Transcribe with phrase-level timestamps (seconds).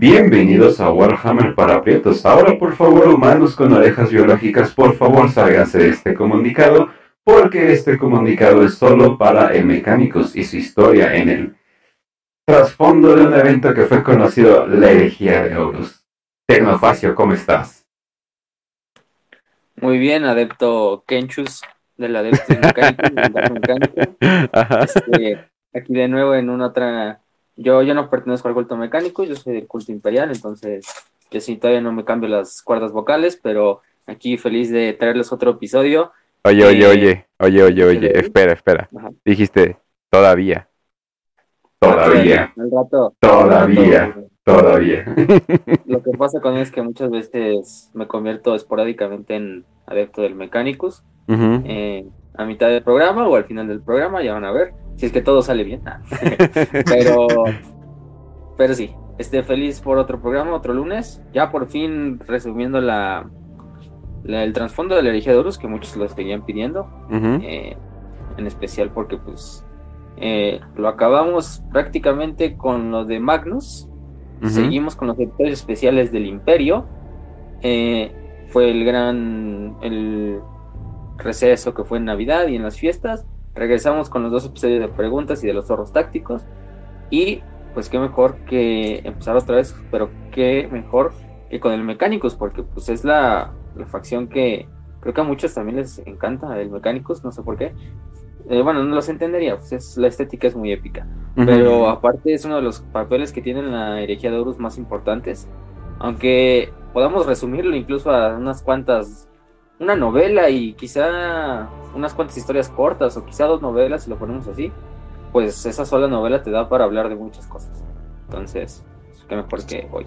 [0.00, 2.24] Bienvenidos a Warhammer para Prietos.
[2.24, 6.90] Ahora, por favor, humanos con orejas biológicas, por favor, sálganse de este comunicado,
[7.24, 11.56] porque este comunicado es solo para el Mecánicos y su historia en el
[12.46, 16.06] trasfondo de un evento que fue conocido la herejía de Horus.
[16.46, 17.84] Tecnofacio, ¿cómo estás?
[19.80, 21.62] Muy bien, adepto Kenchus
[21.96, 24.16] del adepto mecánico.
[24.80, 27.20] Este, aquí de nuevo en una otra
[27.58, 30.86] yo, yo no pertenezco al culto mecánico, yo soy del culto imperial, entonces
[31.30, 35.50] yo sí todavía no me cambio las cuerdas vocales, pero aquí feliz de traerles otro
[35.50, 36.12] episodio.
[36.44, 38.88] Oye, oye, oye, oye, oye, oye, espera, espera.
[39.24, 39.76] Dijiste
[40.08, 40.68] todavía.
[41.80, 42.54] Todavía.
[43.18, 44.16] Todavía.
[44.44, 45.04] Todavía.
[45.86, 51.02] Lo que pasa con es que muchas veces me convierto esporádicamente en adepto del Mechanicus.
[51.28, 55.06] Eh, a mitad del programa o al final del programa, ya van a ver si
[55.06, 55.80] es que todo sale bien.
[56.86, 57.26] pero,
[58.56, 61.22] pero sí, esté feliz por otro programa, otro lunes.
[61.32, 63.30] Ya por fin resumiendo la,
[64.24, 66.88] el trasfondo de la herejía de Horus, que muchos lo seguían pidiendo.
[67.10, 67.76] Eh,
[68.36, 69.64] en especial porque pues
[70.16, 73.88] eh, lo acabamos prácticamente con lo de Magnus.
[74.42, 76.86] Seguimos con los episodios especiales del Imperio.
[77.60, 78.12] Eh,
[78.46, 80.40] fue el gran el
[81.16, 83.26] receso que fue en Navidad y en las fiestas.
[83.58, 86.44] Regresamos con los dos episodios de preguntas y de los zorros tácticos.
[87.10, 87.42] Y
[87.74, 91.12] pues qué mejor que empezar otra vez, pero qué mejor
[91.50, 93.52] que con el Mecánicos, porque pues es la,
[93.86, 94.68] facción que
[95.00, 97.72] creo que a muchos también les encanta el Mecánicos, no sé por qué.
[98.48, 101.06] Eh, bueno, no los entendería, pues es, la estética es muy épica.
[101.34, 105.48] Pero aparte es uno de los papeles que tienen la herejía de Horus más importantes.
[106.00, 109.27] Aunque podamos resumirlo incluso a unas cuantas
[109.80, 114.46] una novela y quizá unas cuantas historias cortas o quizá dos novelas, si lo ponemos
[114.48, 114.72] así,
[115.32, 117.84] pues esa sola novela te da para hablar de muchas cosas.
[118.26, 118.84] Entonces,
[119.28, 120.06] qué mejor que hoy.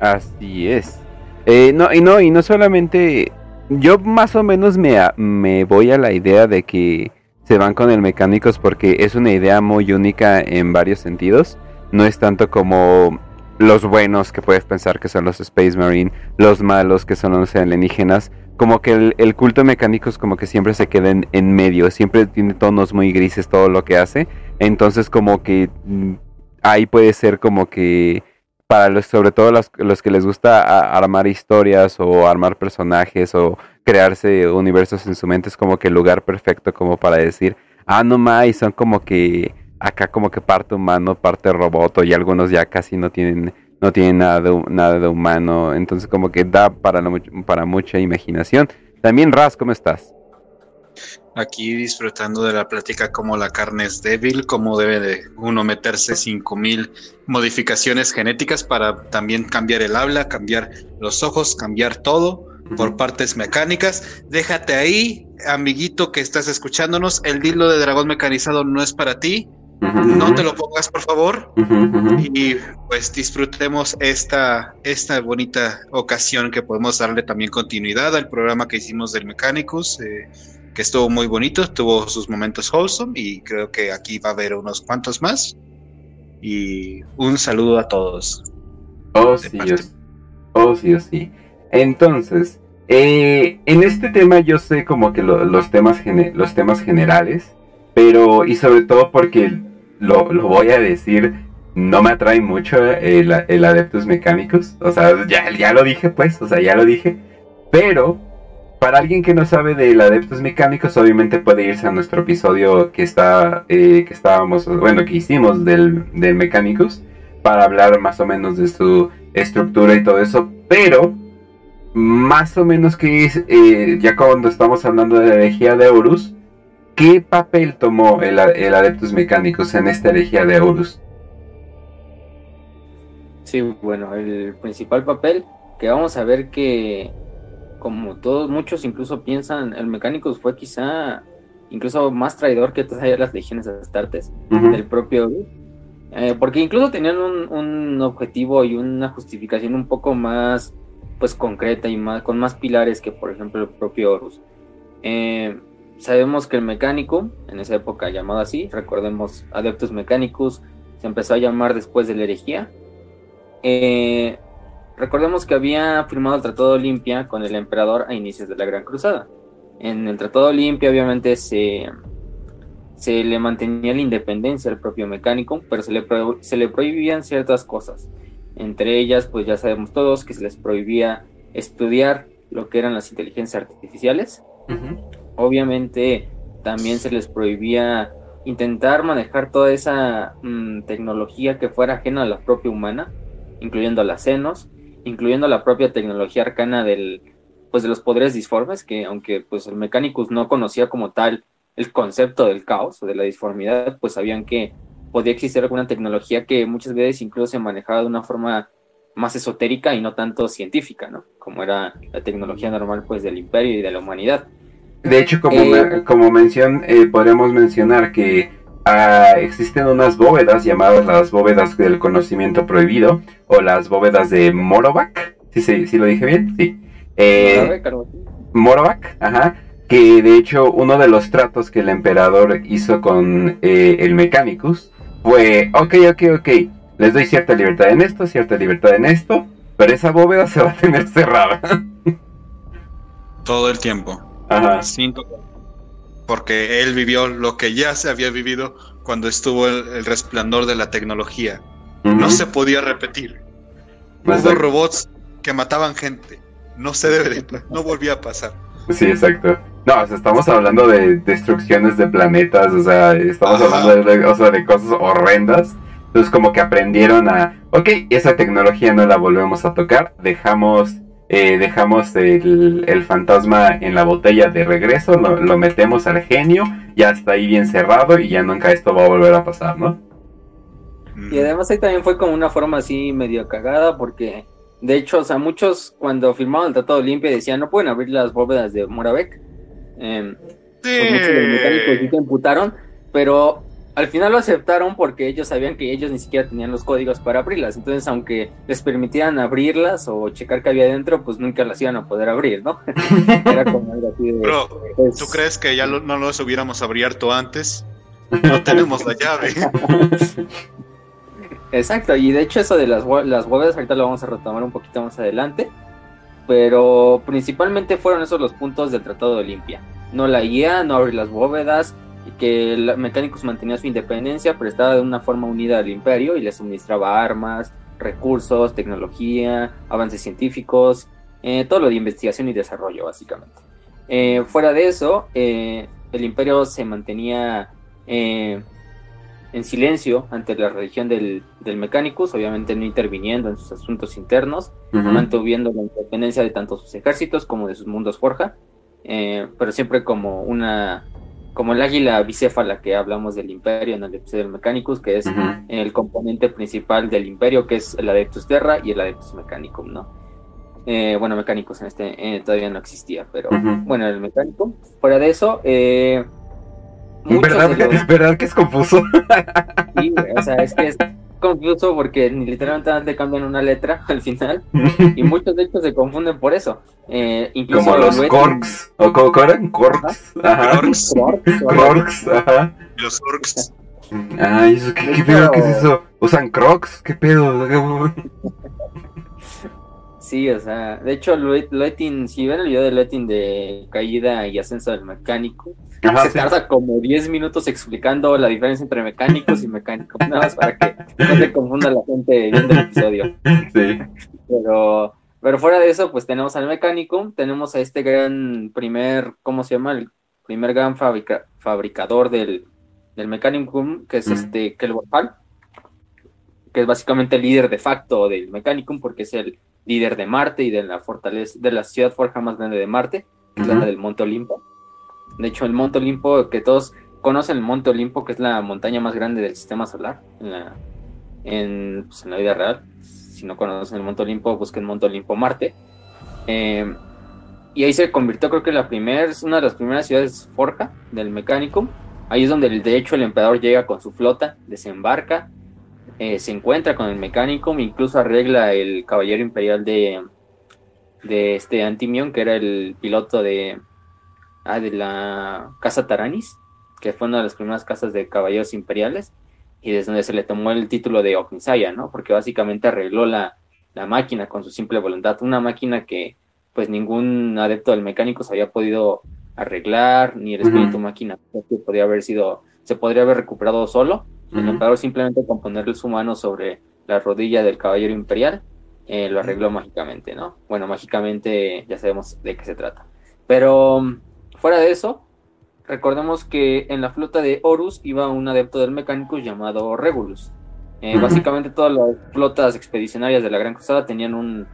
[0.00, 1.00] Así es.
[1.46, 3.32] Eh, no, y no, y no solamente.
[3.68, 7.10] Yo más o menos me, me voy a la idea de que
[7.44, 11.56] se van con el mecánicos porque es una idea muy única en varios sentidos.
[11.90, 13.18] No es tanto como
[13.58, 17.54] los buenos que puedes pensar que son los Space Marine, los malos que son los
[17.54, 22.26] alienígenas, como que el, culto mecánico es como que siempre se queda en, medio, siempre
[22.26, 26.14] tiene tonos muy grises todo lo que hace, entonces como que mm,
[26.62, 28.22] ahí puede ser como que
[28.66, 33.58] para los, sobre todo los, los que les gusta armar historias o armar personajes o
[33.84, 38.04] crearse universos en su mente es como que el lugar perfecto como para decir, ah
[38.04, 42.66] no más, son como que acá como que parte humano, parte robot, y algunos ya
[42.66, 47.02] casi no tienen, no tienen nada de, nada de humano, entonces como que da para,
[47.44, 48.68] para mucha imaginación.
[49.00, 50.14] También Raz, ¿cómo estás?
[51.34, 56.14] Aquí disfrutando de la plática como la carne es débil, cómo debe de uno meterse
[56.14, 56.92] 5000
[57.26, 60.70] modificaciones genéticas para también cambiar el habla, cambiar
[61.00, 64.22] los ojos, cambiar todo por partes mecánicas.
[64.28, 69.48] Déjate ahí, amiguito que estás escuchándonos, el dilo de dragón mecanizado no es para ti.
[69.82, 71.52] No te lo pongas, por favor.
[72.32, 72.54] Y
[72.88, 79.10] pues disfrutemos esta, esta bonita ocasión que podemos darle también continuidad al programa que hicimos
[79.12, 80.28] del Mechanicus, eh,
[80.72, 84.54] que estuvo muy bonito, tuvo sus momentos wholesome y creo que aquí va a haber
[84.54, 85.56] unos cuantos más.
[86.40, 88.44] Y un saludo a todos.
[89.14, 89.58] Oh, sí,
[90.52, 91.32] oh, sí, oh, sí.
[91.72, 96.00] Entonces, eh, en este tema yo sé como que los, temas
[96.34, 97.50] los temas generales,
[97.94, 99.60] pero y sobre todo porque
[100.02, 101.34] lo, voy a decir,
[101.74, 104.76] no me atrae mucho el, el Adeptus Mecánicos.
[104.80, 107.16] O sea, ya, ya lo dije, pues, o sea, ya lo dije.
[107.70, 108.18] Pero,
[108.80, 113.02] para alguien que no sabe del Adeptus Mecánicos, obviamente puede irse a nuestro episodio que
[113.02, 117.02] está, eh, que estábamos, bueno, que hicimos del, del Mecánicos,
[117.42, 120.50] para hablar más o menos de su estructura y todo eso.
[120.68, 121.14] Pero,
[121.94, 126.34] más o menos que es, eh, ya cuando estamos hablando de la herejía de Horus,
[127.02, 131.00] ¿Qué papel tomó el, Adeptus Mecánicos en esta herejía de Horus?
[133.42, 135.44] Sí, bueno, el principal papel
[135.80, 137.10] que vamos a ver que,
[137.80, 141.24] como todos, muchos incluso piensan, el Mecánicos fue quizá
[141.70, 145.28] incluso más traidor que todas las legiones astartes del propio
[146.12, 150.72] eh, porque incluso tenían un, objetivo y una justificación un poco más
[151.18, 154.40] pues concreta y más con más pilares que por ejemplo el propio Horus.
[155.02, 155.58] Eh,
[156.02, 160.60] sabemos que el mecánico, en esa época llamado así, recordemos Adeptus Mechanicus,
[160.98, 162.70] se empezó a llamar después de la herejía.
[163.62, 164.38] Eh,
[164.96, 168.84] recordemos que había firmado el Tratado Olimpia con el emperador a inicios de la Gran
[168.84, 169.28] Cruzada.
[169.78, 171.88] En el Tratado Olimpia obviamente se,
[172.96, 176.04] se le mantenía la independencia al propio mecánico, pero se le,
[176.40, 178.08] se le prohibían ciertas cosas.
[178.56, 183.10] Entre ellas, pues ya sabemos todos que se les prohibía estudiar lo que eran las
[183.10, 184.42] inteligencias artificiales.
[185.36, 186.28] Obviamente
[186.62, 188.10] también se les prohibía
[188.44, 193.12] intentar manejar toda esa mm, tecnología que fuera ajena a la propia humana,
[193.60, 194.68] incluyendo las senos,
[195.04, 197.22] incluyendo la propia tecnología arcana del,
[197.70, 201.44] pues de los poderes disformes, que aunque pues el Mechanicus no conocía como tal
[201.76, 204.72] el concepto del caos o de la disformidad, pues sabían que
[205.10, 208.68] podía existir alguna tecnología que muchas veces incluso se manejaba de una forma
[209.14, 211.24] más esotérica y no tanto científica, ¿no?
[211.38, 214.46] Como era la tecnología normal pues del imperio y de la humanidad.
[215.02, 218.50] De hecho, como, eh, como mención, eh, podemos mencionar que
[218.84, 225.36] ah, existen unas bóvedas llamadas las bóvedas del conocimiento prohibido o las bóvedas de Morovac.
[225.52, 226.54] ¿Sí, sí, sí lo dije bien?
[226.56, 226.80] Sí.
[227.16, 227.82] Eh,
[228.52, 229.56] Morovac, ajá.
[229.88, 234.90] Que de hecho uno de los tratos que el emperador hizo con eh, el Mechanicus
[235.22, 236.48] fue, ok, ok, ok,
[236.98, 239.46] les doy cierta libertad en esto, cierta libertad en esto,
[239.76, 241.60] pero esa bóveda se va a tener cerrada.
[243.44, 244.31] Todo el tiempo.
[244.58, 244.80] Ajá.
[246.26, 250.90] porque él vivió lo que ya se había vivido cuando estuvo el, resplandor de la
[250.90, 251.60] tecnología.
[252.04, 253.40] No se podía repetir.
[254.24, 255.08] Hubo robots
[255.42, 256.40] que mataban gente.
[256.76, 258.52] No se debe no volvía a pasar.
[258.90, 259.58] Sí, exacto.
[259.84, 264.34] No, o sea, estamos hablando de destrucciones de planetas, o sea, estamos hablando de, o
[264.34, 265.74] sea, de cosas horrendas.
[266.06, 270.94] Entonces como que aprendieron a, ok, esa tecnología no la volvemos a tocar, dejamos,
[271.34, 276.64] eh, dejamos el, fantasma en la botella de regreso, lo, metemos al genio,
[276.94, 279.98] ya está ahí bien cerrado y ya nunca esto va a volver a pasar, ¿no?
[281.30, 284.44] Y además ahí también fue como una forma así medio cagada porque,
[284.82, 288.34] de hecho, o sea, muchos cuando firmaron el Tratado Limpia decían no pueden abrir las
[288.34, 289.40] bóvedas de Moravec.
[290.00, 290.34] Eh,
[290.82, 292.74] pues muchos de los mecánicos sí te imputaron,
[293.10, 293.64] pero
[293.94, 297.40] al final lo aceptaron porque ellos sabían que ellos ni siquiera tenían los códigos para
[297.40, 297.76] abrirlas.
[297.76, 302.08] Entonces, aunque les permitieran abrirlas o checar qué había dentro, pues nunca las iban a
[302.08, 302.80] poder abrir, ¿no?
[303.44, 307.32] Era como algo así de, Pero, pues, ¿tú crees que ya no los hubiéramos abierto
[307.32, 307.84] antes?
[308.42, 309.48] No tenemos la llave.
[311.70, 314.72] Exacto, y de hecho eso de las, las bóvedas ahorita lo vamos a retomar un
[314.72, 315.70] poquito más adelante.
[316.46, 319.80] Pero principalmente fueron esos los puntos del Tratado de Olimpia.
[320.12, 321.94] No la guía, no abrir las bóvedas,
[322.26, 326.36] y que el Mecánicos mantenía su independencia, pero estaba de una forma unida al imperio
[326.36, 331.08] y le suministraba armas, recursos, tecnología, avances científicos,
[331.42, 333.54] eh, todo lo de investigación y desarrollo, básicamente.
[334.08, 337.70] Eh, fuera de eso, eh, el imperio se mantenía
[338.04, 344.72] en silencio ante la religión del, del Mechanicus, obviamente no interviniendo en sus asuntos internos,
[344.92, 348.56] mantuviendo la independencia de tanto sus ejércitos como de sus mundos forja,
[349.02, 351.04] pero siempre como una
[351.54, 355.26] como el águila bicéfala que hablamos del imperio en el episodio del Mechanicus, que es
[355.68, 360.22] el componente principal del imperio, que es el Adeptus Terra y el Adeptus Mechanicum, ¿no?
[360.84, 363.50] Eh, bueno, Mechanicus en este eh, todavía no existía, pero
[363.84, 364.74] bueno, el Mechanicum.
[365.00, 366.24] Fuera de eso, eh,
[367.24, 367.70] ¿Verdad,
[368.08, 369.02] ¿Verdad que es confuso?
[370.00, 370.96] sí, o sea, es que es
[371.42, 374.62] confuso porque literalmente cambian una letra al final
[375.14, 376.80] y muchos de ellos se confunden por eso.
[377.08, 380.80] Eh, incluso Como los corks, o cómo eran corks, ajá.
[381.76, 382.74] Corks, ajá.
[382.96, 383.72] Los corks.
[384.38, 385.50] Ay, ¿qué, qué pedo?
[385.50, 386.02] ¿Qué es eso?
[386.20, 387.02] ¿Usan crocs?
[387.02, 387.66] ¿Qué pedo?
[390.32, 394.58] Sí, o sea, de hecho, Letin, si ven el video de Letin de caída y
[394.58, 400.18] ascenso del mecánico, se tarda como 10 minutos explicando la diferencia entre mecánicos y mecánicos,
[400.20, 403.36] nada más para que no se confunda la gente viendo el episodio.
[403.74, 403.98] Sí.
[404.48, 405.12] Pero,
[405.42, 409.74] pero fuera de eso, pues tenemos al mecánico, tenemos a este gran primer, ¿cómo se
[409.74, 409.92] llama?
[409.92, 410.08] El
[410.46, 412.64] primer gran fabricador del,
[413.16, 415.04] del Mechanicum, que es este Kelvor
[416.72, 420.62] que es básicamente el líder de facto del Mechanicum, porque es el líder de Marte
[420.62, 423.84] y de la fortaleza, de la ciudad forja más grande de Marte, que es la
[423.84, 424.62] del Monte Olimpo.
[425.38, 429.00] De hecho, el Monte Olimpo, que todos conocen el Monte Olimpo, que es la montaña
[429.00, 430.74] más grande del sistema solar en la,
[431.44, 432.82] en, pues, la vida real.
[433.00, 435.74] Si no conocen el Monte Olimpo, busquen Monte Olimpo Marte.
[436.46, 436.94] Eh,
[437.74, 440.92] y ahí se convirtió, creo que la primera, es una de las primeras ciudades forja
[441.10, 441.88] del Mechanicum.
[442.28, 445.50] Ahí es donde, de hecho, el emperador llega con su flota, desembarca,
[446.18, 450.22] eh, se encuentra con el Mechanicum, incluso arregla el caballero imperial de,
[451.22, 453.80] de este Antimion, que era el piloto de,
[454.64, 456.56] ah, de la casa Taranis,
[457.00, 459.32] que fue una de las primeras casas de caballeros imperiales,
[459.80, 462.10] y desde donde se le tomó el título de Ognisaya, ¿no?
[462.10, 463.56] Porque básicamente arregló la,
[463.94, 466.36] la máquina con su simple voluntad, una máquina que
[466.72, 469.22] pues ningún adepto del mecánico se había podido
[469.56, 474.26] arreglar, ni el espíritu máquina, que podía haber sido se podría haber recuperado solo.
[474.52, 478.62] El emperador simplemente con ponerle su mano sobre la rodilla del caballero imperial
[479.06, 480.56] eh, lo arregló mágicamente, ¿no?
[480.68, 483.06] Bueno, mágicamente ya sabemos de qué se trata.
[483.46, 484.18] Pero
[484.58, 485.24] fuera de eso,
[485.86, 490.52] recordemos que en la flota de Horus iba un adepto del mecánico llamado Regulus.
[491.00, 494.68] Eh, básicamente todas las flotas expedicionarias de la Gran Cruzada tenían un,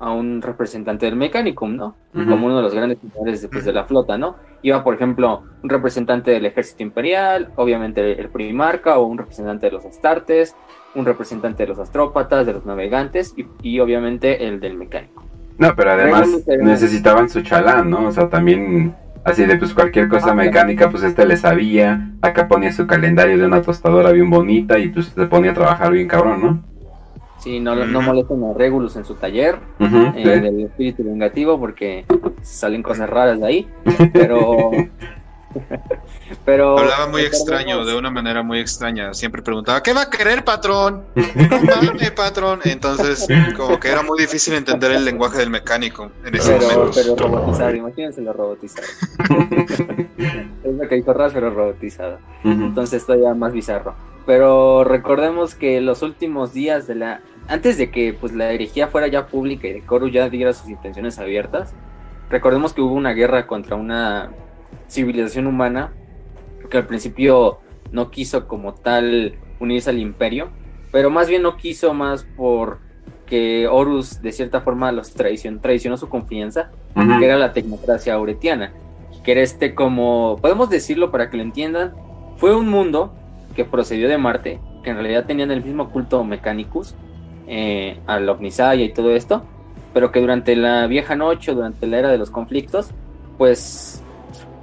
[0.00, 1.94] a un representante del Mechanicum, ¿no?
[2.12, 4.36] Como uno de los grandes pilares después de la flota, ¿no?
[4.62, 9.72] Iba, por ejemplo, un representante del ejército imperial, obviamente el primarca o un representante de
[9.72, 10.56] los astartes,
[10.94, 15.22] un representante de los astrópatas, de los navegantes y, obviamente el del mecánico.
[15.58, 16.28] No, pero además
[16.60, 18.06] necesitaban su chalán, ¿no?
[18.06, 22.72] O sea, también así de pues cualquier cosa mecánica, pues este le sabía, acá ponía
[22.72, 26.40] su calendario de una tostadora bien bonita y pues se ponía a trabajar bien cabrón,
[26.42, 26.70] ¿no?
[27.40, 32.04] Sí, no, no molesten a Regulus en su taller eh, del espíritu vengativo porque
[32.42, 33.68] salen cosas raras de ahí.
[34.12, 34.70] Pero
[36.44, 39.12] Pero hablaba muy extraño, de una manera muy extraña.
[39.14, 41.04] Siempre preguntaba, ¿qué va a querer, patrón?
[41.14, 42.60] No patrón.
[42.64, 46.90] Entonces, como que era muy difícil entender el lenguaje del mecánico en ese pero, momento.
[46.94, 48.86] Pero robotizado, imagínense lo robotizado.
[50.64, 52.18] es lo que dijo Raz, pero robotizado.
[52.44, 53.94] Entonces, todavía más bizarro.
[54.26, 57.20] Pero recordemos que los últimos días de la.
[57.48, 60.68] Antes de que pues la herejía fuera ya pública y de Coru ya diera sus
[60.68, 61.74] intenciones abiertas,
[62.28, 64.30] recordemos que hubo una guerra contra una
[64.88, 65.92] civilización humana
[66.70, 67.58] que al principio
[67.92, 70.50] no quiso como tal unirse al imperio,
[70.92, 72.78] pero más bien no quiso más por
[73.26, 78.72] que Horus de cierta forma los traicionó, traicionó su confianza, que era la tecnocracia auretiana,
[79.22, 81.94] que era este como, podemos decirlo para que lo entiendan,
[82.36, 83.14] fue un mundo
[83.64, 86.94] que procedió de Marte, que en realidad tenían el mismo culto Mechanicus,
[87.46, 89.44] eh, al Omnisaya y todo esto,
[89.92, 92.90] pero que durante la vieja noche, durante la era de los conflictos,
[93.36, 94.02] pues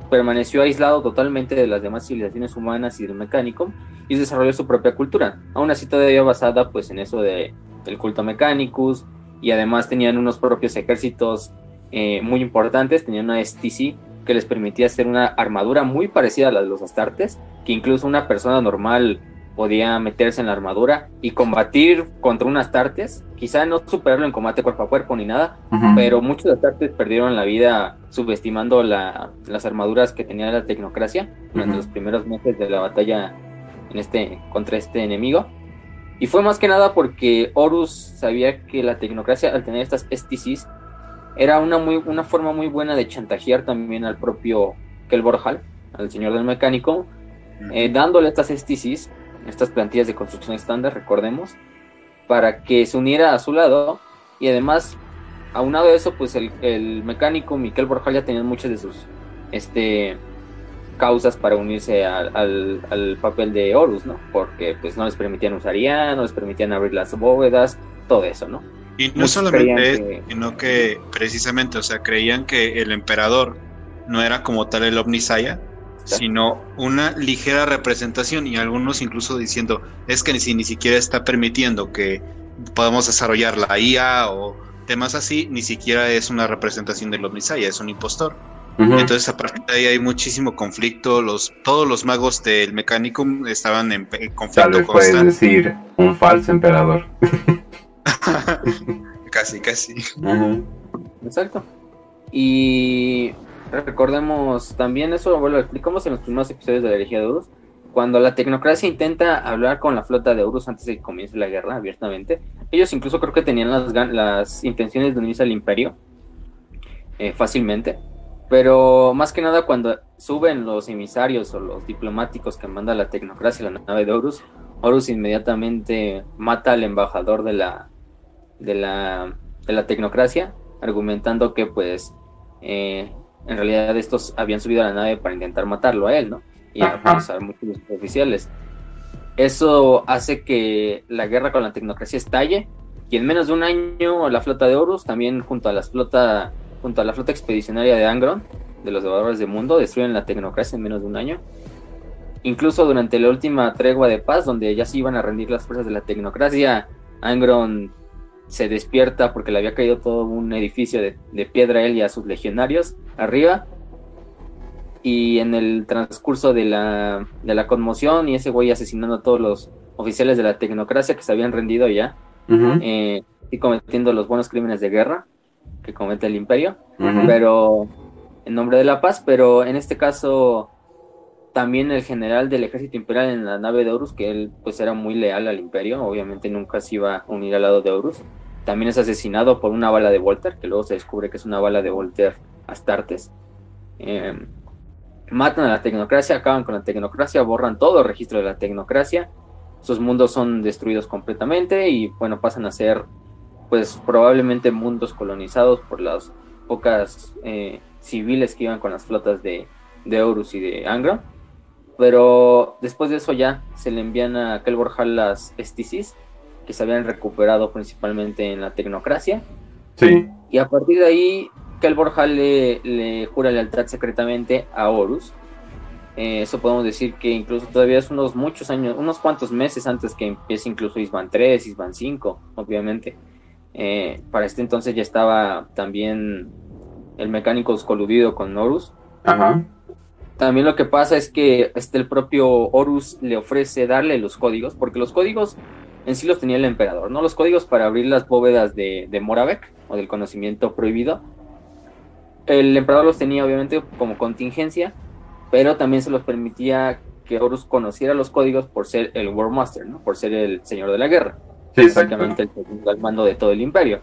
[0.09, 3.71] permaneció aislado totalmente de las demás civilizaciones humanas y del mecánico
[4.07, 7.53] y desarrolló su propia cultura, aún así todavía basada pues en eso de,
[7.85, 9.05] del culto mechanicus
[9.41, 11.51] y además tenían unos propios ejércitos
[11.91, 13.95] eh, muy importantes, tenían una STC
[14.27, 18.05] que les permitía hacer una armadura muy parecida a la de los astartes, que incluso
[18.05, 19.19] una persona normal
[19.57, 24.61] podía meterse en la armadura y combatir contra un Astartes, quizá no superarlo en combate
[24.61, 25.57] cuerpo a cuerpo ni nada,
[25.95, 31.87] pero muchos Astartes perdieron la vida subestimando las armaduras que tenía la tecnocracia durante los
[31.87, 33.33] primeros meses de la batalla
[33.89, 35.47] en este, contra este enemigo.
[36.19, 40.67] Y fue más que nada porque Horus sabía que la tecnocracia, al tener estas STCs,
[41.37, 44.75] era una, muy, una forma muy buena de chantajear también al propio
[45.09, 45.61] Kelborhal,
[45.93, 47.05] al señor del mecánico,
[47.71, 49.09] eh, dándole estas STCs
[49.47, 51.55] estas plantillas de construcción estándar, recordemos,
[52.27, 53.99] para que se uniera a su lado
[54.39, 54.97] y además,
[55.53, 58.95] aunado a eso, pues el, mecánico Miquel Borjal ya tenía muchas de sus
[59.51, 60.17] este,
[60.97, 64.19] causas para unirse al, papel de Horus, ¿no?
[64.31, 68.47] Porque pues no les permitían usar IA, no les permitían abrir las bóvedas, todo eso,
[68.47, 68.61] ¿no?
[68.97, 73.57] Y no solamente eso, sino que precisamente, o sea, creían que el emperador
[74.07, 75.59] no era como tal el Omnisaya,
[76.05, 81.91] sino una ligera representación y algunos incluso diciendo es que ni, ni siquiera está permitiendo
[81.91, 82.21] que
[82.73, 87.79] podamos desarrollar la IA o temas así, ni siquiera es una representación del Omnisaya, es
[87.79, 88.35] un impostor.
[88.79, 93.91] Entonces a partir de ahí hay muchísimo conflicto, los, todos los magos del Mechanicum estaban
[93.91, 97.07] en, conflicto Tal vez puedes decir un falso emperador.
[99.31, 99.95] casi, casi.
[101.23, 101.63] Exacto.
[102.31, 103.33] Y
[103.71, 107.47] recordemos también eso, lo explicamos en los primeros episodios de la herejía de Horus,
[107.93, 111.47] cuando la tecnocracia intenta hablar con la flota de Horus antes de que comience la
[111.47, 112.41] guerra abiertamente,
[112.71, 115.95] ellos incluso creo que tenían las, las intenciones de unirse al imperio
[117.17, 117.97] eh, fácilmente,
[118.49, 123.67] pero más que nada cuando suben los emisarios o los diplomáticos que manda la tecnocracia
[123.67, 124.43] a la nave de Horus,
[124.81, 127.89] Horus inmediatamente mata al embajador de la,
[128.59, 132.13] de la, de la tecnocracia, argumentando que pues
[132.61, 133.11] eh,
[133.47, 136.41] en realidad estos habían subido a la nave para intentar matarlo a él, ¿no?
[136.73, 137.01] Y a,
[137.39, 138.49] muchos oficiales.
[139.35, 142.67] Eso hace que la guerra con la tecnocracia estalle
[143.09, 146.51] y en menos de un año la flota de Horus, también junto a la flota,
[146.81, 148.43] junto a la flota expedicionaria de Angron,
[148.83, 151.39] de los devoradores del mundo, destruyen la tecnocracia en menos de un año.
[152.43, 155.85] Incluso durante la última tregua de paz, donde ya se iban a rendir las fuerzas
[155.85, 156.87] de la tecnocracia,
[157.21, 157.91] Angron
[158.47, 162.09] se despierta porque le había caído todo un edificio de, piedra a él y a
[162.09, 163.65] sus legionarios arriba.
[165.03, 169.39] Y en el transcurso de la, de la conmoción y ese güey asesinando a todos
[169.39, 172.15] los oficiales de la tecnocracia que se habían rendido ya
[172.49, 175.25] eh, y cometiendo los buenos crímenes de guerra
[175.83, 177.87] que comete el imperio, pero
[178.45, 180.69] en nombre de la paz, pero en este caso
[181.57, 184.93] también el general del ejército imperial en la nave de Horus, que él pues era
[184.93, 188.21] muy leal al imperio, obviamente nunca se iba a unir al lado de Horus.
[188.63, 191.59] También es asesinado por una bala de Volter, que luego se descubre que es una
[191.59, 192.35] bala de Volter
[192.67, 193.31] Astartes.
[193.97, 194.39] Eh,
[195.31, 199.31] matan a la tecnocracia, acaban con la tecnocracia, borran todo el registro de la tecnocracia.
[199.81, 203.05] Sus mundos son destruidos completamente y bueno, pasan a ser
[203.67, 206.31] pues probablemente mundos colonizados por las
[206.67, 209.67] pocas eh, civiles que iban con las flotas de,
[210.05, 211.23] de Horus y de Angra.
[211.97, 216.15] Pero después de eso ya se le envían a Kelborhal las Esticis,
[216.65, 219.41] que se habían recuperado principalmente en la tecnocracia.
[219.95, 220.27] Sí.
[220.51, 221.49] Y a partir de ahí,
[221.81, 225.33] Kelborhal le, le jura lealtad secretamente a Horus.
[226.17, 230.15] Eh, eso podemos decir que incluso todavía es unos muchos años, unos cuantos meses antes
[230.15, 233.15] que empiece incluso Isban 3, Isban 5, obviamente.
[233.73, 236.51] Eh, para este entonces ya estaba también
[237.17, 238.93] el mecánico coludido con Horus.
[239.23, 239.63] Ajá.
[240.37, 244.75] También lo que pasa es que este, el propio Horus le ofrece darle los códigos,
[244.75, 245.57] porque los códigos
[246.05, 247.21] en sí los tenía el emperador, ¿no?
[247.21, 251.21] Los códigos para abrir las bóvedas de, de Moravec o del conocimiento prohibido.
[252.45, 254.93] El emperador los tenía obviamente como contingencia,
[255.51, 259.85] pero también se los permitía que Horus conociera los códigos por ser el War Master,
[259.85, 259.99] ¿no?
[259.99, 261.37] Por ser el señor de la guerra.
[261.75, 262.15] Sí, exacto.
[262.15, 264.01] Básicamente el segundo al mando de todo el imperio.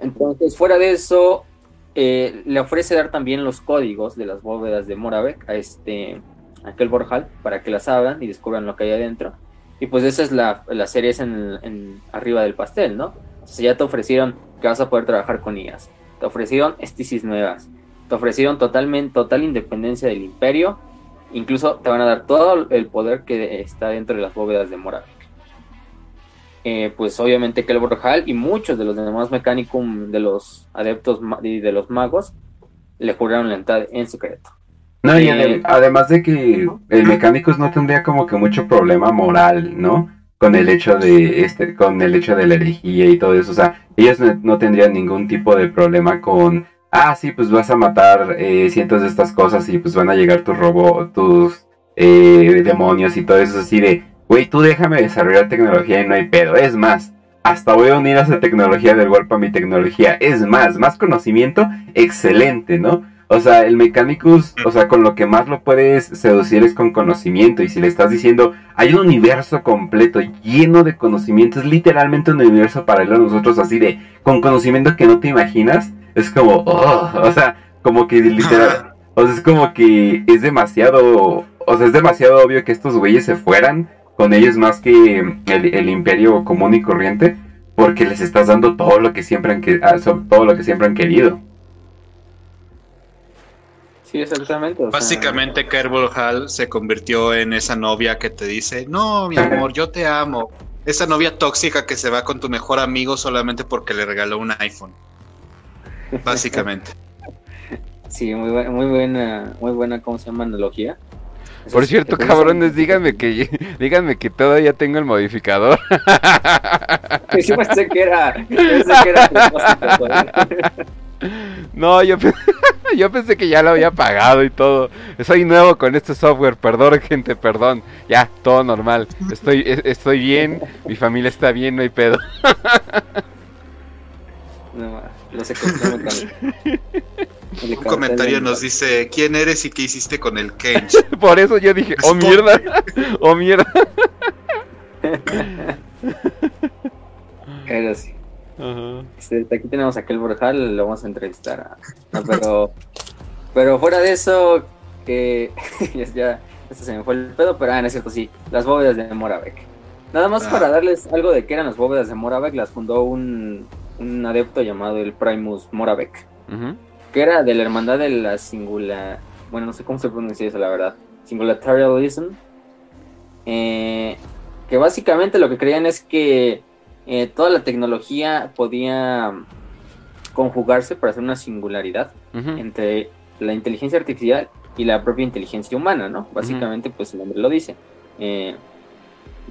[0.00, 1.44] Entonces, fuera de eso,
[1.94, 6.20] eh, le ofrece dar también los códigos de las bóvedas de Moravec a este
[6.64, 9.32] a aquel Borjal para que las abran y descubran lo que hay adentro.
[9.80, 13.14] Y pues esa es la, la en, en arriba del pastel, ¿no?
[13.42, 15.90] O sea, ya te ofrecieron que vas a poder trabajar con IAS.
[16.20, 17.70] Te ofrecieron estisis nuevas.
[18.08, 20.78] Te ofrecieron totalmente, total independencia del imperio.
[21.32, 24.76] Incluso te van a dar todo el poder que está dentro de las bóvedas de
[24.76, 25.19] Moravec.
[26.62, 31.20] Eh, pues obviamente que el Borjal y muchos de los demás Mechanicum de los adeptos
[31.42, 32.34] y de los magos
[32.98, 34.50] le juraron lealtad en secreto.
[35.02, 39.10] No, y Eh, adem- además de que el Mecánicos no tendría como que mucho problema
[39.10, 40.10] moral, ¿no?
[40.36, 43.52] Con el hecho de este, con el hecho de la herejía y todo eso.
[43.52, 47.70] O sea, ellos no, no tendrían ningún tipo de problema con ah, sí, pues vas
[47.70, 51.66] a matar eh, cientos de estas cosas y pues van a llegar tus robots, tus
[51.96, 56.28] eh, demonios y todo eso así de, güey, tú déjame desarrollar tecnología y no hay
[56.28, 56.54] pedo.
[56.54, 57.12] Es más,
[57.42, 60.14] hasta voy a unir a esa tecnología del golpe a mi tecnología.
[60.14, 63.02] Es más, más conocimiento, excelente, ¿no?
[63.26, 66.92] O sea, el Mechanicus, o sea, con lo que más lo puedes seducir es con
[66.92, 67.64] conocimiento.
[67.64, 72.40] Y si le estás diciendo, hay un universo completo lleno de conocimiento, es literalmente un
[72.40, 77.10] universo paralelo a nosotros, así de, con conocimiento que no te imaginas, es como, oh,
[77.20, 81.92] o sea, como que literal, o sea, es como que es demasiado, o sea, es
[81.92, 83.88] demasiado obvio que estos güeyes se fueran
[84.20, 87.38] con ellos más que el, el imperio común y corriente,
[87.74, 89.94] porque les estás dando todo lo que siempre han, que- ah,
[90.28, 91.40] todo lo que siempre han querido.
[94.02, 94.82] Sí, exactamente.
[94.84, 99.38] o sea, Básicamente, Kerbal Hall se convirtió en esa novia que te dice: No, mi
[99.38, 100.50] amor, yo te amo.
[100.84, 104.52] Esa novia tóxica que se va con tu mejor amigo solamente porque le regaló un
[104.58, 104.92] iPhone.
[106.22, 106.92] Básicamente.
[108.10, 110.42] Sí, muy buena, muy buena, ¿cómo se llama?
[110.42, 110.98] Analogía.
[111.72, 115.78] Por cierto, sí, cabrones, díganme que díganme que todavía tengo el modificador.
[117.46, 120.10] Yo pensé que era, yo pensé que era propósito, güey.
[121.72, 122.16] No, yo,
[122.96, 124.90] yo pensé que ya lo había pagado y todo.
[125.22, 127.82] Soy nuevo con este software, perdón, gente, perdón.
[128.08, 129.06] Ya, todo normal.
[129.30, 132.18] Estoy e- estoy bien, mi familia está bien, no hay pedo.
[134.72, 136.30] No, ma, lo secuestró mecánico.
[136.64, 137.28] El
[137.62, 140.94] Un comentario nos dice: ¿Quién eres y qué hiciste con el Kench?
[141.20, 142.60] Por eso yo dije, oh mierda,
[143.20, 143.66] oh mierda.
[147.66, 148.14] Era así.
[149.18, 151.60] Este, aquí tenemos a aquel Borjal, lo vamos a entrevistar.
[151.60, 151.76] a-
[152.12, 152.72] no, pero,
[153.54, 154.64] pero fuera de eso,
[155.06, 155.50] que
[156.14, 158.96] ya, esto se me fue el pedo, pero ah, no es cierto, sí, las bóvedas
[158.96, 159.54] de Moravec.
[160.12, 160.50] Nada más Ah.
[160.50, 163.66] para darles algo de qué eran las bóvedas de Moravec, las fundó un,
[163.98, 166.74] un adepto llamado el Primus Moravec, Ujú.
[167.12, 169.18] Que era de la hermandad de la singular,
[169.50, 170.94] bueno, no sé cómo se pronuncia eso, la verdad,
[171.24, 172.28] Singularitarianism,
[173.46, 174.16] eh,
[174.68, 176.62] que básicamente lo que creían es que
[177.06, 179.32] eh, toda la tecnología podía
[180.34, 186.28] conjugarse para hacer una singularidad entre la inteligencia artificial y la propia inteligencia humana, ¿no?
[186.32, 187.74] Básicamente, pues el nombre lo dice.
[188.18, 188.54] Eh,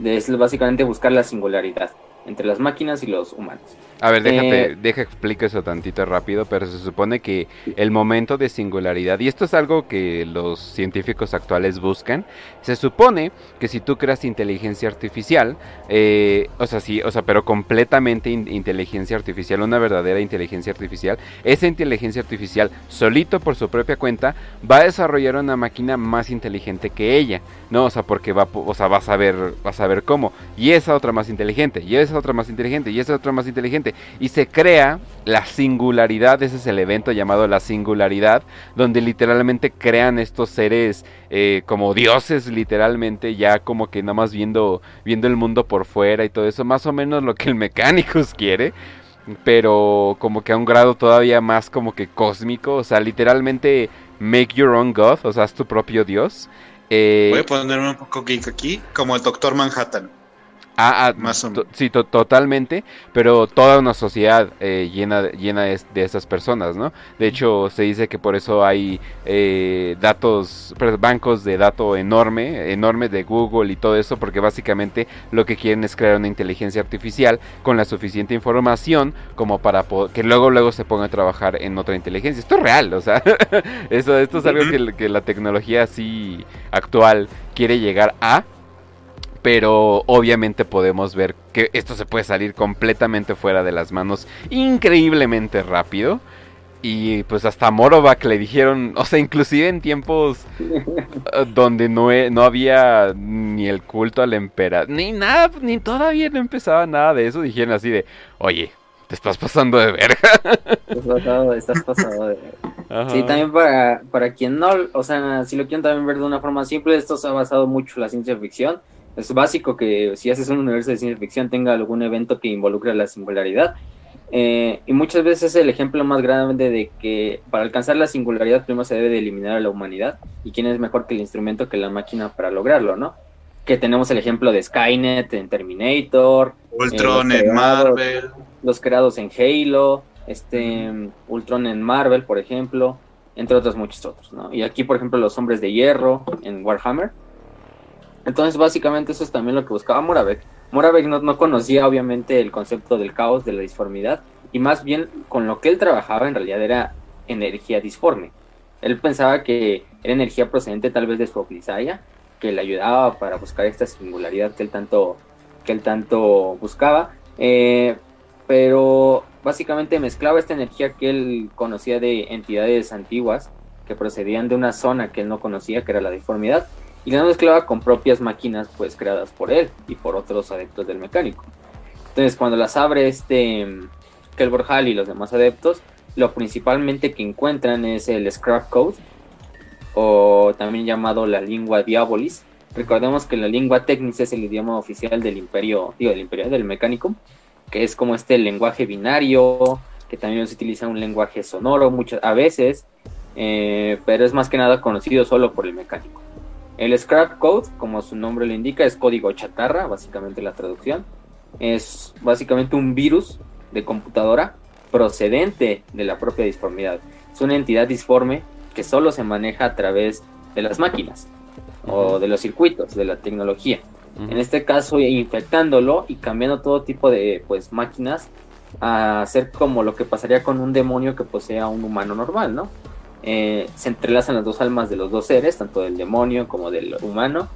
[0.04, 1.92] es básicamente buscar la singularidad
[2.26, 3.76] entre las máquinas y los humanos.
[4.02, 8.38] A ver, déjate, eh, deja explico eso tantito rápido, pero se supone que el momento
[8.38, 12.26] de singularidad, y esto es algo que los científicos actuales buscan,
[12.62, 15.58] se supone que si tú creas inteligencia artificial,
[15.90, 21.68] eh, o sea, sí, o sea, pero completamente inteligencia artificial, una verdadera inteligencia artificial, esa
[21.68, 24.34] inteligencia artificial, solito por su propia cuenta,
[24.70, 27.84] va a desarrollar una máquina más inteligente que ella, ¿no?
[27.84, 29.36] O sea, porque va, o sea, va a saber,
[29.66, 33.00] va a saber cómo, y esa otra más inteligente, y esa otra más inteligente, y
[33.02, 33.89] esa otra más inteligente,
[34.20, 38.44] y se crea la singularidad, ese es el evento llamado la singularidad,
[38.76, 44.82] donde literalmente crean estos seres eh, como dioses literalmente, ya como que nada más viendo,
[45.06, 48.34] viendo el mundo por fuera y todo eso, más o menos lo que el Mechanicus
[48.34, 48.74] quiere,
[49.44, 54.56] pero como que a un grado todavía más como que cósmico, o sea, literalmente make
[54.56, 56.50] your own god, o sea, haz tu propio dios.
[56.90, 60.19] Eh, Voy a ponerme un poco geek aquí, como el Doctor Manhattan.
[60.82, 66.78] Ah, ah Más sí, totalmente, pero toda una sociedad eh, llena, llena de, esas personas,
[66.78, 66.94] ¿no?
[67.18, 73.10] De hecho, se dice que por eso hay eh, datos, bancos de datos enorme, enorme
[73.10, 77.42] de Google y todo eso, porque básicamente lo que quieren es crear una inteligencia artificial
[77.62, 81.98] con la suficiente información como para que luego luego se ponga a trabajar en otra
[81.98, 82.40] inteligencia.
[82.40, 83.22] Esto es real, o sea,
[83.90, 88.46] eso, esto es algo que, que la tecnología así actual quiere llegar a
[89.42, 95.64] pero obviamente podemos ver que esto se puede salir completamente fuera de las manos increíblemente
[95.64, 96.20] rápido.
[96.82, 100.86] Y pues hasta a Morovak le dijeron, o sea, inclusive en tiempos eh,
[101.54, 106.88] donde no, no había ni el culto al emperador, ni nada, ni todavía no empezaba
[106.88, 108.06] nada de eso, dijeron así de,
[108.38, 108.72] oye,
[109.08, 110.18] te estás pasando de verga.
[110.88, 113.10] Estás pasado, estás pasado de verga.
[113.10, 116.40] Sí, también para, para quien no, o sea, si lo quieren también ver de una
[116.40, 118.80] forma simple, esto se ha basado mucho en la ciencia ficción
[119.20, 122.96] es básico que si haces un universo de ciencia ficción tenga algún evento que involucre
[122.96, 123.76] la singularidad.
[124.32, 128.64] Eh, y muchas veces es el ejemplo más grande de que para alcanzar la singularidad
[128.64, 130.20] primero se debe de eliminar a la humanidad.
[130.44, 133.16] ¿Y quién es mejor que el instrumento que la máquina para lograrlo, no?
[133.66, 136.54] Que tenemos el ejemplo de Skynet en Terminator.
[136.72, 138.30] Ultron eh, en Marvel.
[138.64, 140.04] Los creados en Halo.
[140.28, 140.92] Este,
[141.28, 142.98] Ultron en Marvel, por ejemplo.
[143.36, 144.54] Entre otros muchos otros, ¿no?
[144.54, 147.12] Y aquí, por ejemplo, los hombres de hierro en Warhammer
[148.30, 150.42] entonces, básicamente eso es también lo que buscaba Moravec.
[150.72, 155.10] Moravec no, no, conocía obviamente el concepto del caos, de la disformidad, y más bien
[155.28, 156.94] con lo que él trabajaba en realidad era
[157.28, 158.32] energía disforme.
[158.84, 162.02] Él pensaba que era energía procedente tal vez de su Oclisaya,
[162.40, 165.18] que le ayudaba para buscar esta singularidad que él tanto,
[165.66, 167.98] que él tanto buscaba, eh,
[168.46, 173.50] pero básicamente mezclaba esta energía que él conocía de entidades antiguas
[173.88, 176.68] que procedían de una zona que él no conocía, que era la disformidad,
[177.10, 181.00] y la mezclaba con propias máquinas pues creadas por él y por otros adeptos del
[181.00, 181.44] mecánico.
[182.10, 183.66] Entonces cuando las abre este
[184.38, 185.82] Kelbor Hall y los demás adeptos,
[186.16, 188.96] lo principalmente que encuentran es el Scrap Code
[189.96, 192.44] o también llamado la lengua Diabolis.
[192.76, 196.64] Recordemos que la lengua Technis es el idioma oficial del imperio, digo, del imperio del
[196.64, 197.16] mecánico,
[197.72, 202.34] que es como este lenguaje binario, que también se utiliza un lenguaje sonoro muchas a
[202.34, 202.86] veces,
[203.36, 206.22] eh, pero es más que nada conocido solo por el mecánico.
[206.80, 211.04] El scrap code, como su nombre lo indica, es código chatarra, básicamente la traducción.
[211.60, 213.38] Es básicamente un virus
[213.74, 214.56] de computadora
[214.90, 217.02] procedente de la propia disformidad.
[217.34, 220.24] Es una entidad disforme que solo se maneja a través
[220.56, 221.28] de las máquinas
[221.86, 223.82] o de los circuitos, de la tecnología.
[224.18, 228.30] En este caso, infectándolo y cambiando todo tipo de pues máquinas
[228.80, 232.70] a ser como lo que pasaría con un demonio que posea un humano normal, ¿no?
[233.24, 236.96] Eh, se entrelazan las dos almas de los dos seres, tanto del demonio como del
[237.02, 237.50] humano,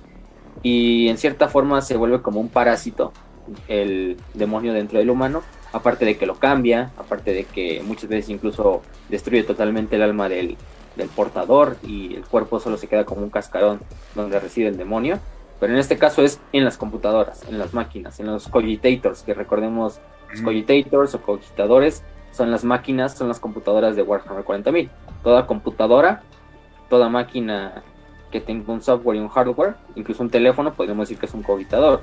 [0.62, 3.14] y en cierta forma se vuelve como un parásito
[3.68, 8.30] el demonio dentro del humano, aparte de que lo cambia, aparte de que muchas veces
[8.30, 10.56] incluso destruye totalmente el alma del,
[10.96, 13.82] del portador y el cuerpo solo se queda como un cascarón
[14.16, 15.20] donde reside el demonio.
[15.60, 19.34] Pero en este caso es en las computadoras, en las máquinas, en los cogitators, que
[19.34, 20.00] recordemos,
[20.32, 24.90] los cogitators o cogitadores son las máquinas, son las computadoras de Warhammer 40.000.
[25.24, 26.24] Toda computadora,
[26.90, 27.84] toda máquina
[28.32, 31.44] que tenga un software y un hardware, incluso un teléfono, podríamos decir que es un
[31.44, 32.02] cogitador.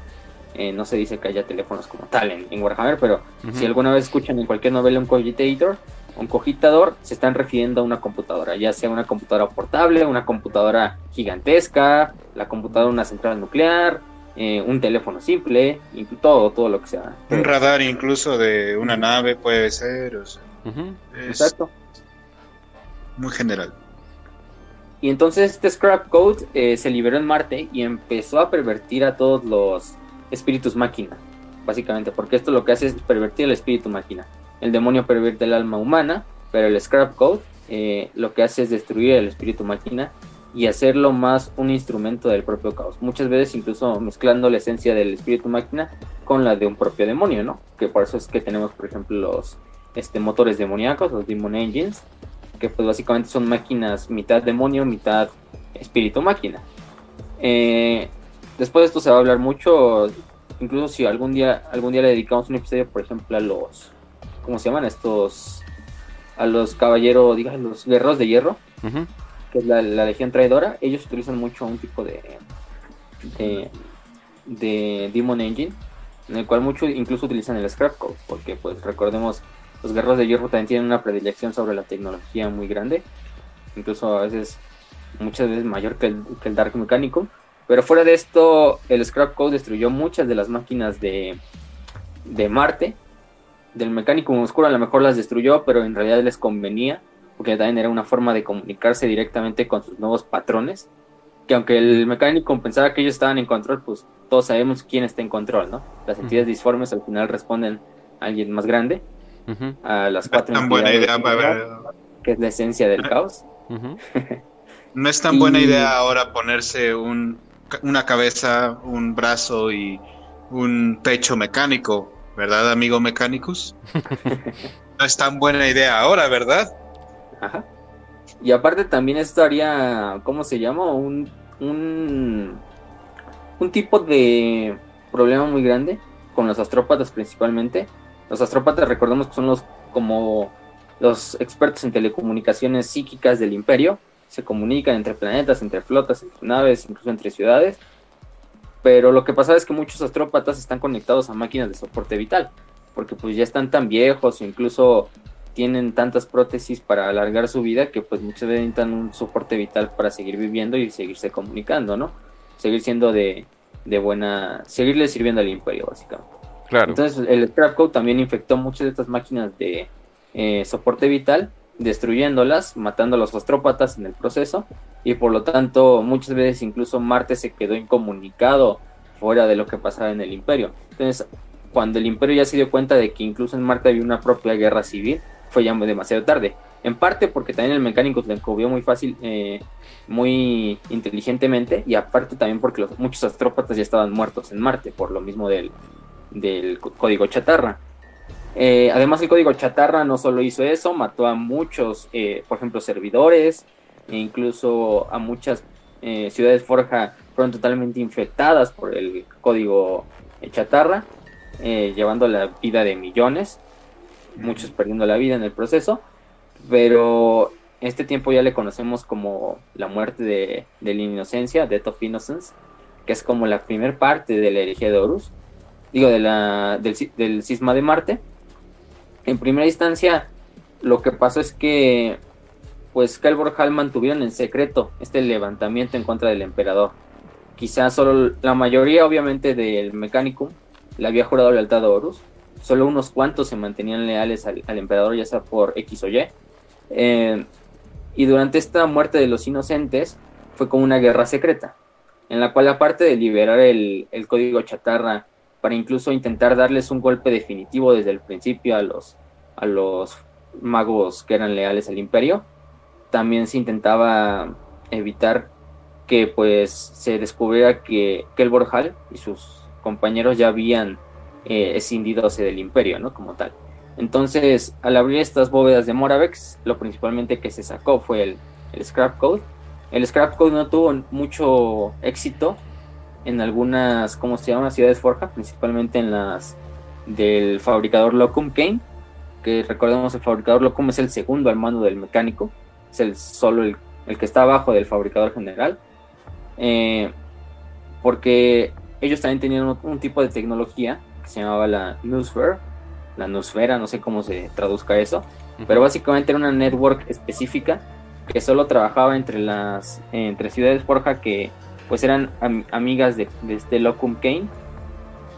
[0.55, 3.21] Eh, no se dice que haya teléfonos como tal en, Warhammer, pero
[3.53, 5.77] si alguna vez escuchan en cualquier novela un cogitator,
[6.17, 10.99] un cogitador, se están refiriendo a una computadora, ya sea una computadora portable, una computadora
[11.13, 14.01] gigantesca, la computadora de una central nuclear,
[14.37, 17.17] eh, un teléfono simple, y todo, todo lo que sea.
[17.31, 20.21] Un radar incluso de una nave puede ser.
[21.27, 21.69] Exacto.
[23.17, 23.73] Muy general.
[25.01, 29.17] Y entonces este Scrap Code eh, se liberó en Marte y empezó a pervertir a
[29.17, 29.95] todos los
[30.31, 31.17] espíritus máquina.
[31.67, 34.27] básicamente, porque esto lo que hace es pervertir el espíritu máquina.
[34.61, 38.71] El demonio pervierte el alma humana, pero el scrap code eh, lo que hace es
[38.71, 40.11] destruir el espíritu máquina
[40.55, 42.97] y hacerlo más un instrumento del propio caos.
[43.01, 45.91] Muchas veces incluso mezclando la esencia del espíritu máquina
[46.25, 47.61] con la de un propio demonio, ¿no?
[47.79, 49.59] Que por eso es que tenemos, por ejemplo, los
[49.95, 52.03] este, motores demoníacos, los Demon Engines,
[52.59, 55.31] que pues básicamente son máquinas mitad demonio, mitad
[55.75, 56.61] espíritu máquina.
[57.41, 58.09] Eh,
[58.59, 60.09] después de esto se va a hablar mucho,
[60.61, 63.93] incluso si algún día, algún día le dedicamos un episodio, por ejemplo, a los,
[64.45, 64.85] ¿cómo se llaman?
[64.85, 65.63] Estos,
[66.37, 68.57] a los caballeros, digamos, los guerreros de hierro
[69.51, 72.23] que es la, Legión Traidora, ellos utilizan mucho un tipo de,
[74.47, 75.73] de, Demon Engine,
[76.29, 79.43] en el cual muchos incluso utilizan el Scrap Code, porque pues recordemos,
[79.83, 83.03] los guerreros de hierro también tienen una predilección sobre la tecnología muy grande,
[83.77, 84.59] incluso a veces,
[85.19, 87.27] muchas veces mayor que el, que el Dark Mecánico.
[87.67, 91.39] Pero fuera de esto, el Scrap Code destruyó muchas de las máquinas de,
[92.25, 92.97] de Marte.
[93.75, 97.01] Del mecánico oscuro a lo mejor las destruyó, pero en realidad les convenía
[97.41, 100.91] porque también era una forma de comunicarse directamente con sus nuevos patrones,
[101.49, 105.23] que aunque el mecánico pensaba que ellos estaban en control, pues todos sabemos quién está
[105.23, 105.83] en control, ¿no?
[106.07, 107.81] Las entidades disformes al final responden
[108.21, 109.01] a alguien más grande,
[109.83, 111.17] a las cuatro no es tan buena idea
[112.23, 113.47] que es la esencia del caos.
[114.95, 117.39] no es tan buena idea ahora ponerse un,
[117.81, 119.99] una cabeza, un brazo y
[120.51, 123.75] un pecho mecánico, ¿verdad, amigo mecánicos?
[124.99, 126.77] no es tan buena idea ahora, ¿verdad?
[127.41, 127.65] Ajá.
[128.43, 130.93] Y aparte también esto haría, ¿cómo se llama?
[130.93, 132.59] Un, un,
[133.59, 134.79] un tipo de
[135.11, 135.99] problema muy grande
[136.35, 137.87] con los astrópatas principalmente.
[138.29, 140.53] Los astrópatas recordemos que son los como
[141.01, 143.99] los expertos en telecomunicaciones psíquicas del imperio.
[144.29, 147.79] Se comunican entre planetas, entre flotas, entre naves, incluso entre ciudades.
[148.83, 152.51] Pero lo que pasa es que muchos astrópatas están conectados a máquinas de soporte vital.
[152.95, 155.09] Porque pues ya están tan viejos, incluso
[155.55, 159.91] tienen tantas prótesis para alargar su vida que pues muchas veces necesitan un soporte vital
[159.97, 162.13] para seguir viviendo y seguirse comunicando, ¿no?
[162.57, 163.47] Seguir siendo de,
[163.85, 166.31] de buena, seguirle sirviendo al imperio básicamente.
[166.69, 166.91] Claro.
[166.91, 169.89] Entonces el Scrap Code también infectó muchas de estas máquinas de
[170.35, 174.67] eh, soporte vital, destruyéndolas, matando a los astrópatas en el proceso
[175.03, 178.79] y por lo tanto muchas veces incluso Marte se quedó incomunicado
[179.19, 180.71] fuera de lo que pasaba en el imperio.
[180.93, 181.27] Entonces
[181.73, 184.55] cuando el imperio ya se dio cuenta de que incluso en Marte había una propia
[184.55, 186.55] guerra civil, fue ya demasiado tarde.
[186.83, 189.61] En parte porque también el mecánico se encubrió muy fácil, eh,
[190.09, 195.21] muy inteligentemente, y aparte también porque muchos astrópatas ya estaban muertos en Marte, por lo
[195.21, 195.71] mismo del,
[196.97, 197.79] código chatarra.
[198.55, 202.81] Eh, además, el código chatarra no solo hizo eso, mató a muchos, eh, por ejemplo,
[202.81, 203.67] servidores,
[204.09, 205.63] e incluso a muchas
[206.31, 210.07] ciudades forja fueron totalmente infectadas por el código
[210.51, 211.05] chatarra,
[211.63, 213.61] llevando la vida de millones
[214.37, 216.01] muchos perdiendo la vida en el proceso,
[216.69, 222.53] pero este tiempo ya le conocemos como la muerte de, la inocencia, Death of Innocence,
[223.07, 225.31] que es como la primer parte de la herejía de Horus,
[225.93, 228.21] digo, de la, del, del cisma de Marte.
[229.25, 230.29] En primera instancia,
[230.83, 232.19] lo que pasó es que
[232.93, 236.91] pues Kelbor Hall mantuvieron en secreto este levantamiento en contra del emperador.
[237.57, 240.49] Quizás solo la mayoría, obviamente, del Mechanicum
[240.99, 242.21] le había jurado lealtad a Horus,
[242.61, 246.27] solo unos cuantos se mantenían leales al, emperador, ya sea por X o Y.
[246.91, 247.45] Eh,
[248.17, 250.19] y durante esta muerte de los inocentes
[250.55, 251.77] fue como una guerra secreta,
[252.29, 255.27] en la cual aparte de liberar el, código chatarra
[255.61, 259.17] para incluso intentar darles un golpe definitivo desde el principio a los,
[259.57, 260.19] a los
[260.61, 262.45] magos que eran leales al imperio,
[263.11, 264.55] también se intentaba
[264.91, 265.49] evitar
[266.07, 270.99] que pues se descubriera que Kelbor Hall y sus compañeros ya habían
[271.45, 273.15] eh, escindidose del imperio, ¿no?
[273.15, 273.53] Como tal.
[273.97, 279.19] Entonces, al abrir estas bóvedas de Moravex, lo principalmente que se sacó fue el, Scrap
[279.19, 279.43] Code.
[279.91, 282.57] El Scrap Code no tuvo mucho éxito
[283.25, 284.71] en algunas, ¿cómo se llama?
[284.71, 286.57] Ciudades Forja, principalmente en las
[287.07, 288.81] del fabricador Locum Kane,
[289.43, 292.51] que recordemos el fabricador Locum es el segundo al mando del mecánico,
[292.91, 293.77] es el solo el,
[294.19, 295.79] que está abajo del fabricador general,
[296.57, 297.13] eh,
[298.03, 301.01] porque ellos también tenían un tipo de tecnología
[301.31, 302.59] se llamaba la Newsfare,
[303.17, 305.23] la Newsfera, no sé cómo se traduzca eso,
[305.67, 307.81] pero básicamente era una network específica
[308.27, 311.51] que solo trabajaba entre las entre ciudades Forja que
[311.89, 312.31] pues eran
[312.71, 314.49] amigas de, este Locum Kane,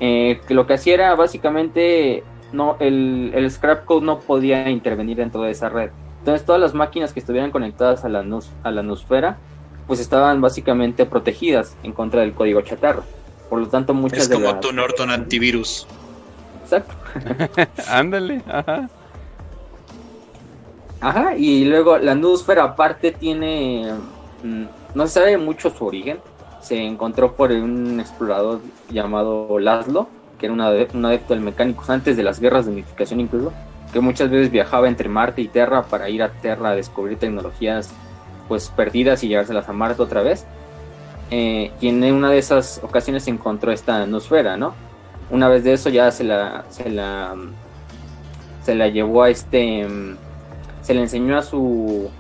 [0.01, 5.17] eh, que lo que hacía era básicamente no el, el scrap code no podía intervenir
[5.17, 5.91] dentro de esa red.
[6.19, 8.25] Entonces todas las máquinas que estuvieran conectadas a la,
[8.63, 9.39] a la Nusfera
[9.87, 13.03] pues estaban básicamente protegidas en contra del código chatarra.
[13.53, 15.87] Por lo tanto, muchas es como tu Norton antivirus.
[16.63, 16.95] exacto.
[17.91, 18.89] Ándale, ajá.
[21.03, 23.93] Ajá, y luego la nusfera aparte tiene,
[24.43, 26.17] mm, no se sabe mucho su origen,
[26.63, 32.23] se encontró por un explorador llamado Laszlo, que era un adepto del mecánicos antes de
[32.23, 33.53] las guerras de unificación incluso,
[33.93, 37.93] que muchas veces viajaba entre Marte y Terra para ir a Terra a descubrir tecnologías
[38.49, 40.47] pues perdidas y llevárselas a Marte otra vez.
[41.35, 44.75] Eh, y en una de esas ocasiones encontró esta nosfera, ¿no?
[45.31, 47.35] Una vez de eso ya se la, se la,
[48.63, 49.89] se la llevó a este,
[50.83, 52.11] se le enseñó a su,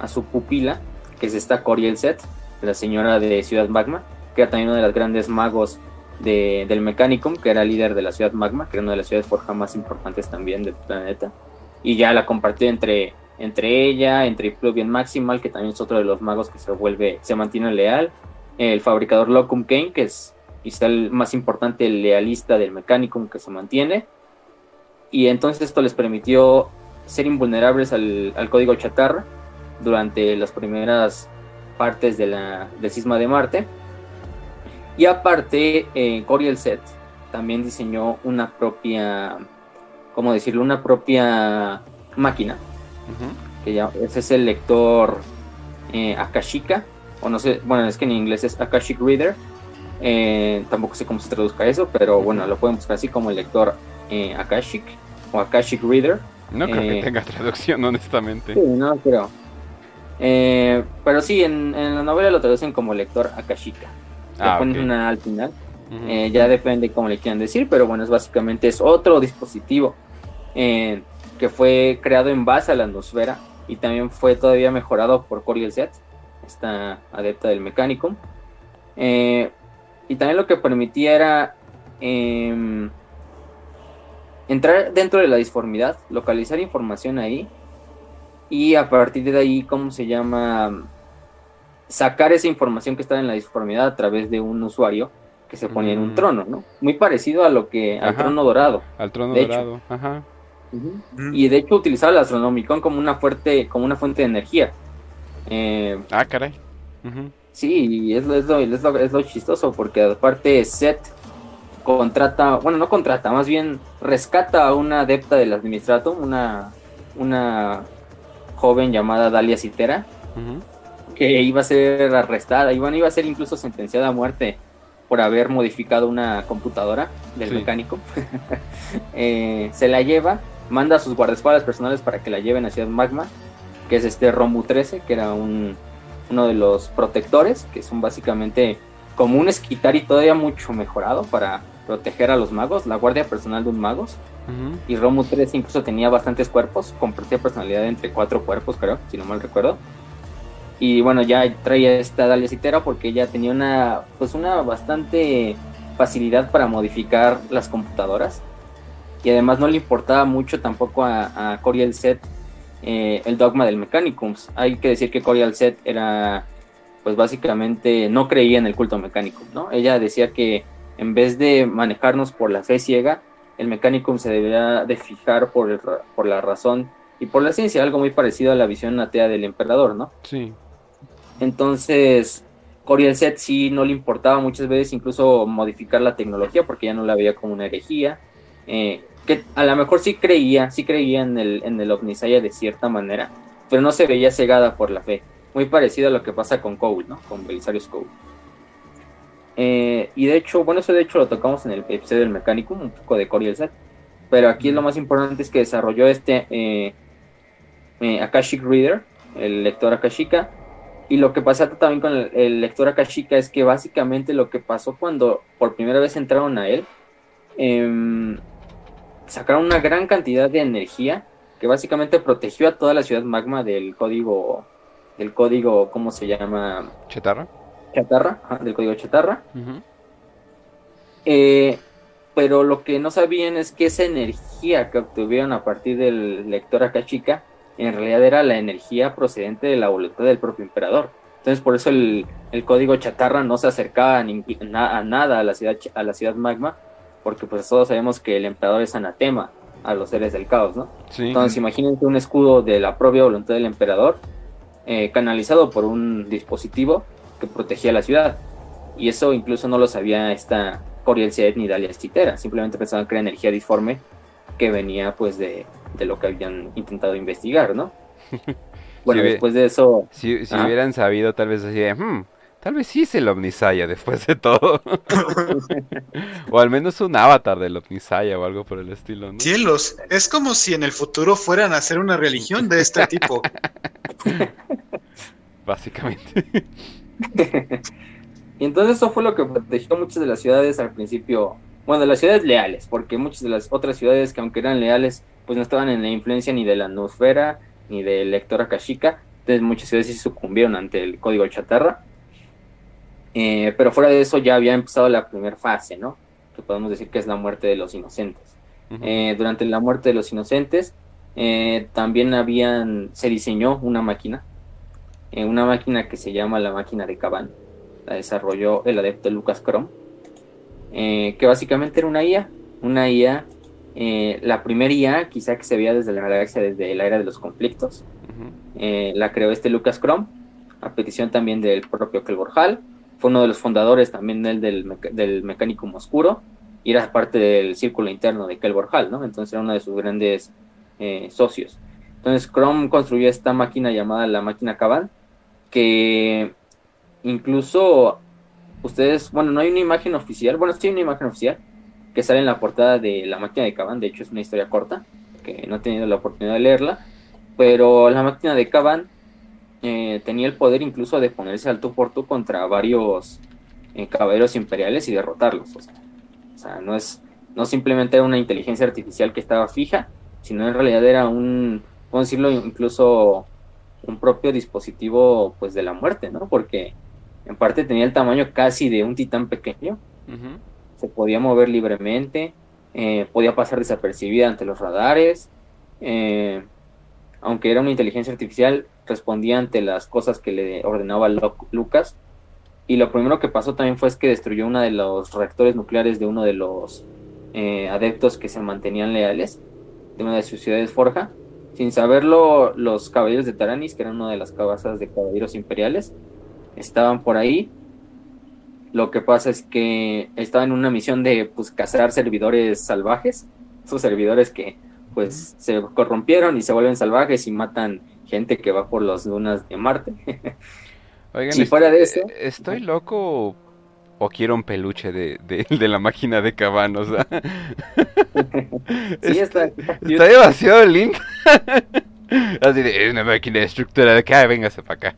[0.00, 0.80] a su pupila,
[1.20, 2.20] que es esta Coriel Set,
[2.60, 4.02] la señora de Ciudad Magma,
[4.34, 5.78] que era también uno de los grandes magos
[6.18, 9.28] del Mechanicum, que era líder de la Ciudad Magma, que era una de las ciudades
[9.28, 11.30] forja más importantes también del planeta.
[11.84, 16.04] Y ya la compartió entre, entre ella, entre Pluvian Maximal, que también es otro de
[16.04, 18.10] los magos que se vuelve, se mantiene leal,
[18.58, 20.34] el fabricador Locum Kane, que es
[20.80, 24.06] el más importante lealista del Mechanicum que se mantiene.
[25.10, 26.68] Y entonces esto les permitió
[27.06, 29.24] ser invulnerables al, código chatarra
[29.82, 31.28] durante las primeras
[31.78, 33.66] partes de la, del cisma de Marte.
[34.96, 36.80] Y aparte, eh, Coriel Set
[37.30, 39.36] también diseñó una propia,
[40.14, 40.62] ¿cómo decirlo?
[40.62, 41.82] Una propia
[42.16, 42.56] máquina.
[43.64, 45.18] Que ya, ese es el lector
[45.92, 46.84] eh, Akashika,
[47.20, 49.34] o no sé, bueno, es que en inglés es Akashic Reader.
[50.00, 53.36] Eh, tampoco sé cómo se traduzca eso, pero bueno, lo pueden buscar así como el
[53.36, 53.74] lector
[54.10, 54.82] eh, Akashic
[55.32, 56.20] o Akashic Reader.
[56.50, 58.54] No creo que tenga traducción, honestamente.
[58.54, 59.30] Sí, no creo.
[60.18, 63.88] pero sí, en, la novela lo traducen como lector Akashika.
[64.38, 65.50] Le ah, ponen una al final.
[66.30, 69.94] ya depende cómo le quieran decir, pero bueno, es básicamente es otro dispositivo
[71.38, 75.72] que fue creado en base a la atmósfera y también fue todavía mejorado por Coriel
[75.72, 75.90] Set,
[76.46, 78.14] esta adepta del mecánico.
[78.96, 79.50] Eh,
[80.08, 81.56] y también lo que permitía era
[82.00, 82.90] em,
[84.48, 87.48] entrar dentro de la disformidad, localizar información ahí
[88.48, 90.86] y a partir de ahí, ¿cómo se llama?
[91.88, 95.10] Sacar esa información que estaba en la disformidad a través de un usuario
[95.48, 96.14] que se ponía en un mm.
[96.14, 96.64] trono, ¿no?
[96.80, 98.82] Muy parecido a lo que al trono dorado.
[98.98, 100.22] Al trono dorado, ajá.
[101.32, 104.72] Y de hecho utilizaba el Astronomicon como una fuerte, como una fuente de energía.
[105.48, 106.52] Eh, ah, caray.
[107.52, 111.00] Sí, es, es, lo, es, lo, es lo chistoso, porque aparte Seth
[111.84, 116.72] contrata, bueno, no contrata, más bien rescata a una adepta del Administratum, una,
[117.14, 117.84] una
[118.56, 120.04] joven llamada Dalia Citera,
[121.14, 124.58] que iba a ser arrestada, iba, iba a ser incluso sentenciada a muerte
[125.08, 127.98] por haber modificado una computadora del mecánico.
[129.14, 132.88] Eh, se la lleva manda a sus guardaespaldas personales para que la lleven a Ciudad
[132.88, 133.26] Magma,
[133.88, 135.76] que es este Romu 13, que era un,
[136.30, 138.78] uno de los protectores, que son básicamente
[139.14, 143.64] como un esquitar y todavía mucho mejorado para proteger a los magos, la guardia personal
[143.64, 144.16] de un magos.
[144.86, 149.24] Y Romu 13 incluso tenía bastantes cuerpos, compartía personalidad entre cuatro cuerpos, creo, si no
[149.24, 149.76] mal recuerdo.
[150.78, 155.56] Y bueno, ya traía esta Dalia Citera porque ella tenía una, pues una bastante
[155.96, 158.42] facilidad para modificar las computadoras
[159.24, 162.20] y además no le importaba mucho tampoco a, a Coriel Set
[162.82, 164.50] eh, el dogma del Mechanicums.
[164.54, 166.46] Hay que decir que Coriel Set era,
[167.02, 169.70] pues básicamente no creía en el culto mecánico, ¿no?
[169.70, 170.64] Ella decía que
[170.98, 173.22] en vez de manejarnos por la fe ciega,
[173.58, 177.98] el Mechanicum se debería de fijar por, por la razón y por la ciencia, algo
[177.98, 180.10] muy parecido a la visión atea del emperador, ¿no?
[180.22, 180.52] Sí.
[181.40, 182.44] Entonces,
[182.84, 187.04] Coriel Set sí no le importaba muchas veces incluso modificar la tecnología porque ya no
[187.04, 188.20] la veía como una herejía
[188.66, 192.50] eh, que a lo mejor sí creía, sí creía en el, en el Omnisaya de
[192.50, 193.30] cierta manera,
[193.68, 195.22] pero no se veía cegada por la fe.
[195.52, 197.18] Muy parecido a lo que pasa con Cole, ¿no?
[197.28, 198.06] Con Belisarius Cole.
[199.56, 202.74] Eh, y de hecho, bueno, eso de hecho lo tocamos en el episodio del mecánico,
[202.74, 203.70] un poco de Coriel Set.
[204.30, 209.02] Pero aquí lo más importante es que desarrolló este eh, Akashic Reader,
[209.36, 210.50] el lector Akashika.
[211.08, 214.58] Y lo que pasa también con el, el, lector Akashika es que básicamente lo que
[214.58, 216.84] pasó cuando por primera vez entraron a él
[217.58, 218.38] eh,
[219.26, 221.24] sacaron una gran cantidad de energía
[221.60, 224.64] que básicamente protegió a toda la ciudad magma del código,
[225.18, 226.90] del código, ¿cómo se llama?
[227.08, 227.46] Chatarra.
[227.94, 229.42] Chatarra, del código chatarra.
[231.24, 231.78] Eh,
[232.34, 236.82] pero lo que no sabían es que esa energía que obtuvieron a partir del lector
[236.82, 237.42] Akashika
[237.78, 241.10] en realidad era la energía procedente de la voluntad del propio emperador.
[241.38, 242.26] Entonces por eso el,
[242.64, 244.20] código chatarra no se acercaba a,
[244.98, 246.76] a, nada a la ciudad a la ciudad magma
[247.26, 249.50] porque pues todos sabemos que el emperador es anatema
[249.82, 250.86] a los seres del caos, ¿no?
[251.18, 254.18] Entonces imagínense un escudo de la propia voluntad del emperador
[254.86, 257.02] eh, canalizado por un dispositivo
[257.40, 258.38] que protegía la ciudad.
[258.96, 263.16] Y eso incluso no lo sabía esta Coriel Set ni Dalia Chitera, simplemente pensaban que
[263.16, 263.98] era energía disforme
[264.56, 265.66] que venía pues de,
[265.98, 267.90] lo que habían intentado investigar, ¿no?
[269.04, 270.06] Bueno, después de eso...
[270.10, 272.24] Si, hubieran sabido tal vez así de, hmm,
[272.66, 274.82] tal vez sí es el Omnisaya después de todo.
[276.50, 279.38] o al menos un avatar del Omnisaya o algo por el estilo, ¿no?
[279.38, 283.40] Cielos, es como si en el futuro fueran a hacer una religión de este tipo.
[285.64, 286.44] Básicamente.
[288.58, 292.08] y entonces eso fue lo que protegió muchas de las ciudades al principio bueno, de
[292.08, 295.62] las ciudades leales, porque muchas de las otras ciudades que aunque eran leales, pues no
[295.62, 300.08] estaban en la influencia ni de la Nosfera, ni del lector Akashika, entonces muchas ciudades
[300.08, 302.02] sí sucumbieron ante el código chatarra.
[303.38, 306.16] Eh, pero fuera de eso ya había empezado la primera fase, ¿no?
[306.56, 308.56] Que podemos decir que es la muerte de los inocentes.
[309.02, 310.94] Eh, durante la muerte de los inocentes,
[311.34, 314.42] eh, también habían, se diseñó una máquina,
[315.32, 317.50] una máquina que se llama la máquina de Caban,
[318.06, 319.88] la desarrolló el adepto Lucas Chrome
[320.94, 322.48] eh, que básicamente era una IA,
[322.80, 323.44] una IA,
[324.40, 327.38] la primera IA quizá que se veía desde la galaxia, desde la era de los
[327.38, 328.02] conflictos,
[328.78, 330.24] la creó este Lucas Chrome,
[330.80, 332.80] a petición también del propio Kelbor Hall,
[333.18, 334.60] fue uno de los fundadores también del,
[335.12, 336.42] del Mecánico Oscuro,
[336.84, 339.24] y era parte del círculo interno de Kelbor Hall, ¿no?
[339.24, 340.52] Entonces era uno de sus grandes
[341.30, 341.78] socios.
[342.16, 345.10] Entonces Chrome construyó esta máquina llamada la máquina Cabal,
[345.70, 346.54] que
[347.22, 348.18] incluso
[348.82, 351.58] ustedes, bueno, no hay una imagen oficial, bueno, sí hay una imagen oficial
[352.14, 354.70] que sale en la portada de La máquina de Caban, de hecho es una historia
[354.70, 355.04] corta,
[355.44, 357.04] que no he tenido la oportunidad de leerla,
[357.56, 359.08] pero la máquina de Caban
[359.82, 363.40] eh, tenía el poder incluso de ponerse al tú por tú contra varios
[363.94, 365.76] eh, caballeros imperiales y derrotarlos.
[365.76, 367.22] O sea, no es
[367.56, 370.08] no simplemente era una inteligencia artificial que estaba fija,
[370.42, 373.46] sino en realidad era un, podemos decirlo, incluso
[374.06, 376.48] un propio dispositivo pues de la muerte, ¿no?
[376.48, 376.92] Porque
[377.46, 379.98] en parte tenía el tamaño casi de un titán pequeño.
[380.96, 382.52] Se podía mover libremente,
[382.92, 385.48] eh, podía pasar desapercibida ante los radares.
[386.00, 386.62] Eh,
[387.46, 391.28] aunque era una inteligencia artificial, respondía ante las cosas que le ordenaba
[391.70, 392.16] Lucas.
[392.88, 396.26] Y lo primero que pasó también fue que destruyó uno de los reactores nucleares de
[396.26, 397.04] uno de los
[397.54, 399.60] eh, adeptos que se mantenían leales,
[400.16, 401.30] de una de sus ciudades Forja.
[401.74, 406.12] Sin saberlo, los caballeros de Taranis, que eran una de las cabezas de caballeros imperiales,
[406.74, 407.70] estaban por ahí.
[408.92, 413.46] Lo que pasa es que estaban en una misión de pues cazar servidores salvajes,
[413.84, 414.78] esos servidores que
[415.16, 419.66] pues se corrompieron y se vuelven salvajes y matan gente que va por las lunas
[419.66, 420.12] de Marte.
[421.32, 423.56] Oigan, fuera de eso, eh, estoy loco
[424.18, 427.26] o quiero un peluche de, de, la máquina de Cabán, o sea.
[429.22, 429.70] sí, está,
[430.02, 431.18] está, demasiado lindo.
[432.60, 435.16] Así de, es una máquina de estructura de acá, véngase para acá.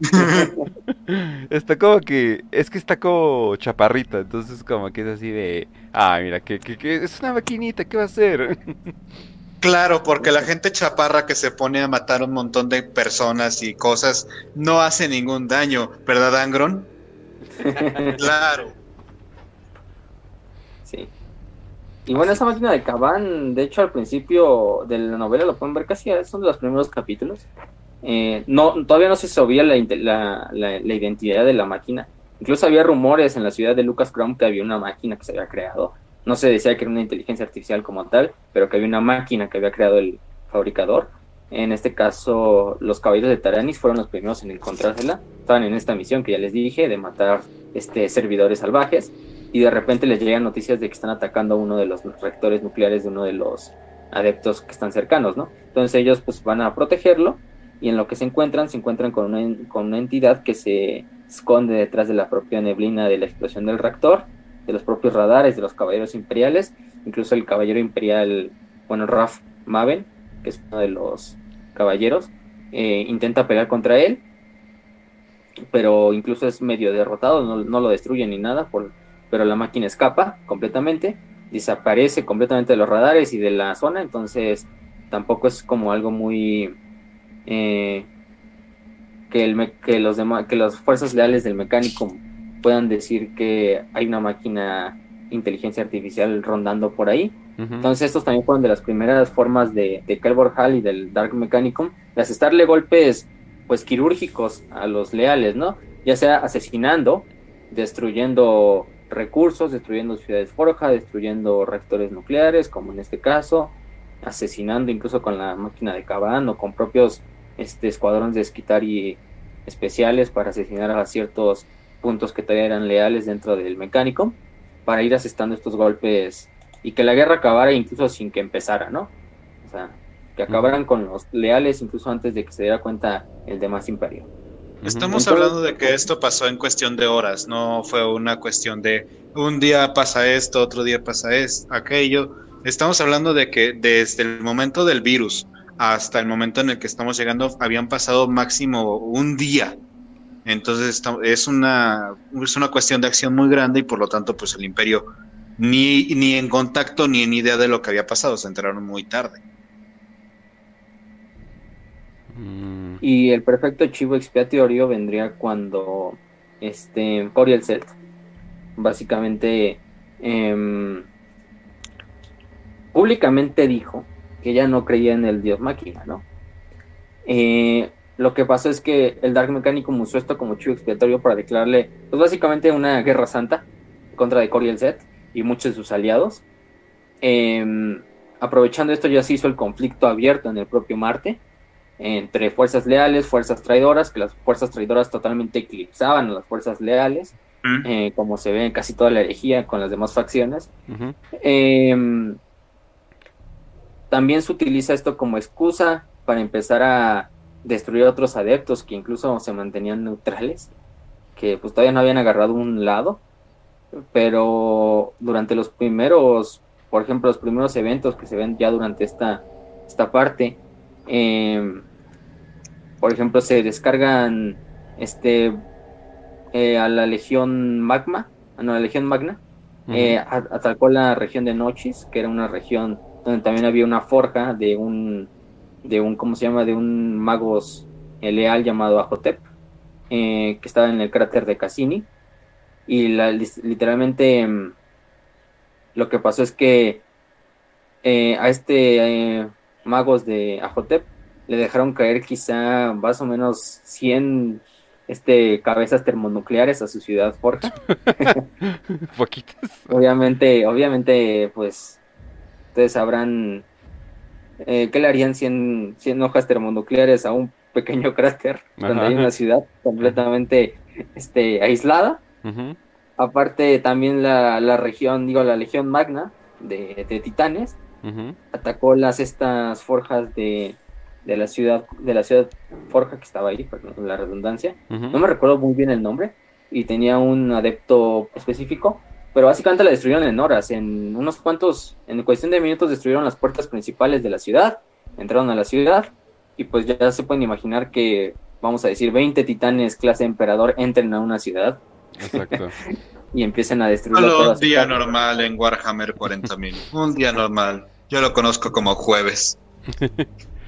[1.50, 6.18] está como que, es que está como chaparrita, entonces como que es así de, ah,
[6.20, 8.58] mira, que, que, es una maquinita, ¿qué va a hacer?
[9.60, 13.74] Claro, porque la gente chaparra que se pone a matar un montón de personas y
[13.74, 16.86] cosas no hace ningún daño, ¿verdad, Angron?
[18.18, 18.72] claro.
[20.84, 21.08] Sí.
[22.04, 25.74] Y bueno, esa máquina de Caban, de hecho, al principio de la novela lo pueden
[25.74, 27.46] ver casi, son de los primeros capítulos.
[28.02, 29.76] Eh, no, todavía no se sabía la,
[30.52, 32.08] la, identidad de la máquina.
[32.40, 35.32] Incluso había rumores en la ciudad de Lucas Chrome que había una máquina que se
[35.32, 35.92] había creado.
[36.26, 39.48] No se decía que era una inteligencia artificial como tal, pero que había una máquina
[39.48, 40.18] que había creado el
[40.50, 41.08] fabricador.
[41.52, 45.20] En este caso, los caballeros de Taranis fueron los primeros en encontrársela.
[45.40, 47.42] Estaban en esta misión que ya les dije de matar
[47.74, 49.12] este, servidores salvajes.
[49.52, 52.62] Y de repente les llegan noticias de que están atacando a uno de los reactores
[52.62, 53.72] nucleares de uno de los
[54.10, 55.48] adeptos que están cercanos, ¿no?
[55.68, 57.36] Entonces ellos pues van a protegerlo
[57.80, 61.04] y en lo que se encuentran, se encuentran con una, con una entidad que se
[61.28, 64.24] esconde detrás de la propia neblina de la explosión del reactor,
[64.66, 66.74] de los propios radares de los caballeros imperiales,
[67.04, 68.52] incluso el caballero imperial,
[68.86, 70.04] bueno, Raf Maven,
[70.42, 71.36] que es uno de los
[71.74, 72.30] caballeros,
[72.70, 74.20] eh, intenta pelear contra él,
[75.70, 78.92] pero incluso es medio derrotado, no, no lo destruye ni nada, por,
[79.32, 81.16] pero la máquina escapa completamente,
[81.50, 84.66] desaparece completamente de los radares y de la zona, entonces
[85.08, 86.74] tampoco es como algo muy
[87.46, 88.04] eh,
[89.30, 92.14] que, el que, los que las fuerzas leales del mecánico
[92.60, 97.32] puedan decir que hay una máquina inteligencia artificial rondando por ahí.
[97.56, 101.88] Entonces estos también fueron de las primeras formas de, de Hall y del Dark Mechanicum,
[102.14, 103.26] de asestarle golpes
[103.66, 105.78] pues quirúrgicos a los leales, ¿no?
[106.04, 107.24] Ya sea asesinando,
[107.70, 113.70] destruyendo recursos, destruyendo ciudades forja, destruyendo reactores nucleares, como en este caso,
[114.24, 117.22] asesinando incluso con la máquina de Caban o con propios
[117.58, 119.16] este, escuadrones de esquitari
[119.66, 121.66] especiales para asesinar a ciertos
[122.00, 124.32] puntos que todavía eran leales dentro del mecánico.
[124.84, 126.48] para ir asestando estos golpes
[126.82, 129.08] y que la guerra acabara incluso sin que empezara, ¿no?
[129.66, 129.90] O sea,
[130.36, 134.26] que acabaran con los leales incluso antes de que se diera cuenta el demás imperio.
[134.82, 139.06] Estamos hablando de que esto pasó en cuestión de horas, no fue una cuestión de
[139.34, 142.36] un día pasa esto, otro día pasa esto, aquello.
[142.64, 145.46] Estamos hablando de que desde el momento del virus
[145.78, 149.76] hasta el momento en el que estamos llegando habían pasado máximo un día.
[150.44, 154.54] Entonces es una, es una cuestión de acción muy grande y por lo tanto pues
[154.54, 155.06] el imperio
[155.58, 159.04] ni, ni en contacto ni en idea de lo que había pasado, se enteraron muy
[159.04, 159.40] tarde.
[162.36, 162.96] Mm.
[163.00, 166.16] Y el perfecto chivo expiatorio vendría cuando
[166.60, 167.84] este Coriel Set
[168.76, 169.78] básicamente
[170.20, 171.02] em,
[172.92, 174.04] públicamente dijo
[174.42, 176.22] que ya no creía en el dios máquina, ¿no?
[177.26, 181.34] Eh, lo que pasó es que el Dark Mecánico usó esto como chivo expiatorio para
[181.34, 183.64] declararle, pues básicamente una guerra santa
[184.16, 185.00] contra de Coriel Set
[185.34, 186.42] y muchos de sus aliados.
[187.20, 188.02] Em,
[188.40, 191.38] aprovechando esto ya se hizo el conflicto abierto en el propio Marte
[192.02, 197.34] entre fuerzas leales, fuerzas traidoras, que las fuerzas traidoras totalmente eclipsaban a las fuerzas leales,
[197.62, 197.86] mm.
[197.86, 200.68] eh, como se ve en casi toda la herejía con las demás facciones.
[201.42, 202.36] Em,
[204.08, 207.30] también se utiliza esto como excusa para empezar a
[207.62, 210.70] destruir a otros adeptos que incluso se mantenían neutrales,
[211.36, 213.20] que pues todavía no habían agarrado un lado,
[214.12, 219.44] pero durante los primeros, por ejemplo, los primeros eventos que se ven ya durante esta,
[219.86, 220.56] esta parte,
[221.06, 221.80] eh,
[223.02, 224.56] por ejemplo, se descargan
[224.96, 225.52] este
[226.52, 229.40] eh, a la Legión Magma, a la Legión Magna,
[229.88, 234.54] eh, atacó la región de Nochis, que era una región donde también había una forja
[234.54, 235.28] de un,
[235.82, 236.64] de un, ¿cómo se llama?
[236.64, 237.88] De un magos
[238.20, 239.40] leal llamado Ajotep,
[240.08, 242.04] que estaba en el cráter de Cassini.
[242.86, 244.74] Y la, literalmente mm,
[245.96, 247.02] lo que pasó es que
[248.04, 249.48] a este
[249.84, 251.04] magos de Ajotep
[251.48, 254.60] le dejaron caer quizá más o menos 100
[255.08, 257.72] este, cabezas termonucleares a su ciudad Forja.
[259.16, 259.70] Poquitas.
[259.88, 261.98] obviamente, obviamente, pues
[262.68, 263.64] ustedes sabrán
[264.66, 269.30] eh, qué le harían 100, 100 hojas termonucleares a un pequeño cráter donde hay una
[269.30, 270.76] ciudad completamente
[271.14, 272.20] este, aislada.
[273.16, 277.76] Aparte también la, la, región, digo, la Legión Magna de, de Titanes
[278.50, 280.74] atacó las estas forjas de,
[281.24, 282.48] de la ciudad, de la ciudad
[282.88, 284.74] Forja que estaba ahí, perdón, la redundancia.
[284.88, 286.32] No me recuerdo muy bien el nombre
[286.70, 289.00] y tenía un adepto específico,
[289.34, 293.36] pero básicamente la destruyeron en horas, en unos cuantos, en cuestión de minutos destruyeron las
[293.36, 294.78] puertas principales de la ciudad,
[295.16, 296.06] entraron a la ciudad
[296.56, 301.12] y pues ya se pueden imaginar que, vamos a decir, 20 titanes clase emperador entren
[301.14, 301.78] a una ciudad.
[302.18, 302.68] Exacto.
[303.34, 304.24] y empiecen a destruir.
[304.24, 306.92] un día normal en Warhammer 40.000.
[306.92, 307.86] un día normal.
[308.10, 309.58] Yo lo conozco como jueves.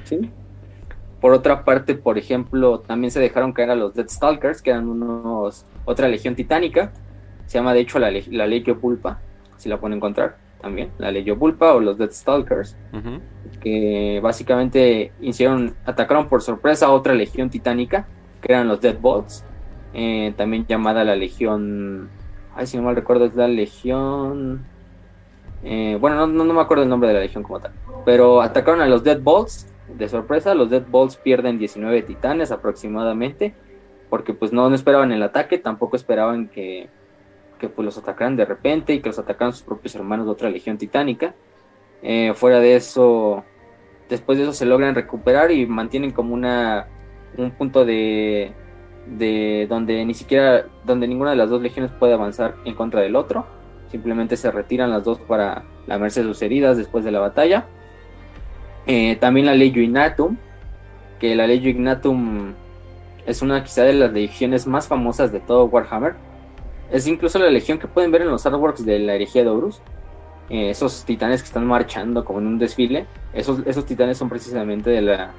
[0.04, 0.30] ¿Sí?
[1.24, 5.64] Por otra parte, por ejemplo, también se dejaron caer a los Deathstalkers, que eran unos,
[5.86, 6.92] otra legión titánica.
[7.46, 9.20] Se llama de hecho la, la Legio Pulpa,
[9.56, 12.76] si la pueden encontrar también, la Legio Pulpa o los Deathstalkers,
[13.62, 18.06] que básicamente hicieron, atacaron por sorpresa a otra legión titánica,
[18.42, 19.46] que eran los Deadbolts,
[19.94, 22.10] eh, también llamada la Legión,
[22.54, 24.66] ay si no mal recuerdo es la Legión,
[25.62, 27.72] eh, bueno no, no, me acuerdo el nombre de la legión como tal,
[28.04, 33.54] pero atacaron a los Deadbolts de sorpresa, los Dead Balls pierden 19 titanes aproximadamente,
[34.08, 36.88] porque pues no, esperaban el ataque, tampoco esperaban que,
[37.58, 40.50] que pues los atacaran de repente y que los atacaran sus propios hermanos de otra
[40.50, 41.34] legión titánica.
[42.02, 43.44] Eh, fuera de eso,
[44.08, 46.88] después de eso se logran recuperar y mantienen como una
[47.36, 48.52] un punto de,
[49.06, 53.16] de donde ni siquiera, donde ninguna de las dos legiones puede avanzar en contra del
[53.16, 53.46] otro.
[53.88, 57.66] Simplemente se retiran las dos para lamerse sus heridas después de la batalla.
[58.86, 60.36] Eh, también la Legio Ignatum,
[61.18, 62.52] que la Legio Ignatum
[63.26, 66.14] es una quizá de las legiones más famosas de todo Warhammer.
[66.90, 69.80] Es incluso la legión que pueden ver en los artworks de la herejía de Horus.
[70.50, 73.06] Eh, esos titanes que están marchando como en un desfile.
[73.32, 75.32] Esos, esos titanes son precisamente de la,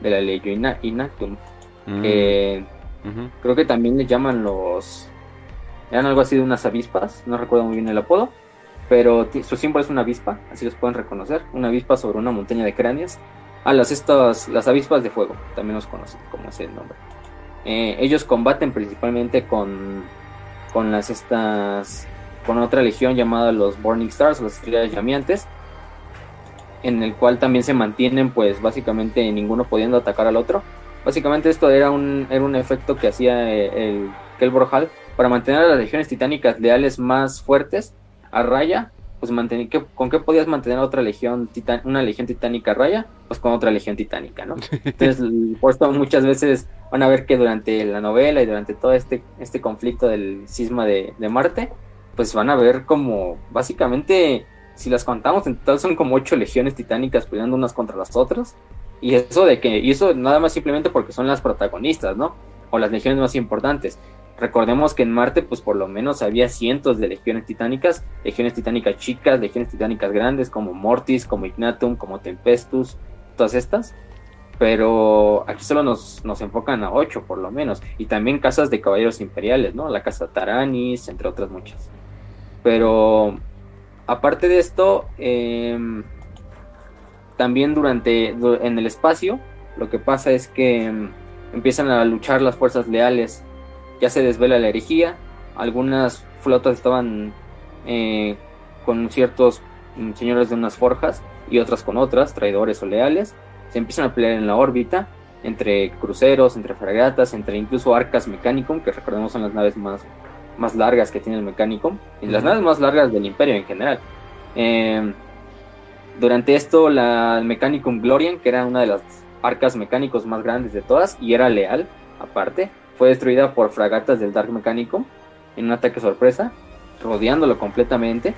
[0.00, 1.36] de la Legio Ignatum.
[1.86, 2.02] Mm.
[3.42, 5.08] Creo que también le llaman los...
[5.90, 8.30] Eran algo así de unas avispas, no recuerdo muy bien el apodo
[8.88, 12.64] pero su símbolo es una avispa, así los pueden reconocer, una avispa sobre una montaña
[12.64, 13.18] de cráneos.
[13.64, 16.96] Ah, las, estas, las avispas de fuego, también los conocen como ese nombre.
[17.64, 20.04] Eh, ellos combaten principalmente con,
[20.72, 22.06] con las estas,
[22.46, 25.48] con otra legión llamada los Burning Stars, las estrellas llameantes,
[26.84, 30.62] en el cual también se mantienen, pues básicamente ninguno pudiendo atacar al otro.
[31.04, 35.66] Básicamente esto era un, era un efecto que hacía eh, el Kelborhal para mantener a
[35.68, 37.94] las legiones titánicas leales más fuertes
[38.36, 41.48] a raya, pues mantener, ¿con qué podías mantener otra legión,
[41.84, 43.06] una legión titánica a raya?
[43.28, 44.56] Pues con otra legión titánica, ¿no?
[44.84, 45.24] Entonces,
[45.58, 49.22] por esto muchas veces van a ver que durante la novela y durante todo este,
[49.40, 51.70] este conflicto del cisma de, de Marte,
[52.14, 56.74] pues van a ver como básicamente, si las contamos, en total son como ocho legiones
[56.74, 58.54] titánicas peleando unas contra las otras.
[59.00, 62.34] Y eso de que, y eso nada más simplemente porque son las protagonistas, ¿no?
[62.70, 63.98] O las legiones más importantes.
[64.38, 68.96] Recordemos que en Marte, pues por lo menos había cientos de legiones titánicas, legiones titánicas
[68.98, 72.98] chicas, legiones titánicas grandes, como Mortis, como Ignatum, como Tempestus,
[73.36, 73.94] todas estas.
[74.58, 77.82] Pero aquí solo nos, nos enfocan a ocho, por lo menos.
[77.96, 79.88] Y también casas de caballeros imperiales, ¿no?
[79.88, 81.90] La casa Taranis, entre otras muchas.
[82.62, 83.38] Pero
[84.06, 86.04] aparte de esto, em,
[87.38, 89.40] también durante en el espacio,
[89.76, 91.10] lo que pasa es que em,
[91.54, 93.42] empiezan a luchar las fuerzas leales
[94.00, 95.16] ya se desvela la herejía,
[95.56, 97.32] algunas flotas estaban
[97.86, 98.36] eh,
[98.84, 99.62] con ciertos
[99.96, 103.34] mm, señores de unas forjas y otras con otras, traidores o leales,
[103.70, 105.08] se empiezan a pelear en la órbita,
[105.42, 110.00] entre cruceros, entre fragatas, entre incluso arcas Mechanicum, que recordemos son las naves más,
[110.58, 114.00] más largas que tiene el Mechanicum, y las naves más largas del Imperio en general.
[114.54, 115.12] Eh,
[116.18, 119.02] durante esto, la Mechanicum Glorian, que era una de las
[119.42, 121.86] arcas mecánicos más grandes de todas, y era leal,
[122.18, 125.04] aparte, fue destruida por fragatas del Dark Mecánico
[125.56, 126.52] en un ataque sorpresa,
[127.02, 128.34] rodeándolo completamente.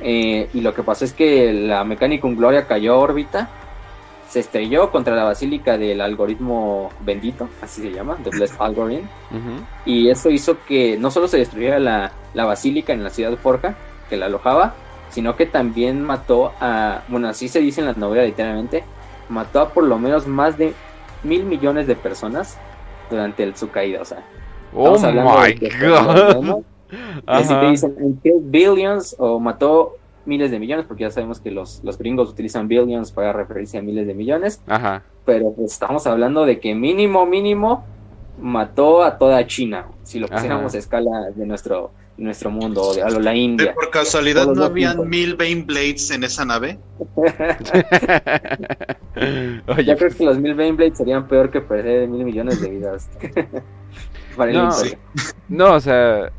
[0.00, 3.50] Eh, y lo que pasó es que la Mechanicum Gloria cayó a órbita,
[4.28, 9.06] se estrelló contra la basílica del algoritmo bendito, así se llama, The Blessed Algorithm.
[9.84, 13.36] Y eso hizo que no solo se destruyera la, la basílica en la ciudad de
[13.36, 13.74] Forja,
[14.08, 14.74] que la alojaba,
[15.10, 18.84] sino que también mató a, bueno, así se dice en la novela literalmente,
[19.28, 20.74] mató a por lo menos más de
[21.22, 22.58] mil millones de personas
[23.10, 24.24] durante su caída, o sea.
[24.74, 26.62] Oh my god.
[27.26, 31.98] Así que dicen, billions o mató miles de millones, porque ya sabemos que los, los
[31.98, 34.62] gringos utilizan billions para referirse a miles de millones.
[34.66, 35.02] Ajá.
[35.24, 37.84] Pero pues estamos hablando de que mínimo, mínimo
[38.40, 41.90] mató a toda China, si lo pusiéramos a escala de nuestro,
[42.20, 43.74] nuestro mundo, o de la India.
[43.74, 46.78] ¿Por casualidad no habían mil Bane Blades en esa nave?
[49.66, 52.60] Oye, Yo creo pues que los mil Bane Blades serían peor que perder mil millones
[52.60, 53.08] de vidas.
[54.38, 54.70] no,
[55.48, 56.30] no, o sea,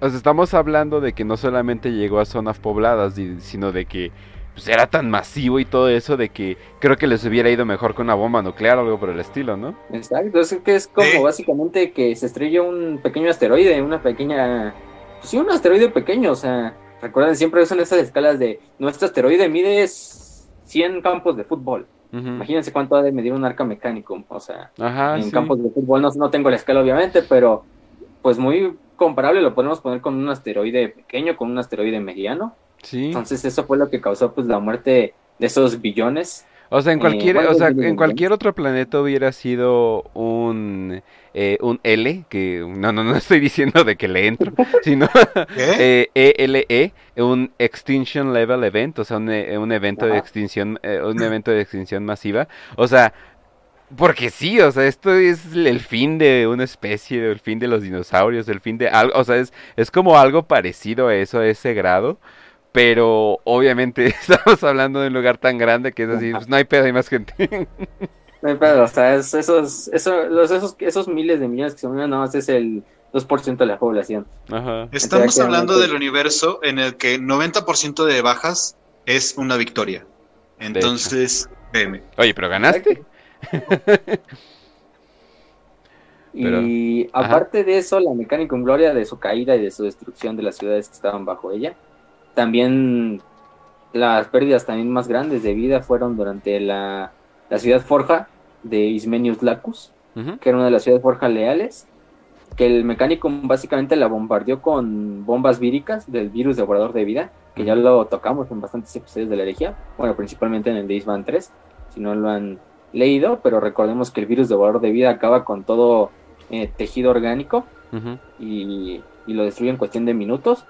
[0.00, 4.12] o sea, estamos hablando de que no solamente llegó a zonas pobladas, sino de que
[4.54, 7.94] pues, era tan masivo y todo eso de que creo que les hubiera ido mejor
[7.94, 9.76] con una bomba nuclear o algo por el estilo, ¿no?
[9.92, 14.74] Exacto, es que es como básicamente que se estrelló un pequeño asteroide, una pequeña...
[15.18, 19.48] Pues sí, un asteroide pequeño, o sea, recuerden, siempre son esas escalas de nuestro asteroide
[19.48, 21.86] mide 100 campos de fútbol.
[22.10, 26.08] Imagínense cuánto ha de medir un arca mecánico, o sea, en campos de fútbol no,
[26.16, 27.64] no tengo la escala obviamente, pero
[28.22, 32.54] pues muy comparable lo podemos poner con un asteroide pequeño, con un asteroide mediano.
[32.92, 36.46] Entonces eso fue lo que causó pues la muerte de esos billones.
[36.70, 41.02] O sea, en eh, cualquier, o sea, en cualquier otro planeta hubiera sido un
[41.34, 44.52] eh, un L, que no, no, no estoy diciendo de que le entro,
[44.82, 45.08] sino
[45.56, 51.22] eh, ELE, e, un Extinction Level Event, o sea, un, un evento de extinción, un
[51.22, 52.48] evento de extinción masiva.
[52.76, 53.12] O sea,
[53.96, 57.82] porque sí, o sea, esto es el fin de una especie, el fin de los
[57.82, 61.46] dinosaurios, el fin de algo, o sea, es, es como algo parecido a eso, a
[61.46, 62.18] ese grado.
[62.78, 66.62] Pero obviamente estamos hablando de un lugar tan grande que es así, pues no hay
[66.62, 67.34] pedo, hay más gente.
[68.40, 72.22] No hay pedo, o sea, esos, esos, esos miles de millones que se mueven, nada
[72.22, 74.28] más es el 2% de la población.
[74.92, 78.76] Estamos hablando del universo en el que 90% de bajas
[79.06, 80.06] es una victoria.
[80.60, 82.04] Entonces, veme.
[82.16, 83.02] Oye, pero ganaste.
[86.32, 90.36] y aparte de eso, la mecánica en gloria de su caída y de su destrucción
[90.36, 91.74] de las ciudades que estaban bajo ella,
[92.38, 93.20] también
[93.92, 97.10] las pérdidas también más grandes de vida fueron durante la,
[97.56, 98.28] ciudad forja
[98.62, 101.88] de Ismenius Lacus, que era una de las ciudades forja leales,
[102.54, 107.64] que el mecánico básicamente la bombardeó con bombas víricas del virus devorador de vida, que
[107.64, 111.24] ya lo tocamos en bastantes episodios de la herejía, bueno, principalmente en el de Isman
[111.24, 111.52] 3,
[111.92, 112.60] si no lo han
[112.92, 116.12] leído, pero recordemos que el virus devorador de vida acaba con todo
[116.50, 117.64] eh, tejido orgánico
[118.38, 120.66] y, y, lo destruye en cuestión de minutos.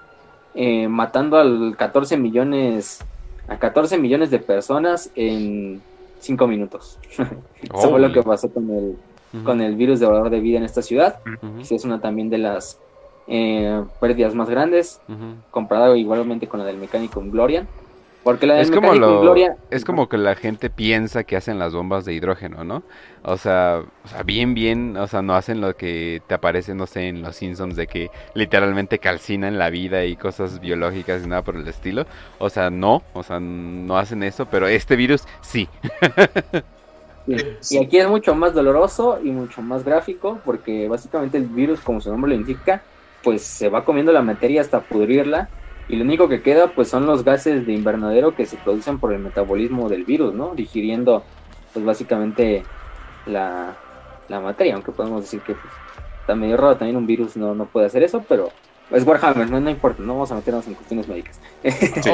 [0.61, 2.99] Eh, matando al 14 millones,
[3.47, 5.81] a 14 millones de personas en
[6.19, 6.99] 5 minutos.
[7.61, 8.97] Eso fue lo que pasó con el,
[9.45, 11.21] con el virus de valor de vida en esta ciudad.
[11.61, 12.77] Es una también de las
[13.27, 14.99] eh, pérdidas más grandes,
[15.49, 17.65] comparado igualmente con la del mecánico Glorian.
[18.23, 19.55] Porque la es como Gloria...
[19.71, 22.83] Es como que la gente piensa que hacen las bombas de hidrógeno, ¿no?
[23.23, 26.85] O sea, o sea, bien, bien, o sea, no hacen lo que te aparece, no
[26.85, 31.43] sé, en los Simpsons de que literalmente calcinan la vida y cosas biológicas y nada
[31.43, 32.05] por el estilo.
[32.39, 35.69] O sea, no, o sea, no hacen eso, pero este virus sí.
[37.69, 42.01] Y aquí es mucho más doloroso y mucho más gráfico porque básicamente el virus, como
[42.01, 42.81] su nombre lo indica,
[43.23, 45.49] pues se va comiendo la materia hasta pudrirla
[45.89, 49.11] y lo único que queda pues son los gases de invernadero que se producen por
[49.11, 50.53] el metabolismo del virus, ¿no?
[50.53, 51.23] Digiriendo
[51.73, 52.63] pues básicamente
[53.25, 53.75] la,
[54.29, 55.73] materia, aunque podemos decir que pues,
[56.21, 58.51] está medio raro también un virus no, no puede hacer eso, pero
[58.91, 61.39] es Warhammer, no, no importa, no vamos a meternos en cuestiones médicas.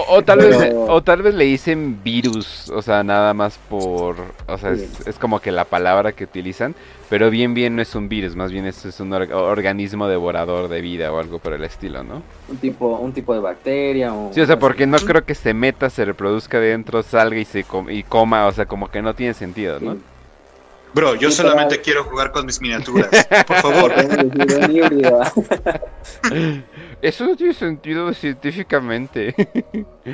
[0.10, 4.18] O, tal vez, o tal vez le dicen virus, o sea, nada más por,
[4.48, 6.76] o sea, es, como que la palabra que utilizan,
[7.10, 10.82] pero bien bien no es un virus, más bien es, es un organismo devorador de
[10.82, 12.22] vida o algo por el estilo, ¿no?
[12.50, 14.34] Un tipo, un tipo de bacteria o...
[14.34, 17.66] Sí, o sea, porque no creo que se meta, se reproduzca dentro, salga y se
[17.90, 19.98] y coma, o sea, como que no tiene sentido, ¿no?
[20.96, 23.10] Bro, yo solamente quiero jugar con mis miniaturas.
[23.46, 23.92] Por favor.
[27.02, 29.36] Eso no tiene sentido científicamente.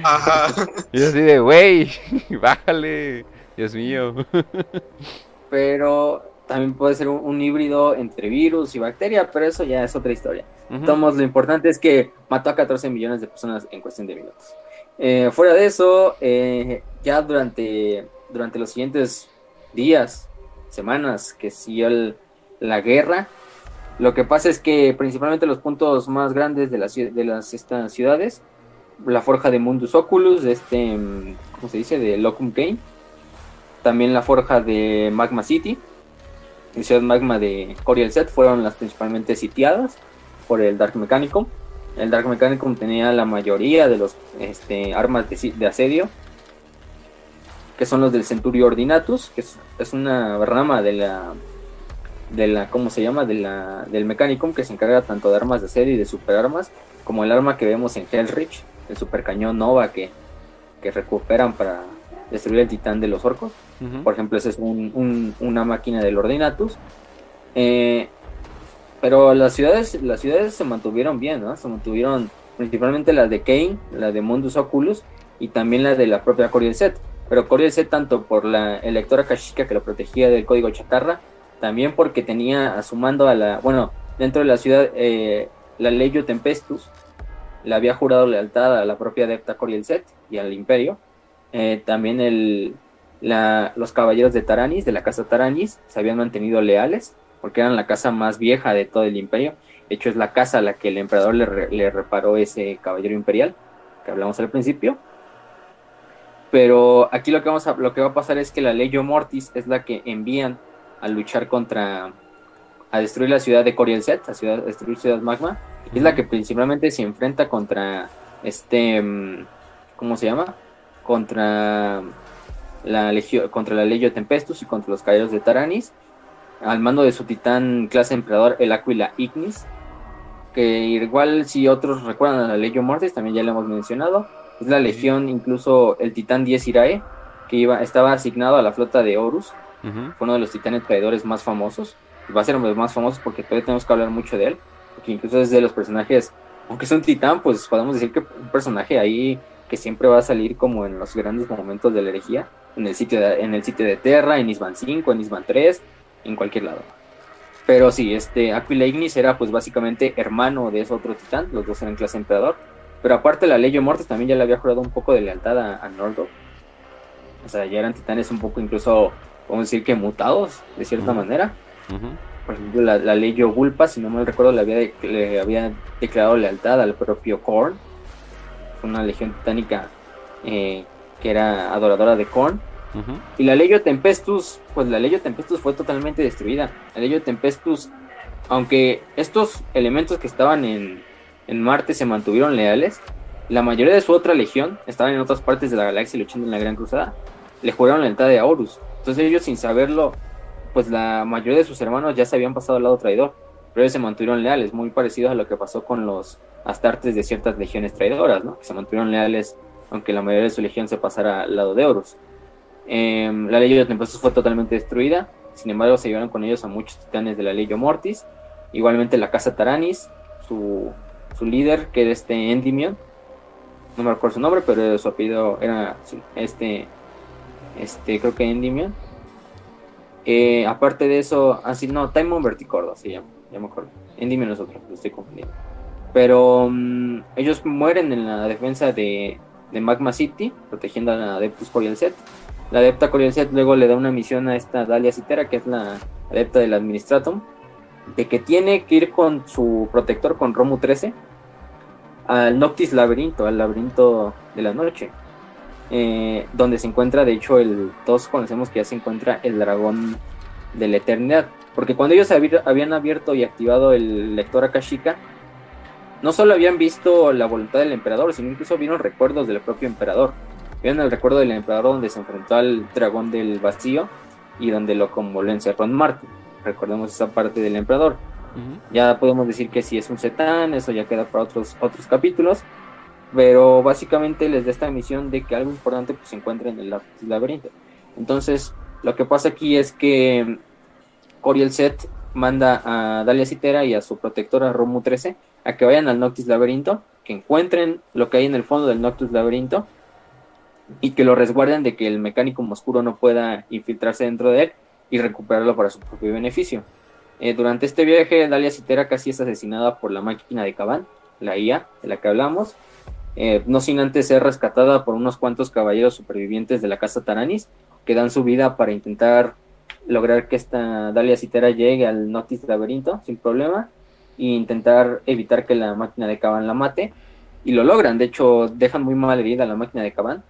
[0.01, 0.47] Ajá.
[0.91, 1.91] Y así de, güey,
[2.41, 3.23] bájale.
[3.55, 4.25] Dios mío.
[5.51, 10.11] Pero también puede ser un, híbrido entre virus y bacteria, pero eso ya es otra
[10.11, 10.45] historia.
[10.83, 14.55] Tomos, lo importante es que mató a 14 millones de personas en cuestión de minutos.
[14.97, 19.29] Eh, fuera de eso, eh, ya durante, durante los siguientes
[19.73, 20.27] días,
[20.71, 22.15] semanas que siguió
[22.59, 23.27] la guerra.
[23.99, 27.93] Lo que pasa es que principalmente los puntos más grandes de las, de las estas
[27.93, 28.41] ciudades,
[29.05, 30.97] la forja de Mundus Oculus, de este,
[31.53, 31.99] ¿cómo se dice?
[31.99, 32.77] De Locum Kane,
[33.83, 35.77] también la forja de Magma City,
[36.75, 39.97] y Ciudad Magma de Coriel Set fueron las principalmente sitiadas
[40.47, 41.45] por el Dark Mechanicum.
[41.97, 46.09] El Dark Mechanicum tenía la mayoría de los este, armas de asedio
[47.81, 51.33] que son los del Centurio Ordinatus, que es, una rama de la,
[52.29, 53.25] de la, ¿cómo se llama?
[53.25, 56.69] De la, del Mechanicum, que se encarga tanto de armas de serie y de superarmas,
[57.03, 60.11] como el arma que vemos en Hellrich, el supercañón Nova que,
[60.79, 61.81] que recuperan para
[62.29, 63.51] destruir el titán de los orcos.
[64.03, 66.77] Por ejemplo, esa es una máquina del Ordinatus.
[67.55, 68.09] Eh,
[69.01, 71.57] pero las ciudades, las ciudades se mantuvieron bien, ¿no?
[71.57, 75.01] Se mantuvieron principalmente las de Kane, la de Mundus Oculus
[75.39, 77.01] y también la de la propia Coriel Set
[77.31, 81.21] pero Coriel C tanto por la electora Kashika que lo protegía del código chatarra,
[81.61, 86.89] también porque tenía a a la, bueno, dentro de la ciudad, eh, la Legio Tempestus,
[87.63, 90.97] le había jurado lealtad a la propia adepta Coriel Set y al imperio.
[91.53, 92.75] Eh, también el,
[93.21, 97.87] los caballeros de Taranis, de la casa Taranis, se habían mantenido leales, porque eran la
[97.87, 99.53] casa más vieja de todo el imperio.
[99.87, 103.55] De hecho, es la casa a la que el emperador le reparó ese caballero imperial,
[104.03, 104.97] que hablamos al principio.
[106.51, 109.03] Pero aquí lo que, vamos a, lo que va a pasar es que la Legio
[109.03, 110.59] Mortis es la que envían
[110.99, 112.11] a luchar contra,
[112.91, 115.57] a destruir la ciudad de Coriel Set, a, ciudad, destruir Ciudad Magma,
[115.93, 118.09] y es la que principalmente se enfrenta contra
[118.43, 119.45] este, mm,
[119.95, 120.53] ¿cómo se llama?
[121.03, 122.03] Contra
[122.83, 125.93] la Legio, contra la Legio Tempestus y contra los caballeros de Taranis,
[126.61, 129.65] al mando de su titán clase emperador, el Aquila Ignis,
[130.53, 134.27] que igual si otros recuerdan a la Legio Mortis, también ya lo hemos mencionado,
[134.61, 137.01] es la legión, incluso el titán 10 Irae,
[137.49, 139.53] que iba, estaba asignado a la flota de Horus.
[139.81, 141.95] Fue uno de los titanes traidores más famosos.
[142.35, 144.45] va a ser uno de los más famosos porque todavía tenemos que hablar mucho de
[144.45, 144.57] él.
[144.95, 146.31] Porque incluso es de los personajes,
[146.69, 150.21] aunque es un titán, pues podemos decir que un personaje ahí que siempre va a
[150.21, 152.47] salir como en los grandes momentos de la herejía.
[152.75, 155.81] En el sitio de, en el sitio de Terra, en Isban 5, en Isban 3,
[156.25, 156.81] en cualquier lado.
[157.65, 161.81] Pero sí, este Aquila Ignis era pues básicamente hermano de ese otro titán, los dos
[161.81, 162.55] eran clase emperador.
[163.01, 165.75] Pero aparte la Legio Mortis también ya le había jurado un poco de lealtad a,
[165.75, 165.89] a
[167.45, 169.11] O sea, ya eran titanes un poco incluso,
[169.47, 171.53] podemos decir que mutados, de cierta manera.
[172.45, 176.81] Por ejemplo, la, la Gulpa, si no mal recuerdo, le había, le había declarado lealtad
[176.81, 177.75] al propio Korn.
[178.79, 179.87] Fue una legión titánica
[180.43, 180.85] eh,
[181.21, 182.59] que era adoradora de Korn.
[183.37, 186.71] Y la Legio Tempestus, pues la Legio Tempestus fue totalmente destruida.
[186.93, 187.89] La Legio Tempestus,
[188.49, 191.01] aunque estos elementos que estaban en,
[191.51, 193.01] en Marte se mantuvieron leales,
[193.49, 196.51] la mayoría de su otra legión estaban en otras partes de la galaxia luchando en
[196.51, 197.13] la Gran Cruzada.
[197.61, 198.79] Le juraron lealtad de Horus.
[198.99, 200.13] Entonces ellos sin saberlo,
[200.73, 203.33] pues la mayoría de sus hermanos ya se habían pasado al lado traidor.
[203.73, 207.23] Pero ellos se mantuvieron leales, muy parecido a lo que pasó con los astartes de
[207.23, 208.57] ciertas legiones traidoras, ¿no?
[208.57, 209.57] Que se mantuvieron leales
[209.89, 212.15] aunque la mayoría de su legión se pasara al lado de Horus.
[212.87, 216.69] Em, la Legio de Tempestus fue totalmente destruida, sin embargo se llevaron con ellos a
[216.69, 218.25] muchos titanes de la Legio Mortis,
[218.71, 220.09] igualmente la Casa Taranis,
[220.47, 220.93] su
[221.37, 222.97] su líder, que era este Endymion,
[223.97, 225.97] no me recuerdo su nombre, pero su apellido era
[226.35, 226.87] este,
[227.79, 228.93] este, creo que Endymion.
[230.23, 233.89] Eh, aparte de eso, así no, Timon Verticordo se llama, ya me acuerdo.
[234.17, 235.53] Endymion es otro, lo estoy confundiendo.
[236.13, 239.39] Pero mm, ellos mueren en la defensa de,
[239.71, 242.13] de, Magma City, protegiendo a la Adeptus Corial Set.
[242.71, 245.67] La adepta Corial Set luego le da una misión a esta Dalia Citera, que es
[245.67, 245.97] la
[246.29, 247.41] adepta del Administratum,
[248.15, 251.13] de que tiene que ir con su protector, con Romu 13,
[252.27, 255.09] al Noctis Laberinto, al laberinto de la noche.
[255.93, 260.15] Eh, donde se encuentra, de hecho, el, todos conocemos que ya se encuentra el dragón
[260.73, 261.47] de la eternidad.
[261.75, 265.17] Porque cuando ellos habían abierto y activado el lector Akashika,
[266.21, 270.33] no solo habían visto la voluntad del emperador, sino incluso vieron recuerdos del propio emperador.
[270.81, 274.07] Vieron el recuerdo del emperador donde se enfrentó al dragón del vacío
[274.59, 275.09] y donde lo
[275.47, 276.27] encerró en Marte.
[276.63, 278.17] Recordemos esa parte del emperador.
[278.91, 282.63] Ya podemos decir que si es un setán, eso ya queda para otros, otros capítulos.
[283.33, 286.93] Pero básicamente les da esta misión de que algo importante pues, se encuentre en el
[287.25, 287.69] laberinto.
[288.17, 290.59] Entonces, lo que pasa aquí es que
[291.39, 296.07] Coriel Set manda a Dalia Citera y a su protectora Romu 13 a que vayan
[296.07, 299.87] al Noctis Laberinto, que encuentren lo que hay en el fondo del Noctis Laberinto
[300.99, 304.73] y que lo resguarden de que el mecánico oscuro no pueda infiltrarse dentro de él
[305.11, 306.81] y recuperarlo para su propio beneficio.
[307.39, 311.05] Eh, durante este viaje, Dalia Citera casi es asesinada por la máquina de Caban,
[311.39, 312.75] la IA de la que hablamos,
[313.35, 317.67] eh, no sin antes ser rescatada por unos cuantos caballeros supervivientes de la casa Taranis,
[318.05, 319.55] que dan su vida para intentar
[320.07, 323.89] lograr que esta Dalia Citera llegue al Noctis Laberinto sin problema
[324.37, 327.13] e intentar evitar que la máquina de Caban la mate.
[327.63, 330.43] Y lo logran, de hecho dejan muy mal herida a la máquina de Caban.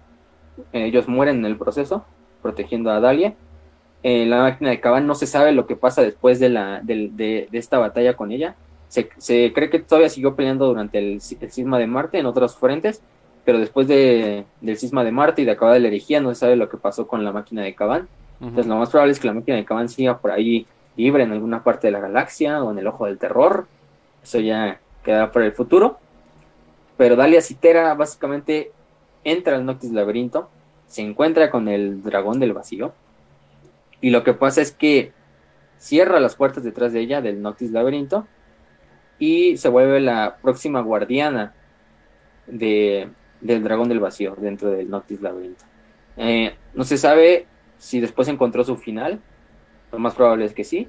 [0.72, 2.05] Ellos mueren en el proceso,
[2.41, 3.34] protegiendo a Dalia.
[4.04, 7.47] Eh, la máquina de Caban no se sabe lo que pasa después de, la, de,
[7.52, 8.56] esta batalla con ella.
[8.88, 9.08] Se,
[9.54, 13.02] cree que todavía siguió peleando durante el, el, cisma de Marte en otros frentes,
[13.45, 16.56] pero después de, del cisma de Marte y de acabar la herejía no se sabe
[16.56, 18.08] lo que pasó con la máquina de Caban.
[18.41, 20.66] Entonces lo más probable es que la máquina de Caban siga por ahí
[20.97, 23.68] libre en alguna parte de la galaxia o en el ojo del terror.
[24.24, 25.99] Eso ya quedará para el futuro.
[26.97, 28.72] Pero Dalia Citera básicamente
[29.24, 30.49] entra al Noctis Laberinto,
[30.88, 32.93] se encuentra con el dragón del vacío.
[34.02, 35.14] Y lo que pasa es que
[35.78, 38.28] cierra las puertas detrás de ella del Noctis Laberinto
[39.20, 41.54] y se vuelve la próxima guardiana
[42.47, 45.64] de, del dragón del vacío dentro del Noctis Laberinto.
[46.18, 47.45] Eh, no se sabe
[47.78, 49.20] si después encontró su final,
[49.91, 50.88] lo más probable es que sí,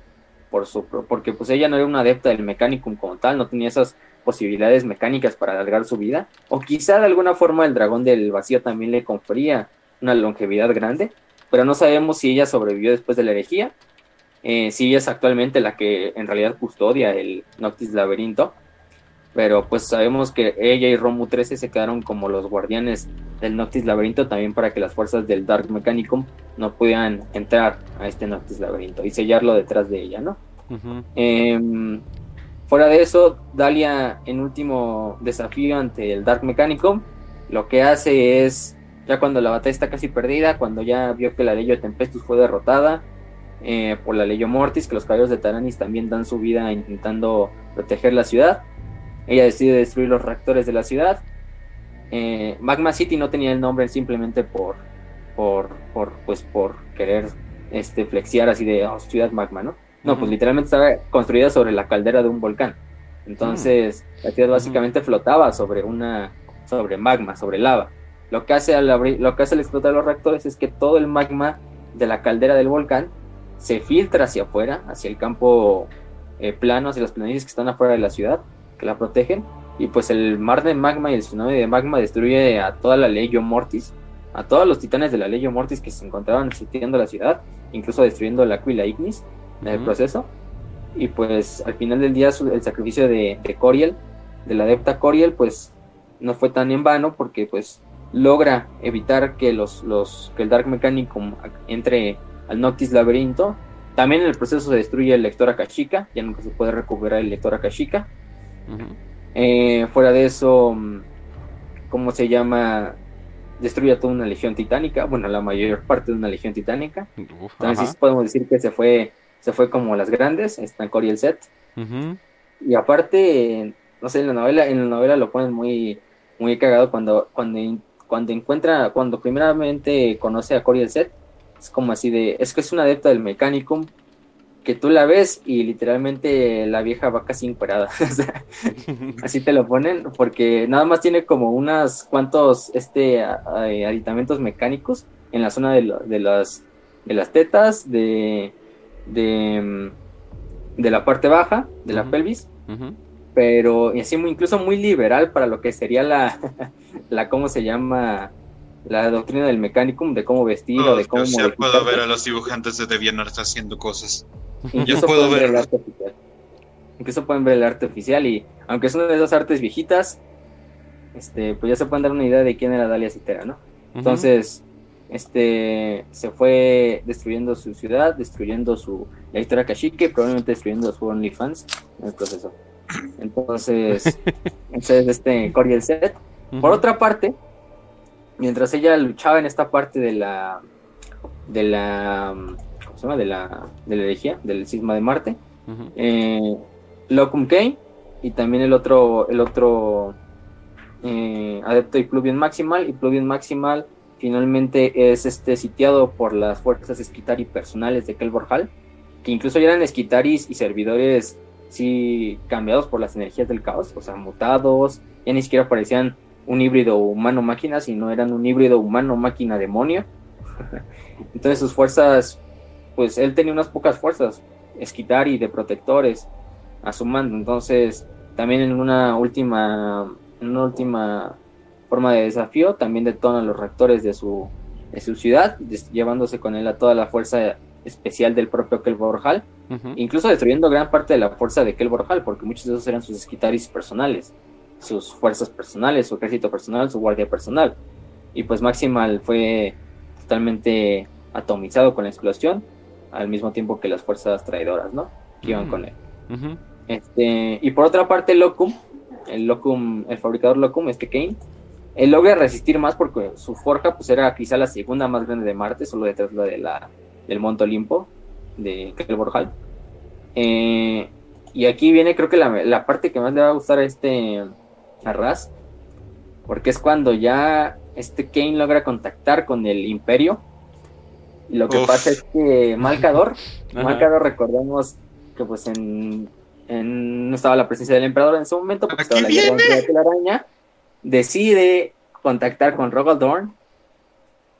[0.50, 3.68] por su, porque pues ella no era una adepta del Mechanicum como tal, no tenía
[3.68, 8.30] esas posibilidades mecánicas para alargar su vida, o quizá de alguna forma el dragón del
[8.30, 9.68] vacío también le confería
[10.00, 11.12] una longevidad grande,
[11.52, 13.72] pero no sabemos si ella sobrevivió después de la herejía,
[14.42, 18.54] eh, si ella es actualmente la que en realidad custodia el Noctis Laberinto,
[19.34, 23.06] pero pues sabemos que ella y Romu 13 se quedaron como los guardianes
[23.42, 26.24] del Noctis Laberinto también para que las fuerzas del Dark Mechanicum
[26.56, 30.38] no pudieran entrar a este Noctis Laberinto y sellarlo detrás de ella, ¿no?
[31.14, 32.00] Em,
[32.66, 37.02] fuera de eso, Dalia en último desafío ante el Dark Mechanicum,
[37.50, 38.74] lo que hace es,
[39.06, 42.22] ya cuando la batalla está casi perdida, cuando ya vio que la ley de Tempestus
[42.22, 43.02] fue derrotada
[43.62, 47.50] eh, por la ley Mortis, que los caballeros de Taranis también dan su vida intentando
[47.74, 48.62] proteger la ciudad,
[49.26, 51.20] ella decide destruir los reactores de la ciudad.
[52.10, 54.76] Eh, Magma City no tenía el nombre simplemente por,
[55.36, 57.26] por, por, pues por querer
[57.70, 59.76] este, flexiar así de oh, ciudad magma, ¿no?
[60.04, 62.74] No, pues literalmente estaba construida sobre la caldera de un volcán.
[63.24, 66.32] Entonces, la ciudad básicamente flotaba sobre una,
[66.64, 67.88] sobre magma, sobre lava.
[68.32, 70.96] Lo que hace al abrir, lo que hace al explotar los reactores es que todo
[70.96, 71.58] el magma
[71.92, 73.08] de la caldera del volcán
[73.58, 75.86] se filtra hacia afuera, hacia el campo
[76.38, 78.40] eh, plano, hacia las planicies que están afuera de la ciudad,
[78.78, 79.44] que la protegen.
[79.78, 83.06] Y pues el mar de magma y el tsunami de magma destruye a toda la
[83.06, 83.92] Legio Mortis,
[84.32, 88.02] a todos los titanes de la Legio Mortis que se encontraban sitiando la ciudad, incluso
[88.02, 89.22] destruyendo la Aquila Ignis
[89.60, 90.24] en el proceso.
[90.96, 93.94] Y pues al final del día el sacrificio de, Coriel,
[94.46, 95.74] de la adepta Coriel, pues
[96.18, 97.82] no fue tan en vano porque pues
[98.12, 101.34] logra evitar que los, los que el Dark Mechanicum
[101.68, 103.56] entre al Noctis Laberinto.
[103.94, 107.30] También en el proceso se destruye el lector Akashika, ya nunca se puede recuperar el
[107.30, 108.08] lector Akashika.
[109.34, 110.76] Eh, fuera de eso,
[111.90, 112.94] ¿cómo se llama?
[113.60, 117.06] Destruye a toda una legión titánica, bueno, la mayor parte de una legión titánica.
[117.16, 121.38] Entonces podemos decir que se fue, se fue como las grandes, están Cory el set.
[122.66, 125.98] Y aparte, no sé, en la novela, en la novela lo ponen muy,
[126.38, 127.58] muy cagado cuando, cuando,
[128.12, 131.10] cuando encuentra, cuando primeramente conoce a Cory el set,
[131.58, 133.86] es como así de, es que es una adepta del Mechanicum,
[134.62, 137.88] que tú la ves y literalmente la vieja va casi encuerada.
[139.22, 145.40] así te lo ponen, porque nada más tiene como unos cuantos este, aditamentos mecánicos en
[145.40, 146.64] la zona de, de, las,
[147.06, 148.52] de las tetas, de,
[149.06, 149.90] de,
[150.76, 152.46] de la parte baja, de la pelvis.
[153.34, 156.38] Pero así incluso muy liberal para lo que sería la,
[157.10, 158.30] la ¿cómo se llama?
[158.84, 161.24] La doctrina del mecanicum, de cómo vestir o de cómo...
[161.24, 164.26] Yo puedo ver a los dibujantes de DeviantArt haciendo cosas.
[164.72, 166.14] Yo puedo ver el arte oficial.
[166.98, 170.18] Incluso pueden ver el arte oficial y aunque son de esas artes viejitas,
[171.14, 173.56] este, pues ya se pueden dar una idea de quién era Dalia Citera, ¿no?
[173.94, 174.62] Entonces,
[175.10, 181.66] este, se fue destruyendo su ciudad, destruyendo su la historia Kashike, probablemente destruyendo su OnlyFans
[182.00, 182.52] en el proceso.
[183.18, 184.18] Entonces,
[184.72, 186.14] ese es este Coriel Set.
[186.60, 187.34] Por otra parte,
[188.38, 190.60] mientras ella luchaba en esta parte de la
[191.48, 192.34] de la
[193.16, 195.36] de la, de la herejía, del cisma de Marte.
[195.96, 196.56] Eh,
[197.08, 197.76] Locum Kane
[198.22, 200.14] y también el otro, el otro
[201.02, 202.88] eh, adepto y Pluvian Maximal.
[202.88, 203.86] Y Pluvian Maximal
[204.18, 208.70] finalmente es este sitiado por las fuerzas esquitari personales de Kelborhal,
[209.24, 211.38] que incluso ya eran esquitaris y servidores
[211.72, 216.16] sí cambiados por las energías del caos, o sea, mutados, ya ni siquiera parecían
[216.46, 220.04] un híbrido humano-máquina, sino eran un híbrido humano-máquina-demonio.
[221.34, 222.38] Entonces sus fuerzas
[222.94, 224.42] pues él tenía unas pocas fuerzas,
[224.78, 226.28] y de protectores
[226.82, 227.36] a su mando.
[227.36, 228.06] Entonces,
[228.36, 231.36] también en una última, en una última
[231.88, 234.48] forma de desafío, también detona los reactores de su,
[234.90, 235.58] de su ciudad,
[235.92, 239.42] llevándose con él a toda la fuerza especial del propio Kelborhal,
[239.96, 243.16] incluso destruyendo gran parte de la fuerza de Kelborhal, porque muchos de esos eran sus
[243.16, 244.32] esquitaris personales,
[244.78, 247.74] sus fuerzas personales, su ejército personal, su guardia personal.
[248.34, 249.74] Y pues Maximal fue
[250.20, 252.62] totalmente atomizado con la explosión
[253.10, 255.10] al mismo tiempo que las fuerzas traidoras, ¿no?
[255.40, 255.92] Que iban con él.
[256.88, 258.74] este, y por otra parte, Locum,
[259.26, 261.36] el Locum, el fabricador Locum, este Kane,
[261.94, 265.54] él logra resistir más porque su forja pues era quizá la segunda más grande de
[265.54, 266.88] Marte, solo detrás de la,
[267.26, 268.06] del Monte Olimpo,
[268.56, 269.52] de Kelborhal.
[270.34, 271.08] Eh,
[271.54, 273.84] y aquí viene creo que la, la, parte que más le va a gustar a
[273.84, 274.42] este
[275.04, 275.34] a
[276.46, 280.40] porque es cuando ya este Kane logra contactar con el Imperio.
[281.50, 283.34] Lo que pasa es que Malcador,
[283.74, 284.96] Malcador recordemos
[285.36, 286.28] que pues en,
[286.68, 290.00] no estaba la presencia del emperador en ese momento, porque estaba la guerra de la
[290.00, 290.46] araña,
[291.02, 291.92] decide
[292.22, 293.54] contactar con Rogaldorn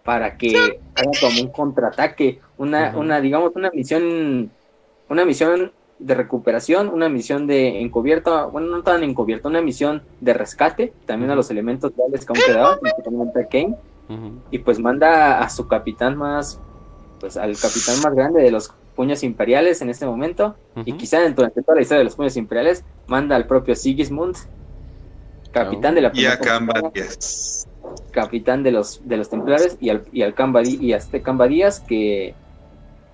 [0.02, 0.56] para que
[0.94, 4.50] haga como un contraataque, una, una, digamos, una misión,
[5.08, 10.32] una misión de recuperación, una misión de encubierta, bueno, no tan encubierta, una misión de
[10.32, 13.76] rescate, también a los elementos reales que aún quedaban, principalmente a Kane,
[14.52, 16.60] y pues manda a su capitán más
[17.18, 21.62] pues al capitán más grande de los puños imperiales en este momento y quizá durante
[21.62, 24.36] toda la historia de los puños imperiales manda al propio Sigismund
[25.52, 26.38] capitán de la y a
[28.10, 30.34] capitán de los de los templarios y al y al
[30.66, 32.34] y a este Cambadías que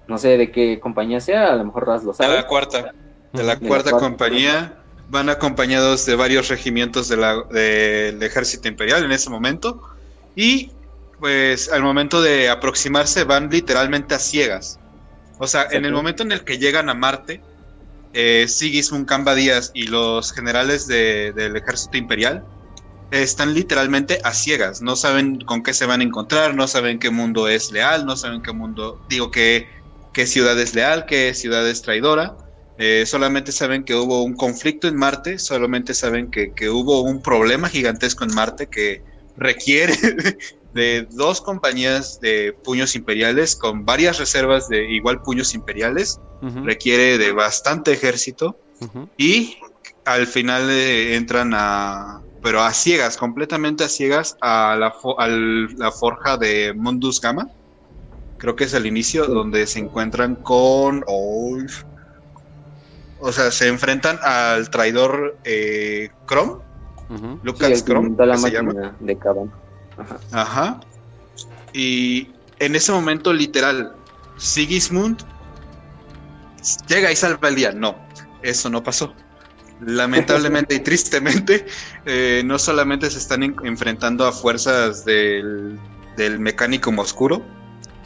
[0.09, 2.93] no sé de qué compañía sea a lo mejor Raz lo sabe de la cuarta
[3.33, 4.75] de la, cuarta, compañía.
[5.11, 7.17] Van acompañados de varios regimientos de
[7.51, 9.83] del ejército imperial en ese momento.
[10.35, 10.73] Y
[11.19, 14.79] pues al momento de aproximarse van literalmente a ciegas.
[15.39, 17.41] O sea, en el momento en el que llegan a Marte,
[18.13, 22.45] eh, Sigismund Camba Díaz y los generales del ejército imperial
[23.11, 24.83] están literalmente a ciegas.
[24.83, 28.17] No saben con qué se van a encontrar, no saben qué mundo es leal, no
[28.17, 29.69] saben qué mundo, digo, qué,
[30.19, 32.37] qué ciudad es leal, qué ciudad es traidora.
[32.77, 37.23] Eh, solamente saben que hubo un conflicto en Marte, solamente saben que, que hubo un
[37.23, 39.05] problema gigantesco en Marte que
[39.37, 39.95] requiere
[40.75, 46.19] de dos compañías de puños imperiales con varias reservas de igual puños imperiales,
[46.65, 48.59] requiere de bastante ejército
[49.17, 49.57] y
[50.05, 54.93] al final eh, entran a, pero a ciegas, completamente a ciegas, a la,
[55.77, 57.49] la forja de Mundus Gamma.
[58.39, 61.05] Creo que es el inicio donde se encuentran con...
[61.07, 61.59] o
[63.33, 66.63] sea, se enfrentan al traidor eh, Chrome.
[67.43, 68.95] Lucas Chrome, se llama.
[69.01, 69.19] De
[70.33, 70.81] Ajá.
[71.73, 72.29] Y
[72.59, 73.95] en ese momento, literal,
[74.37, 75.25] Sigismund
[76.89, 77.73] llega y salva el día.
[77.73, 77.97] No,
[78.43, 79.15] eso no pasó.
[79.81, 81.67] Lamentablemente y tristemente,
[82.05, 85.79] eh, no solamente se están enfrentando a fuerzas del,
[86.17, 87.43] del mecánico oscuro,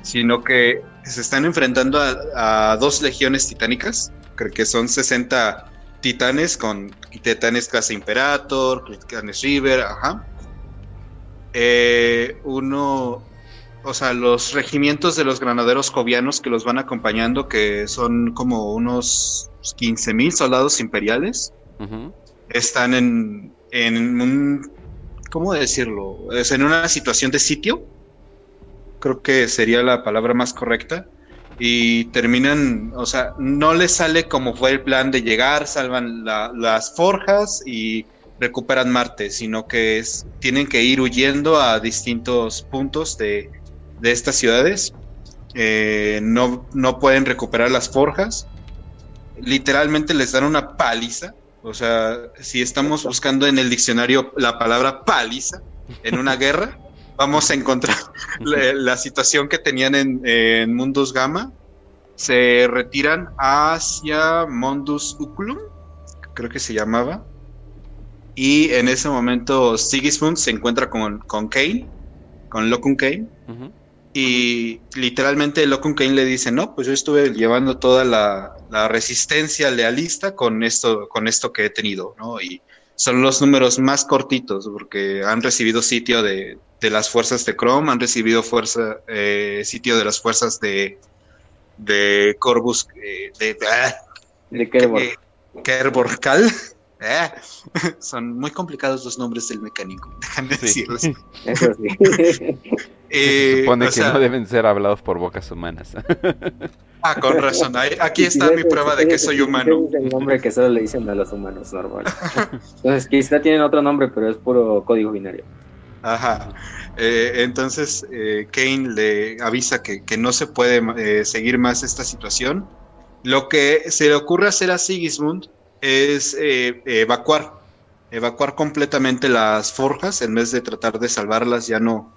[0.03, 2.01] sino que se están enfrentando
[2.35, 9.81] a, dos legiones titánicas, creo que son 60 titanes con titanes clase Imperator, titanes River,
[9.83, 10.27] ajá,
[11.53, 13.23] eh, uno,
[13.85, 18.73] o sea, los regimientos de los granaderos jovianos que los van acompañando, que son como
[18.75, 21.53] unos 15 mil soldados imperiales,
[22.49, 24.73] están en, en un,
[25.31, 26.33] ¿cómo decirlo?
[26.33, 27.85] Es en una situación de sitio,
[29.03, 31.05] creo que sería la palabra más correcta,
[31.59, 36.95] y terminan, o sea, no les sale como fue el plan de llegar, salvan las
[36.97, 38.07] forjas y
[38.41, 43.51] recuperan Marte, sino que es, tienen que ir huyendo a distintos puntos de,
[44.01, 44.93] de estas ciudades.
[45.55, 48.49] Eh, no, no pueden recuperar las forjas.
[49.37, 51.35] Literalmente les dan una paliza.
[51.63, 55.61] O sea, si estamos buscando en el diccionario la palabra paliza
[56.03, 56.77] en una guerra,
[57.17, 57.97] vamos a encontrar
[58.41, 61.53] la, situación que tenían en, en, Mundus Gamma.
[62.17, 65.59] Se retiran hacia Mundus Uculum,
[66.35, 67.25] creo que se llamaba.
[68.35, 71.87] Y en ese momento Sigismund se encuentra con, con Kane,
[72.49, 73.29] con Locum Kane.
[74.15, 80.35] Y literalmente Locum Kane le dice, no, pues yo estuve llevando toda la, resistencia lealista
[80.35, 82.41] con esto, con esto que he tenido, ¿no?
[82.41, 82.63] Y
[83.03, 87.99] son los números más cortitos, porque han recibido sitio de, las fuerzas de Chrome, han
[87.99, 91.01] recibido fuerza, eh, sitio de las fuerzas de,
[91.79, 93.57] de Corvus, eh, de,
[94.51, 95.19] de, de
[95.65, 96.49] Kerborcal.
[97.01, 97.31] Eh,
[97.99, 101.11] son muy complicados los nombres del mecánico, déjame decirles.
[101.45, 102.57] Eso sí.
[103.13, 105.95] Se supone que no deben ser hablados por bocas humanas.
[107.03, 107.75] ah, con razón.
[108.01, 109.87] Aquí está mi prueba de que soy humano.
[109.89, 112.05] Es el nombre que solo le dicen a los humanos normal.
[112.77, 115.45] Entonces, quizá tienen otro nombre, pero es puro código binario.
[116.03, 116.49] Ajá.
[116.97, 122.67] Eh, entonces, eh, Kane le avisa que, no se puede eh, seguir más esta situación.
[123.23, 125.47] Lo que se le ocurre hacer a Sigismund
[125.81, 127.55] es evacuar,
[128.11, 132.13] evacuar completamente las forjas en vez de tratar de salvarlas, ya no,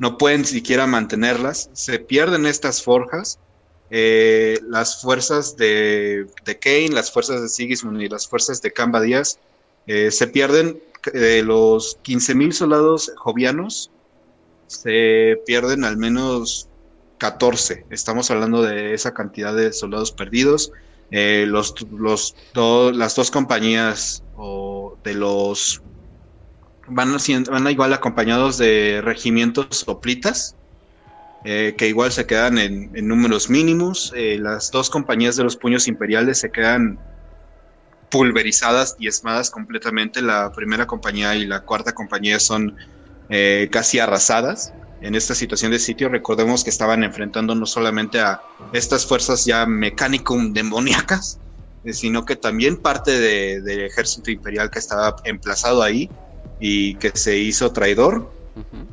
[0.00, 3.38] no pueden siquiera mantenerlas, se pierden estas forjas.
[3.90, 9.02] Eh, las fuerzas de, de, Kane, las fuerzas de Sigismund y las fuerzas de Camba
[9.02, 9.38] Díaz
[9.86, 10.82] eh, se pierden.
[11.14, 13.90] De los 15.000 soldados jovianos,
[14.66, 16.68] se pierden al menos
[17.16, 17.86] 14.
[17.88, 20.72] Estamos hablando de esa cantidad de soldados perdidos.
[21.10, 25.82] Eh, los, los las dos compañías o de los
[26.90, 27.16] van,
[27.50, 30.56] van igual acompañados de regimientos soplitas,
[31.44, 34.12] eh, que igual se quedan en, números mínimos.
[34.14, 36.98] Eh, las dos compañías de los puños imperiales se quedan
[38.10, 40.20] pulverizadas, y esmadas completamente.
[40.20, 42.76] La primera compañía y la cuarta compañía son
[43.30, 44.72] eh, casi arrasadas.
[45.00, 48.42] En esta situación de sitio, recordemos que estaban enfrentando no solamente a
[48.74, 51.38] estas fuerzas ya mecanicum demoníacas,
[51.90, 56.10] sino que también parte del ejército imperial que estaba emplazado ahí
[56.60, 58.30] y que se hizo traidor.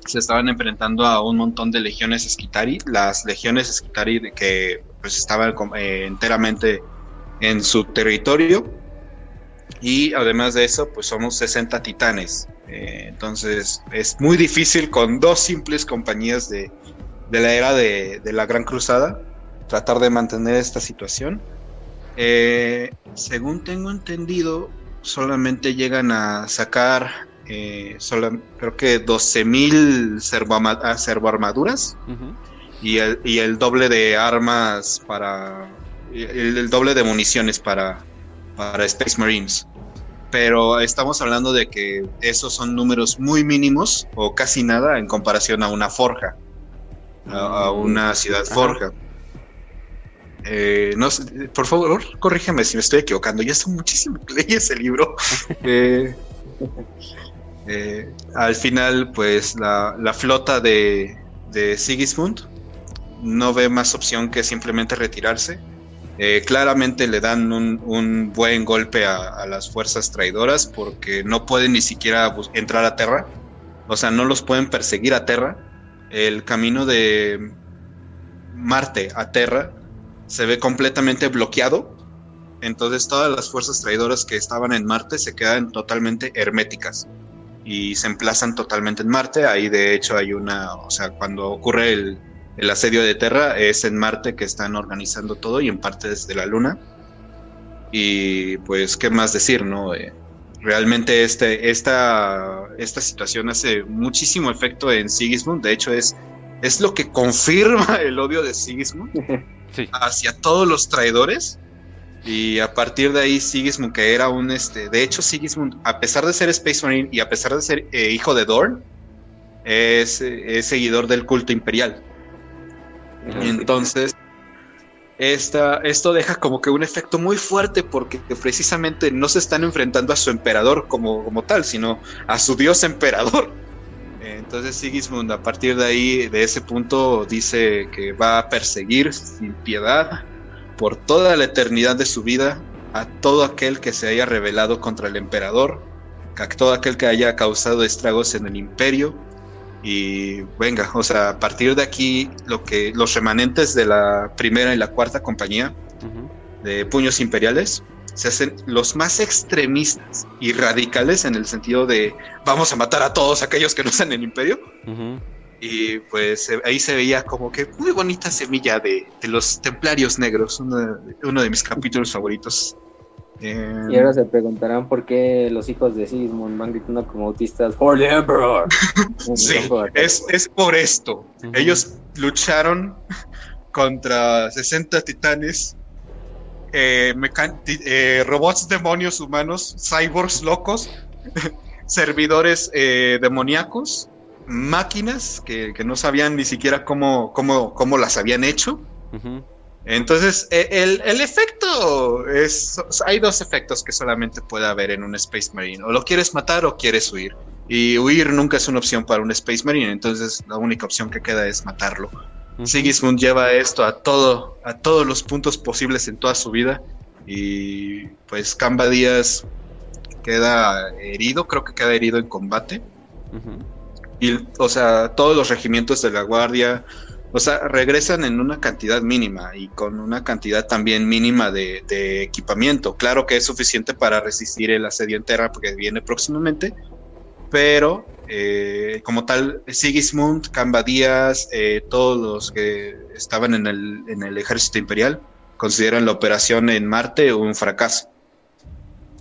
[0.06, 5.54] Se estaban enfrentando a un montón de legiones esquitari, las legiones esquitari que pues estaban
[5.76, 6.82] eh, enteramente
[7.42, 8.66] en su territorio
[9.82, 12.48] y además de eso pues somos 60 titanes.
[12.68, 16.72] Eh, entonces es muy difícil con dos simples compañías de,
[17.30, 19.22] de la era de, de, la Gran Cruzada
[19.68, 21.42] tratar de mantener esta situación.
[22.16, 24.70] Eh, según tengo entendido,
[25.02, 30.20] solamente llegan a sacar eh, solo, creo que 12.000
[30.98, 31.96] servoarmaduras
[32.82, 35.70] y, el, y el doble de armas para.
[36.14, 38.00] El, doble de municiones para,
[38.56, 39.68] para Space Marines.
[40.32, 45.64] Pero estamos hablando de que esos son números muy mínimos o casi nada en comparación
[45.64, 46.36] a una forja,
[47.28, 47.80] a, mm.
[47.80, 48.92] una ciudad forja.
[50.44, 51.10] Eh, no
[51.54, 53.42] por favor, corrígeme si me estoy equivocando.
[53.44, 55.16] Ya son muchísimo que leí ese libro.
[55.64, 56.14] eh,
[57.68, 61.18] eh, al final, pues la, flota de,
[61.78, 62.42] Sigismund
[63.22, 65.60] no ve más opción que simplemente retirarse.
[66.20, 71.82] Eh, claramente le dan un, buen golpe a, las fuerzas traidoras porque no pueden ni
[71.82, 73.28] siquiera entrar a Terra.
[73.88, 75.58] O sea, no los pueden perseguir a Terra.
[76.10, 77.52] El camino de
[78.56, 79.72] Marte a Terra
[80.28, 81.96] se ve completamente bloqueado.
[82.62, 87.08] Entonces todas las fuerzas traidoras que estaban en Marte se quedan totalmente herméticas
[87.68, 89.46] y se emplazan totalmente en Marte.
[89.46, 92.20] Ahí de hecho hay una, o sea, cuando ocurre el,
[92.72, 96.46] asedio de Terra es en Marte que están organizando todo y en parte desde la
[96.46, 96.80] Luna.
[97.92, 99.94] Y pues, ¿qué más decir, no?
[99.94, 100.14] Eh,
[100.62, 105.62] realmente este, esta, esta situación hace muchísimo efecto en Sigismund.
[105.62, 106.16] De hecho, es,
[106.62, 109.12] es lo que confirma el odio de Sigismund
[109.92, 111.60] hacia todos los traidores
[112.28, 116.26] y a partir de ahí Sigismund, que era un, este, de hecho Sigismund, a pesar
[116.26, 118.84] de ser Space y a pesar de ser eh, hijo de Dorn,
[119.64, 120.24] es,
[120.66, 122.04] seguidor del culto imperial.
[123.42, 124.14] Entonces,
[125.18, 130.12] esta, esto deja como que un efecto muy fuerte porque precisamente no se están enfrentando
[130.12, 133.58] a su emperador como, como tal, sino a su dios emperador.
[134.20, 139.54] Entonces Sigismund a partir de ahí, de ese punto, dice que va a perseguir sin
[139.56, 140.10] piedad
[140.78, 142.62] por toda la eternidad de su vida
[142.94, 145.82] a todo aquel que se haya rebelado contra el emperador,
[146.38, 149.16] a todo aquel que haya causado estragos en el imperio.
[149.84, 154.74] Y venga, o sea, a partir de aquí, lo que los remanentes de la primera
[154.74, 155.74] y la cuarta compañía
[156.64, 157.84] de puños imperiales
[158.14, 163.14] se hacen los más extremistas y radicales en el sentido de vamos a matar a
[163.14, 164.60] todos aquellos que no están en el imperio.
[165.60, 171.00] Y pues ahí se veía como que muy bonita semilla de, los templarios negros, uno,
[171.24, 172.78] uno de mis capítulos favoritos
[173.40, 177.98] y ahora se preguntarán por qué los hijos de Sigismund van gritando como autistas For
[177.98, 178.68] the Emperor.
[179.36, 179.56] sí,
[179.94, 181.26] es, por esto.
[181.54, 182.96] Ellos lucharon
[183.72, 185.76] contra 60 titanes,
[186.74, 187.14] eh,
[187.86, 190.90] eh, robots demonios humanos, cyborgs locos,
[191.86, 194.10] servidores eh, demoníacos,
[194.48, 198.80] máquinas que, no sabían ni siquiera cómo, cómo, cómo las habían hecho.
[199.86, 202.82] Entonces, e, el, efecto es.
[203.06, 205.84] Hay dos efectos que solamente puede haber en un Space Marine.
[205.84, 207.36] O lo quieres matar o quieres huir.
[207.70, 209.92] Y huir nunca es una opción para un Space Marine.
[209.92, 212.10] Entonces, la única opción que queda es matarlo.
[212.64, 216.82] Sigismund lleva esto a todo, a todos los puntos posibles en toda su vida.
[217.26, 219.46] Y pues Kamba Díaz
[220.24, 222.82] queda herido, creo que queda herido en combate.
[224.20, 226.84] Y, o sea, todos los regimientos de la Guardia,
[227.32, 232.96] o sea, regresan en una cantidad mínima y con una cantidad también mínima de, equipamiento.
[232.96, 236.74] Claro que es suficiente para resistir el asedio en Terra porque viene próximamente,
[237.52, 244.24] pero eh, como tal, Sigismund, Camba Díaz, eh, todos los que estaban en el, en
[244.24, 245.22] el ejército imperial
[245.58, 248.10] consideran la operación en Marte un fracaso.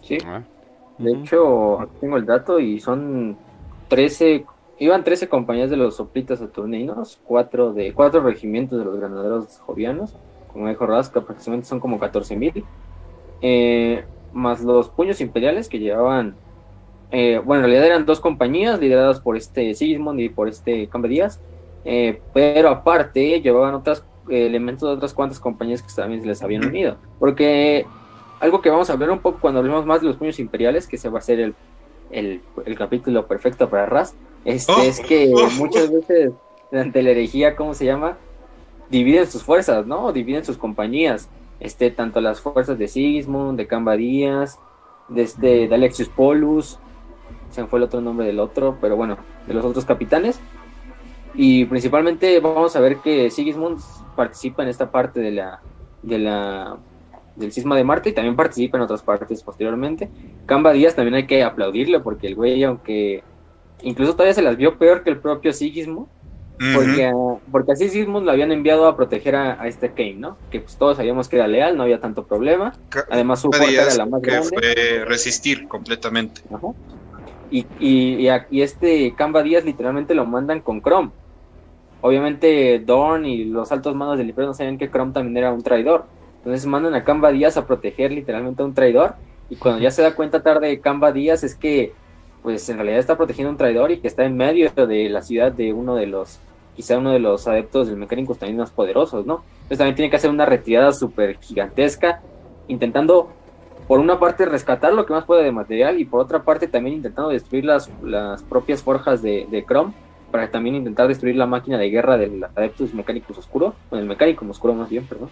[0.02, 0.18] Sí.
[0.24, 0.42] Ah.
[0.98, 3.36] De hecho, tengo el dato y son
[3.88, 4.46] 13
[4.78, 10.14] Iban 13 compañías de los soplitas saturninos, cuatro de cuatro regimientos de los granaderos jovianos,
[10.52, 12.64] como dijo Rasca, aproximadamente son como 14 mil,
[13.40, 14.04] eh,
[14.34, 16.34] más los puños imperiales que llevaban,
[17.10, 21.08] eh, bueno, en realidad eran dos compañías lideradas por este Sigismund y por este Cambe
[21.08, 21.40] Díaz,
[21.86, 26.66] eh, pero aparte llevaban otros elementos de otras cuantas compañías que también se les habían
[26.66, 27.86] unido, porque
[28.40, 30.98] algo que vamos a ver un poco cuando hablemos más de los puños imperiales, que
[30.98, 31.54] se va a ser el,
[32.10, 34.14] el, el capítulo perfecto para Ras,
[34.44, 34.82] este, oh.
[34.82, 36.32] es que muchas veces
[36.72, 38.16] ante la herejía, ¿cómo se llama?
[38.90, 40.12] Dividen sus fuerzas, ¿no?
[40.12, 41.28] Dividen sus compañías.
[41.58, 44.58] Este, tanto las fuerzas de Sigismund, de Camba Díaz,
[45.08, 46.78] de este, de Alexius Polus,
[47.50, 50.40] se me fue el otro nombre del otro, pero bueno, de los otros capitanes.
[51.34, 53.78] Y principalmente vamos a ver que Sigismund
[54.14, 55.60] participa en esta parte de la,
[56.02, 56.76] de la
[57.36, 60.10] del cisma de Marte y también participa en otras partes posteriormente.
[60.46, 63.22] Camba Díaz también hay que aplaudirle porque el güey, aunque
[63.82, 66.06] incluso todavía se las vio peor que el propio Sigismund,
[66.74, 67.12] porque,
[67.52, 70.38] porque a Sigismund lo habían enviado a proteger a, este Kane, ¿no?
[70.50, 72.72] Que pues todos sabíamos que era leal, no había tanto problema.
[73.10, 76.40] Además su fuerza era la más que Fue resistir completamente.
[77.50, 81.10] Y, y, y, este Camba Díaz literalmente lo mandan con Chrome.
[82.00, 85.62] Obviamente Dorn y los altos manos del Imperio no sabían que Chrome también era un
[85.62, 86.06] traidor.
[86.38, 89.14] Entonces mandan a Camba Díaz a proteger literalmente a un traidor.
[89.50, 91.92] Y cuando ya se da cuenta tarde Camba Díaz es que
[92.46, 95.20] pues en realidad está protegiendo a un traidor y que está en medio de la
[95.20, 96.38] ciudad de uno de los,
[96.76, 99.42] quizá uno de los adeptos del mecánico también más poderosos, ¿no?
[99.54, 102.20] Entonces también tiene que hacer una retirada súper gigantesca,
[102.68, 103.30] intentando
[103.88, 106.94] por una parte rescatar lo que más puede de material y por otra parte también
[106.94, 109.92] intentando destruir las, las propias forjas de, de Chrome
[110.30, 114.46] para también intentar destruir la máquina de guerra del Adeptus Mecánicos Oscuro, con el Mecánico
[114.48, 115.30] Oscuro más bien, perdón.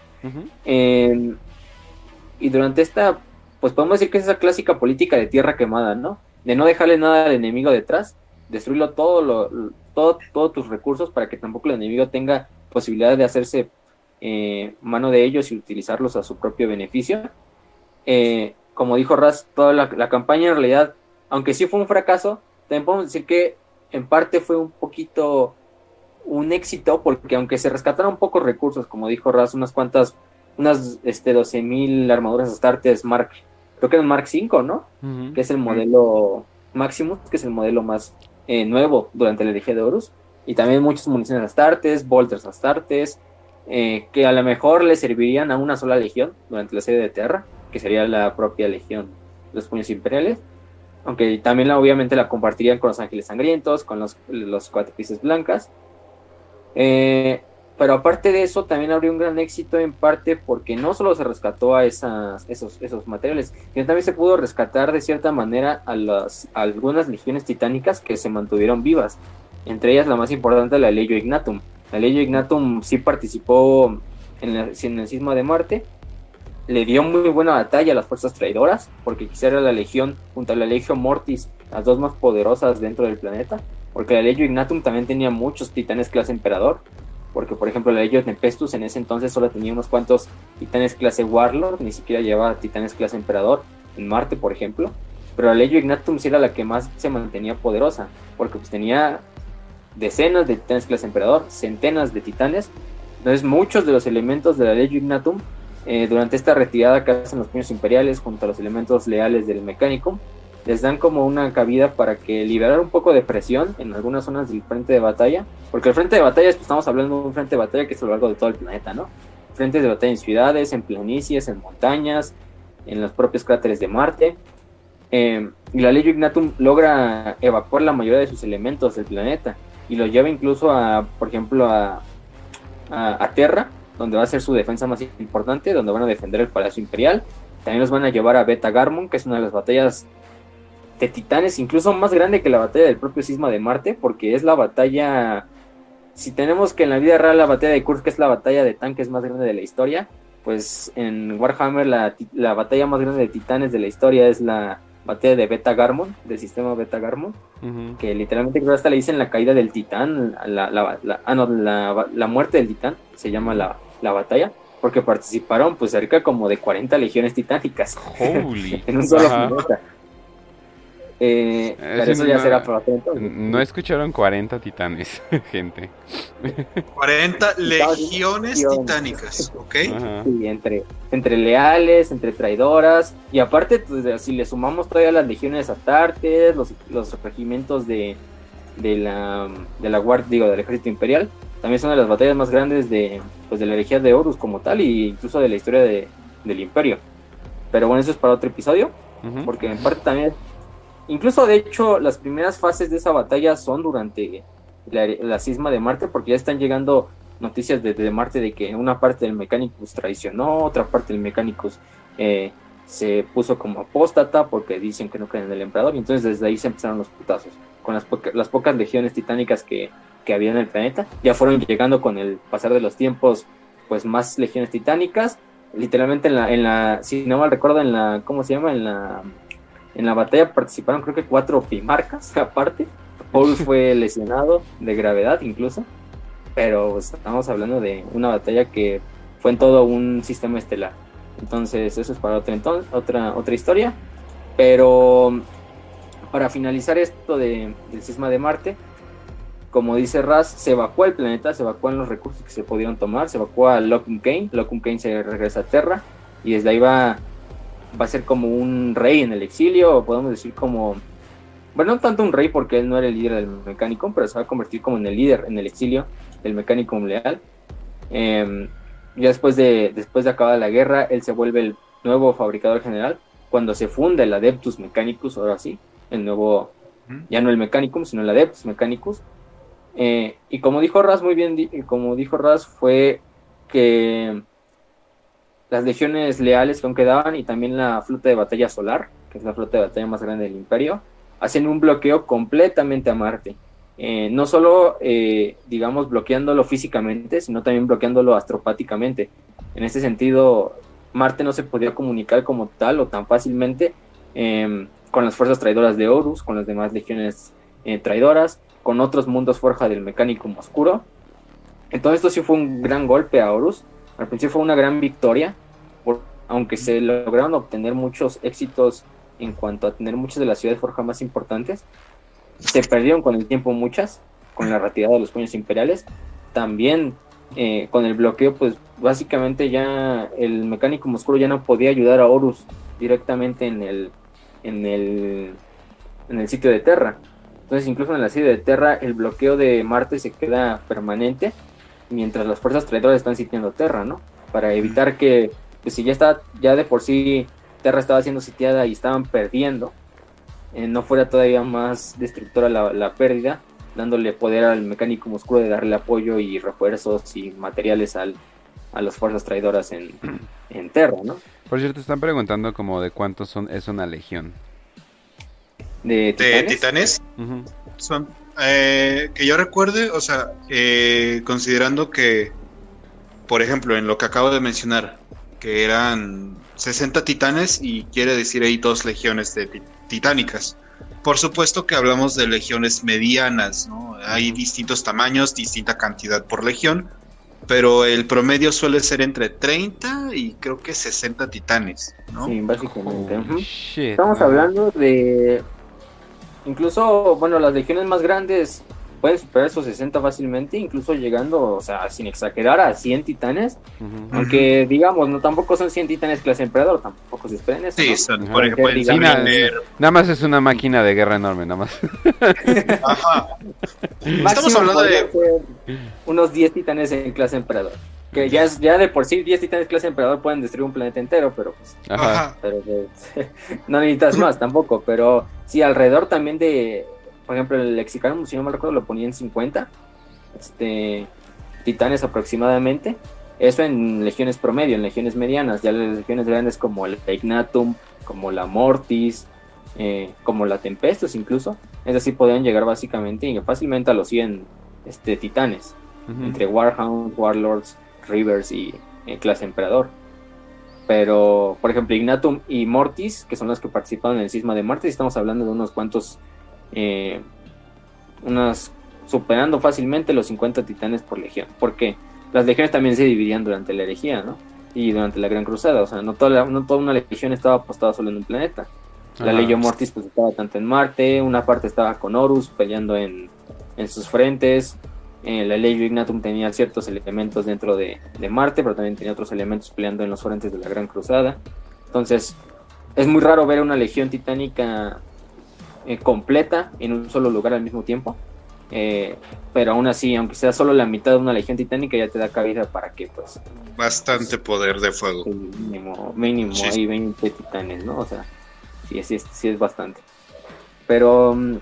[2.41, 3.19] y durante esta,
[3.61, 6.19] pues podemos decir que es esa clásica política de tierra quemada, ¿no?
[6.45, 8.17] De no dejarle nada al enemigo detrás,
[8.49, 13.25] destruirlo todo, lo, todo todos tus recursos para que tampoco el enemigo tenga posibilidad de
[13.25, 13.71] hacerse
[14.21, 17.31] eh, mano de ellos y utilizarlos a su propio beneficio.
[18.07, 20.95] Eh, como dijo Raz, toda la, campaña en realidad,
[21.31, 23.57] aunque sí fue un fracaso, también podemos decir que
[23.93, 25.55] en parte fue un poquito
[26.25, 30.17] un éxito, porque aunque se rescataron pocos recursos, como dijo Raz, unas cuantas,
[30.57, 33.31] unas este, 12.000 armaduras Astartes Mark
[33.89, 34.85] creo que es Mark 5, ¿no?
[35.35, 38.15] Que es el modelo Maximus, que es el modelo más
[38.47, 40.13] eh, nuevo durante la herejía de Horus.
[40.47, 43.19] Y también muchas municiones Astartes, bolters Astartes,
[43.67, 47.09] eh, que a lo mejor le servirían a una sola legión durante la serie de
[47.09, 49.07] Terra, que sería la propia legión
[49.53, 50.39] de los puños imperiales.
[51.05, 54.73] Aunque también la, obviamente la compartirían con los ángeles sangrientos, con los, los
[55.23, 55.71] blancas.
[56.75, 57.43] Eh,
[57.77, 61.25] pero aparte de eso, también habría un gran éxito en parte porque no solo se
[61.25, 65.97] rescató a esas, esos, esos materiales, sino también se pudo rescatar de cierta manera a,
[65.97, 69.19] las, algunas legiones titánicas que se mantuvieron vivas.
[69.67, 71.61] Entre ellas la más importante, la Legio Ignatum.
[71.91, 73.99] La Legio Ignatum sí participó
[74.41, 75.85] en, en el cisma de Marte,
[76.69, 80.53] le dio muy buena batalla a las fuerzas traidoras, porque quizá era la legión, junto
[80.53, 83.61] a la Legio Mortis, las dos más poderosas dentro del planeta,
[83.93, 86.81] porque la Legio Ignatum también tenía muchos titanes clase emperador,
[87.35, 90.29] porque por ejemplo la Legio Tempestus en ese entonces solo tenía unos cuantos
[90.59, 93.63] titanes clase Warlord, ni siquiera llevaba titanes clase Emperador,
[93.99, 94.91] en Marte por ejemplo,
[95.37, 98.09] pero la Legio Ignatum sí era la que más se mantenía poderosa,
[98.39, 99.21] porque pues tenía
[99.97, 102.71] decenas de titanes clase Emperador, centenas de titanes,
[103.19, 105.39] entonces muchos de los elementos de la Legio Ignatum
[105.87, 109.61] eh, durante esta retirada que hacen los puños imperiales junto a los elementos leales del
[109.61, 110.19] mecánico,
[110.67, 114.51] les dan como una cabida para que liberar un poco de presión en algunas zonas
[114.51, 117.51] del frente de batalla, porque el frente de batalla, pues, estamos hablando de un frente
[117.51, 119.09] de batalla que es a lo largo de todo el planeta, ¿no?
[119.55, 122.35] Frentes de batalla en ciudades, en planicies, en montañas,
[122.87, 124.37] en los propios cráteres de Marte.
[125.11, 129.57] Eh, y la Legio Ignatum logra evacuar la mayoría de sus elementos del planeta
[129.89, 132.03] y lo lleva incluso a, por ejemplo, a,
[132.91, 133.69] a, a Terra,
[133.99, 137.23] donde va a ser su defensa más importante, donde van a defender el Palacio Imperial.
[137.63, 140.07] También los van a llevar a Beta Garmon, que es una de las batallas
[140.99, 144.43] de titanes, incluso más grande que la batalla del propio Cisma de Marte, porque es
[144.43, 145.47] la batalla.
[146.15, 148.75] Si tenemos que en la vida real la batalla de Kursk es la batalla de
[148.75, 150.09] tanques más grande de la historia,
[150.45, 154.81] pues en Warhammer la, la batalla más grande de titanes de la historia es la
[155.05, 157.35] batalla de Beta Garmon, del sistema Beta Garmon,
[157.99, 161.47] que literalmente creo hasta le dicen la caída del titán, la, la, la ah, no,
[161.47, 166.59] la, muerte del titán, se llama la, la batalla, porque participaron pues cerca como de
[166.59, 169.81] 40 legiones titánicas en un solo planeta.
[171.21, 172.83] Eh, pero eso ya será para
[173.15, 175.23] No escucharon 40 titanes,
[175.53, 175.89] gente.
[176.95, 179.75] 40 legiones titánicas, ¿ok?
[180.25, 183.15] Sí, entre, entre leales, entre traidoras.
[183.31, 188.17] Y aparte, pues, si le sumamos todavía las legiones astartes, los, los regimientos de,
[188.77, 191.31] de la, de la guardia, digo, del ejército imperial,
[191.63, 194.61] también son de las batallas más grandes de, pues, de la herejía de Horus como
[194.61, 196.09] tal, e incluso de la historia de,
[196.45, 196.99] del imperio.
[197.71, 198.91] Pero bueno, eso es para otro episodio,
[199.47, 200.35] porque en parte también
[201.09, 204.43] Incluso, de hecho, las primeras fases de esa batalla son durante
[204.91, 207.09] la, cisma de Marte, porque ya están llegando
[207.41, 211.79] noticias desde Marte de que una parte del Mechanicus traicionó, otra parte del Mechanicus
[212.17, 212.53] eh,
[212.87, 216.47] se puso como apóstata porque dicen que no creen en el emperador, y entonces desde
[216.47, 217.53] ahí se empezaron los putazos.
[217.83, 219.91] Con las, las pocas legiones titánicas que,
[220.25, 223.47] que había en el planeta, ya fueron llegando con el pasar de los tiempos,
[223.89, 225.39] pues más legiones titánicas.
[225.75, 228.73] Literalmente en la, en la, si no mal recuerdo, en la, ¿cómo se llama?
[228.73, 229.23] En la
[229.95, 232.87] en la batalla participaron creo que cuatro pimarcas aparte.
[233.33, 235.85] Paul fue lesionado de gravedad incluso.
[236.55, 239.01] Pero estamos hablando de una batalla que
[239.41, 240.93] fue en todo un sistema estelar.
[241.41, 242.55] Entonces eso es para otra,
[242.93, 243.93] otra, otra historia.
[244.57, 245.41] Pero
[246.31, 248.77] para finalizar esto de, del cisma de Marte,
[249.71, 253.29] como dice Raz, se evacúa el planeta, se evacúan los recursos que se pudieron tomar,
[253.29, 256.03] se evacúa Locum Kane, Locum Kane se regresa a Terra
[256.45, 257.19] y desde ahí va
[258.01, 260.97] va a ser como un rey en el exilio, o podemos decir como,
[261.75, 264.39] bueno, no tanto un rey porque él no era el líder del mecánico, pero se
[264.39, 266.07] va a convertir como en el líder en el exilio
[266.43, 267.41] del mecánico leal.
[268.11, 268.69] Eh,
[269.17, 273.19] ya después de, después de acabar la guerra, él se vuelve el nuevo fabricador general.
[273.51, 275.79] Cuando se funda el Adeptus Mechanicus, ahora sí,
[276.11, 276.73] el nuevo,
[277.31, 279.23] ya no el Mechanicum, sino el Adeptus Mechanicus.
[279.97, 281.57] Eh, y como dijo Raz muy bien,
[281.87, 283.21] como dijo Raz, fue
[283.69, 284.43] que
[285.71, 289.45] las legiones leales que aún quedaban y también la flota de batalla solar, que es
[289.45, 291.01] la flota de batalla más grande del imperio,
[291.41, 293.57] hacen un bloqueo completamente a Marte.
[293.97, 299.31] Eh, no solo, eh, digamos, bloqueándolo físicamente, sino también bloqueándolo astropáticamente.
[299.75, 300.75] En ese sentido,
[301.13, 303.95] Marte no se podía comunicar como tal o tan fácilmente
[304.35, 307.53] em, con las fuerzas traidoras de Horus, con las demás legiones
[307.85, 311.03] eh, traidoras, con otros mundos forja del mecánico oscuro.
[311.91, 313.85] Entonces esto sí fue un gran golpe a Horus.
[314.19, 315.55] Al principio fue una gran victoria,
[316.49, 319.05] aunque se lograron obtener muchos éxitos
[319.39, 321.85] en cuanto a tener muchas de las ciudades forja más importantes,
[322.59, 324.21] se perdieron con el tiempo muchas,
[324.55, 326.07] con la retirada de los puños imperiales,
[326.53, 327.15] también
[327.57, 332.27] eh, con el bloqueo, pues básicamente ya el mecánico oscuro ya no podía ayudar a
[332.27, 332.65] Horus
[333.01, 334.11] directamente en el,
[334.63, 335.55] en el,
[336.29, 337.19] en el sitio de Terra.
[337.63, 341.53] Entonces incluso en la sitio de Terra el bloqueo de Marte se queda permanente
[342.15, 344.21] mientras las fuerzas traidoras están sitiando Terra, ¿no?
[344.53, 345.51] Para evitar que
[345.83, 347.47] pues si ya está, ya de por sí
[347.83, 349.93] Terra estaba siendo sitiada y estaban perdiendo,
[350.73, 353.61] eh, no fuera todavía más destructora la, pérdida,
[353.95, 358.35] dándole poder al mecánico oscuro de darle apoyo y refuerzos y materiales al,
[358.93, 360.13] a las fuerzas traidoras en,
[360.71, 361.37] en Terra, ¿no?
[361.69, 364.53] Por cierto, están preguntando como de cuántos son es una legión.
[366.03, 366.35] ¿De
[366.69, 367.21] titanes?
[367.97, 368.29] Son,
[368.61, 372.53] eh, que yo recuerde, o sea, eh, considerando que,
[373.47, 375.19] por ejemplo, en lo que acabo de mencionar,
[375.61, 380.77] que eran 60 titanes y quiere decir ahí dos legiones de titánicas.
[381.23, 384.17] Por supuesto que hablamos de legiones medianas, ¿no?
[384.27, 387.09] Hay distintos tamaños, distinta cantidad por legión,
[387.67, 392.47] pero el promedio suele ser entre 30 y creo que 60 titanes, ¿no?
[392.47, 393.41] Sí, básicamente.
[393.97, 395.63] Estamos hablando de
[396.67, 398.83] incluso, bueno, las legiones más grandes
[399.25, 403.79] pueden superar esos 60 fácilmente, incluso llegando, o sea, sin exagerar, a 100 titanes.
[404.31, 408.03] Aunque, digamos, no tampoco son 100 titanes clase emperador, tampoco se esperen eso.
[408.03, 408.87] Sí, son, por ejemplo,
[409.99, 411.99] nada, más es una máquina de guerra enorme, nada más.
[413.03, 413.57] Ajá.
[414.21, 415.63] Estamos hablando de
[416.27, 417.93] unos 10 titanes en clase emperador.
[418.35, 421.21] Que ya, es, ya de por sí 10 titanes clase emperador pueden destruir un planeta
[421.21, 421.97] entero, pero pues.
[422.11, 422.57] Ajá.
[422.61, 423.49] Pero, pues,
[423.89, 425.03] no necesitas más tampoco.
[425.07, 427.07] Pero sí, alrededor también de
[427.47, 429.89] por ejemplo, el Lexicanum, si no me recuerdo, lo ponía en 50
[430.59, 431.27] este,
[431.85, 433.17] titanes aproximadamente.
[433.59, 435.83] Eso en legiones promedio, en legiones medianas.
[435.83, 437.95] Ya las legiones grandes como el Ignatum,
[438.25, 439.47] como la Mortis,
[439.97, 441.77] eh, como la Tempestus incluso.
[442.05, 444.65] Es decir, podían llegar básicamente y fácilmente a los 100
[445.07, 445.95] este, titanes.
[446.27, 447.99] Entre Warhound, Warlords,
[448.29, 448.95] Rivers y
[449.27, 450.09] eh, clase Emperador.
[451.07, 454.83] Pero, por ejemplo, Ignatum y Mortis, que son los que participaron en el cisma de
[454.83, 456.39] Marte, estamos hablando de unos cuantos
[456.93, 457.41] eh,
[458.43, 458.93] unas
[459.27, 462.17] superando fácilmente los 50 titanes por legión, porque
[462.53, 464.57] las legiones también se dividían durante la herejía, ¿no?
[464.95, 468.13] Y durante la Gran Cruzada, o sea, no toda, no toda una legión estaba apostada
[468.13, 468.87] solo en un planeta.
[469.41, 473.51] La Legión Mortis pues estaba tanto en Marte, una parte estaba con Horus peleando en,
[473.97, 474.97] en sus frentes,
[475.45, 479.53] eh, la Legio Ignatum tenía ciertos elementos dentro de, de, Marte, pero también tenía otros
[479.53, 481.59] elementos peleando en los frentes de la Gran Cruzada.
[482.07, 482.57] Entonces,
[483.17, 485.21] es muy raro ver una legión titánica
[486.07, 488.37] eh, completa en un solo lugar al mismo tiempo.
[488.91, 489.37] Eh,
[489.73, 492.49] pero aún así, aunque sea solo la mitad de una legión titánica, ya te da
[492.49, 493.59] cabida para que, pues.
[493.97, 495.45] Bastante poder de fuego.
[495.47, 498.19] Mínimo, mínimo hay 20 titanes, ¿no?
[498.19, 498.45] O sea,
[499.09, 500.21] sí, sí, sí es bastante.
[501.07, 501.77] Pero, mm,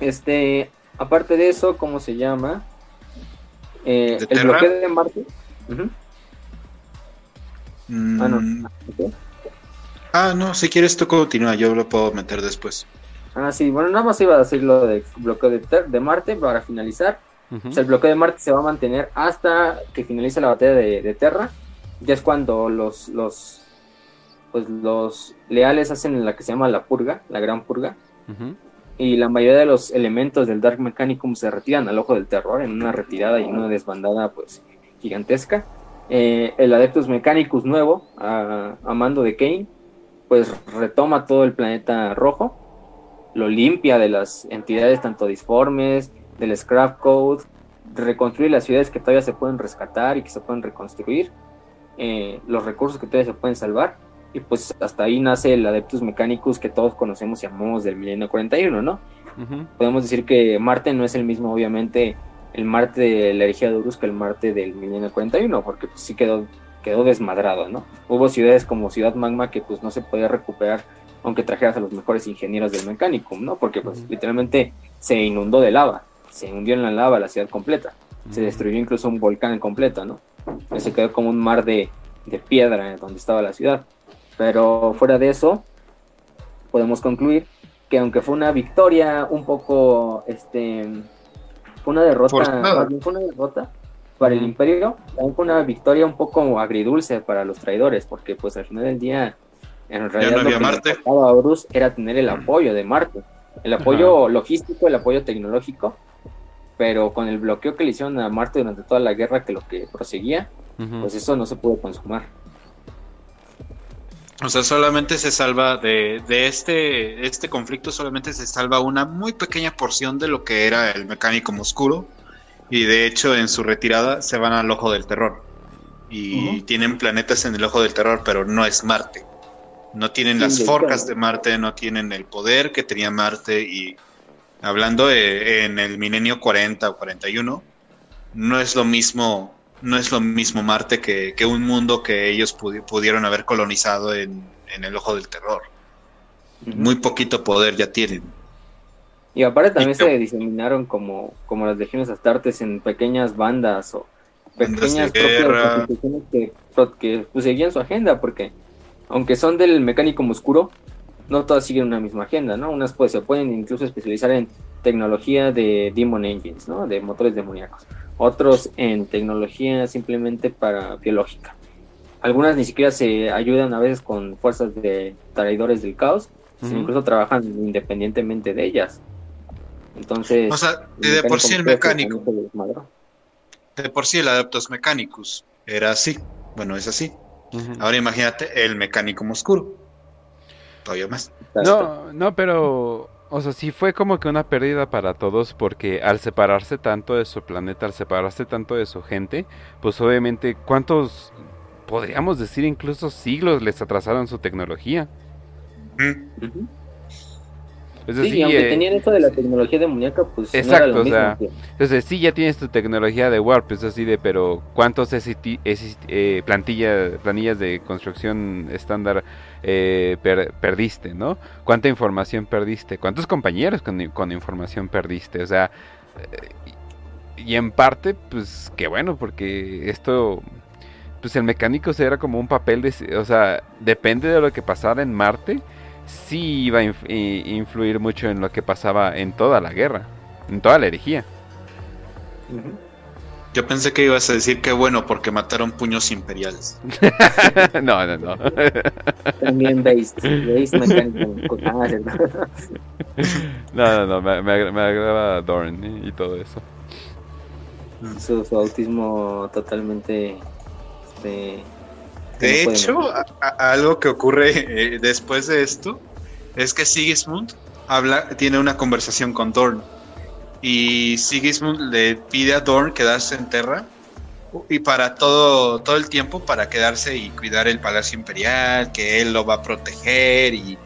[0.00, 2.64] este, aparte de eso, ¿cómo se llama?
[3.84, 5.24] Eh, el bloqueo de Marte.
[7.88, 8.68] Ah, no.
[10.12, 12.86] Ah, no, si quieres tú continúa, yo lo puedo meter después.
[13.34, 16.60] Ah, sí, bueno, nada más iba a decir lo del bloqueo de, de Marte para
[16.62, 17.20] finalizar.
[17.50, 21.50] el bloqueo de Marte se va a mantener hasta que finalice la batalla de, Terra.
[22.00, 23.60] Ya es cuando los, los,
[24.52, 27.96] pues los leales hacen la que se llama la purga, la gran purga.
[29.00, 32.60] Y la mayoría de los elementos del Dark Mechanicum se retiran al ojo del terror
[32.60, 34.62] en una retirada y una desbandada pues
[35.00, 35.64] gigantesca.
[36.10, 39.66] Eh, el Adeptus Mechanicus nuevo, a, a mando de Kane,
[40.28, 42.60] pues retoma todo el planeta rojo
[43.34, 47.44] lo limpia de las entidades tanto disformes, del scrap code,
[47.94, 51.30] reconstruir las ciudades que todavía se pueden rescatar y que se pueden reconstruir,
[51.98, 53.96] eh, los recursos que todavía se pueden salvar,
[54.32, 58.28] y pues hasta ahí nace el Adeptus Mechanicus que todos conocemos y amamos del milenio
[58.28, 59.00] 41, ¿no?
[59.78, 62.16] Podemos decir que Marte no es el mismo, obviamente,
[62.52, 66.00] el Marte de la herejía de Urus que el Marte del milenio 41, porque pues
[66.00, 66.46] sí quedó,
[66.82, 67.84] quedó desmadrado, ¿no?
[68.08, 70.82] Hubo ciudades como Ciudad Magma que pues no se podía recuperar
[71.22, 73.56] aunque trajeras a los mejores ingenieros del Mechanicum, ¿no?
[73.56, 77.92] Porque pues literalmente se inundó de lava, se hundió en la lava la ciudad completa,
[78.30, 80.20] se destruyó incluso un volcán completo, ¿no?
[80.78, 81.88] Se quedó como un mar de,
[82.26, 83.84] de piedra donde estaba la ciudad.
[84.40, 85.62] Pero fuera de eso,
[86.70, 87.46] podemos concluir
[87.90, 90.88] que aunque fue una victoria un poco, este,
[91.84, 93.70] fue una derrota, fue una derrota
[94.16, 98.64] para el imperio, fue una victoria un poco agridulce para los traidores, porque pues al
[98.64, 99.36] final del día
[99.90, 100.96] en realidad, lo que Marte.
[101.04, 103.20] a Bruce era tener el apoyo de Marte,
[103.62, 105.96] el apoyo logístico, el apoyo tecnológico,
[106.78, 109.60] pero con el bloqueo que le hicieron a Marte durante toda la guerra, que lo
[109.60, 110.48] que proseguía,
[111.02, 112.22] pues eso no se pudo consumar.
[114.42, 119.32] O sea, solamente se salva de, de, este, este conflicto, solamente se salva una muy
[119.32, 122.08] pequeña porción de lo que era el mecánico oscuro.
[122.70, 125.44] Y de hecho, en su retirada se van al ojo del terror.
[126.08, 129.24] Y tienen planetas en el ojo del terror, pero no es Marte.
[129.94, 133.96] No tienen las forjas de Marte, no tienen el poder que tenía Marte y
[134.62, 137.62] hablando en el milenio 40 o 41,
[138.34, 143.24] no es lo mismo, no es lo mismo Marte que, un mundo que ellos pudieron
[143.24, 144.42] haber colonizado en,
[144.82, 145.62] el ojo del terror.
[146.64, 148.22] Muy poquito poder ya tienen.
[149.34, 154.06] Y aparte también se diseminaron como, como las legiones astartes en pequeñas bandas o
[154.56, 155.88] pequeñas propias
[156.30, 156.52] que,
[156.98, 158.52] que pues, seguían su agenda, porque
[159.08, 160.70] aunque son del mecánico oscuro,
[161.28, 162.70] no todas siguen una misma agenda, ¿no?
[162.70, 164.48] Unas pues se pueden incluso especializar en
[164.82, 166.86] tecnología de Demon Engines, ¿no?
[166.86, 167.86] De motores demoníacos.
[168.22, 171.56] Otros en tecnología simplemente para biológica.
[172.20, 176.28] Algunas ni siquiera se ayudan a veces con fuerzas de traidores del caos,
[176.60, 179.00] sino incluso trabajan independientemente de ellas.
[179.96, 180.52] Entonces.
[180.52, 182.22] O sea, de, por sí el mecánico.
[183.74, 186.18] De por sí el Adaptos Mecánicos era así.
[186.56, 187.10] Bueno, es así.
[187.78, 189.76] Ahora imagínate el mecánico oscuro.
[190.84, 191.32] Todavía más.
[191.54, 193.08] No, no, pero.
[193.32, 197.24] O sea, sí fue como que una pérdida para todos porque al separarse tanto de
[197.24, 199.46] su planeta, al separarse tanto de su gente,
[199.80, 201.32] pues obviamente, ¿cuántos,
[201.86, 205.08] podríamos decir incluso siglos les atrasaron su tecnología?
[208.06, 211.56] Sí, aunque eh, tenían eso de la tecnología demoníaca, pues exacto, no era lo mismo,
[211.72, 217.58] entonces sí ya tienes tu tecnología de Warp, es así de, pero ¿cuántos eh, plantillas
[217.58, 219.24] de construcción estándar
[219.62, 220.16] eh,
[220.60, 221.38] perdiste, no?
[221.64, 222.98] ¿Cuánta información perdiste?
[222.98, 225.42] ¿Cuántos compañeros con, información perdiste?
[225.42, 225.70] O sea,
[227.36, 230.42] y en parte, pues qué bueno, porque esto
[231.20, 235.02] pues el mecánico era como un papel de, o sea, depende de lo que pasara
[235.02, 235.60] en Marte,
[236.28, 240.06] sí iba a influir mucho en lo que pasaba en toda la guerra,
[240.48, 241.24] en toda la herejía.
[243.52, 246.80] Yo pensé que ibas a decir que bueno porque mataron puños imperiales.
[247.82, 248.36] no, no, no.
[249.40, 250.74] También based, based
[253.74, 256.62] no, no, no, me, me, agrada Dorn y todo eso.
[258.20, 260.36] Su, su autismo totalmente
[261.08, 261.64] este,
[262.40, 262.98] de hecho,
[263.58, 266.00] algo que ocurre eh, después de esto
[266.56, 267.52] es que Sigismund
[267.86, 269.82] habla, tiene una conversación con Dorn.
[270.62, 273.84] Y Sigismund le pide a Dorn quedarse en Terra
[274.68, 279.32] y para todo, todo el tiempo para quedarse y cuidar el Palacio Imperial, que él
[279.32, 280.76] lo va a proteger y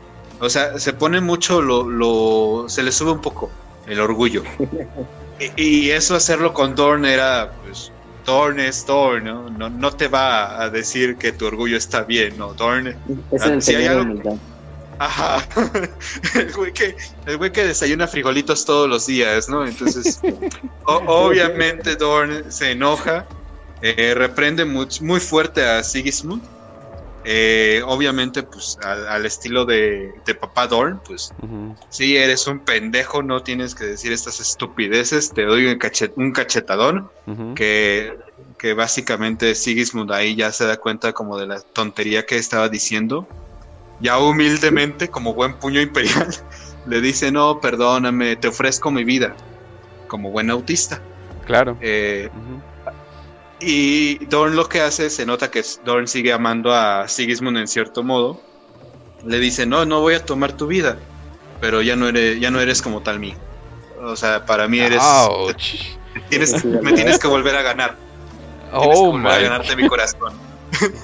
[0.41, 3.51] o sea, se pone mucho lo, lo se le sube un poco
[3.87, 4.43] el orgullo.
[5.57, 7.93] y, y, eso hacerlo con Dorn era pues
[8.25, 9.21] Dorn es ¿no?
[9.51, 9.71] ¿no?
[9.71, 12.55] No te va a decir que tu orgullo está bien, ¿no?
[12.55, 12.95] Dorn.
[13.31, 14.39] Es el si hay algo...
[14.99, 15.47] Ajá.
[16.35, 16.97] el, güey que,
[17.27, 19.67] el güey que desayuna frijolitos todos los días, ¿no?
[19.67, 20.21] Entonces,
[20.85, 23.27] obviamente Dorn se enoja,
[23.83, 26.54] eh, reprende muy, muy fuerte a Sigismund
[27.25, 31.33] eh, obviamente, pues al, estilo de, Papá Dorn, pues
[31.89, 35.79] si eres un pendejo, no tienes que decir estas estupideces, te doy un,
[36.17, 37.11] un cachetadón,
[37.55, 38.13] que,
[38.59, 43.27] que básicamente Sigismund ahí ya se da cuenta como de la tontería que estaba diciendo.
[44.01, 46.29] Ya humildemente, como buen puño imperial,
[46.87, 49.35] le dice, no, perdóname, te ofrezco mi vida,
[50.09, 51.01] como buen autista.
[51.47, 51.79] Claro.
[51.81, 52.29] Eh,
[53.61, 58.03] y Dorn lo que hace, se nota que Dorn sigue amando a Sigismund en cierto
[58.03, 58.41] modo.
[59.25, 60.99] Le dice, no, no voy a tomar tu vida,
[61.61, 63.35] pero ya no eres, ya no eres como tal mí.
[64.03, 65.03] O sea, para mí eres...
[66.29, 67.97] tienes, me tienes que volver a ganar.
[68.73, 70.35] oh, a ganarte mi corazón.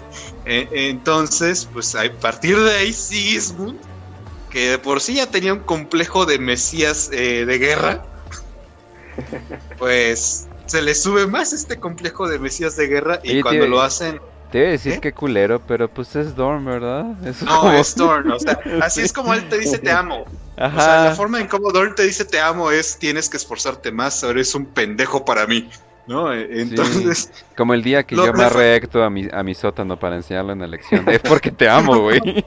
[0.46, 3.78] E, entonces, pues a partir de ahí Sigismund,
[4.50, 8.02] que de por sí ya tenía un complejo de mesías eh, de guerra,
[9.78, 14.20] pues se le sube más este complejo de mesías de guerra y cuando lo hacen...
[14.52, 15.00] Te voy a decir ¿Eh?
[15.00, 17.06] que culero, pero pues es Dorn, ¿verdad?
[17.44, 20.26] no, es Dorn, o sea, así es como él te dice te amo.
[20.56, 20.76] Ajá.
[20.76, 23.90] O sea, la forma en cómo Dorn te dice te amo es tienes que esforzarte
[23.90, 25.68] más, eres un pendejo para mí.
[26.06, 26.32] ¿No?
[26.32, 27.30] E, entonces.
[27.56, 30.68] Como el día que yo me reacto a mi, a mi sótano para enseñarle una
[30.68, 31.08] lección.
[31.08, 32.20] Es porque te amo, güey.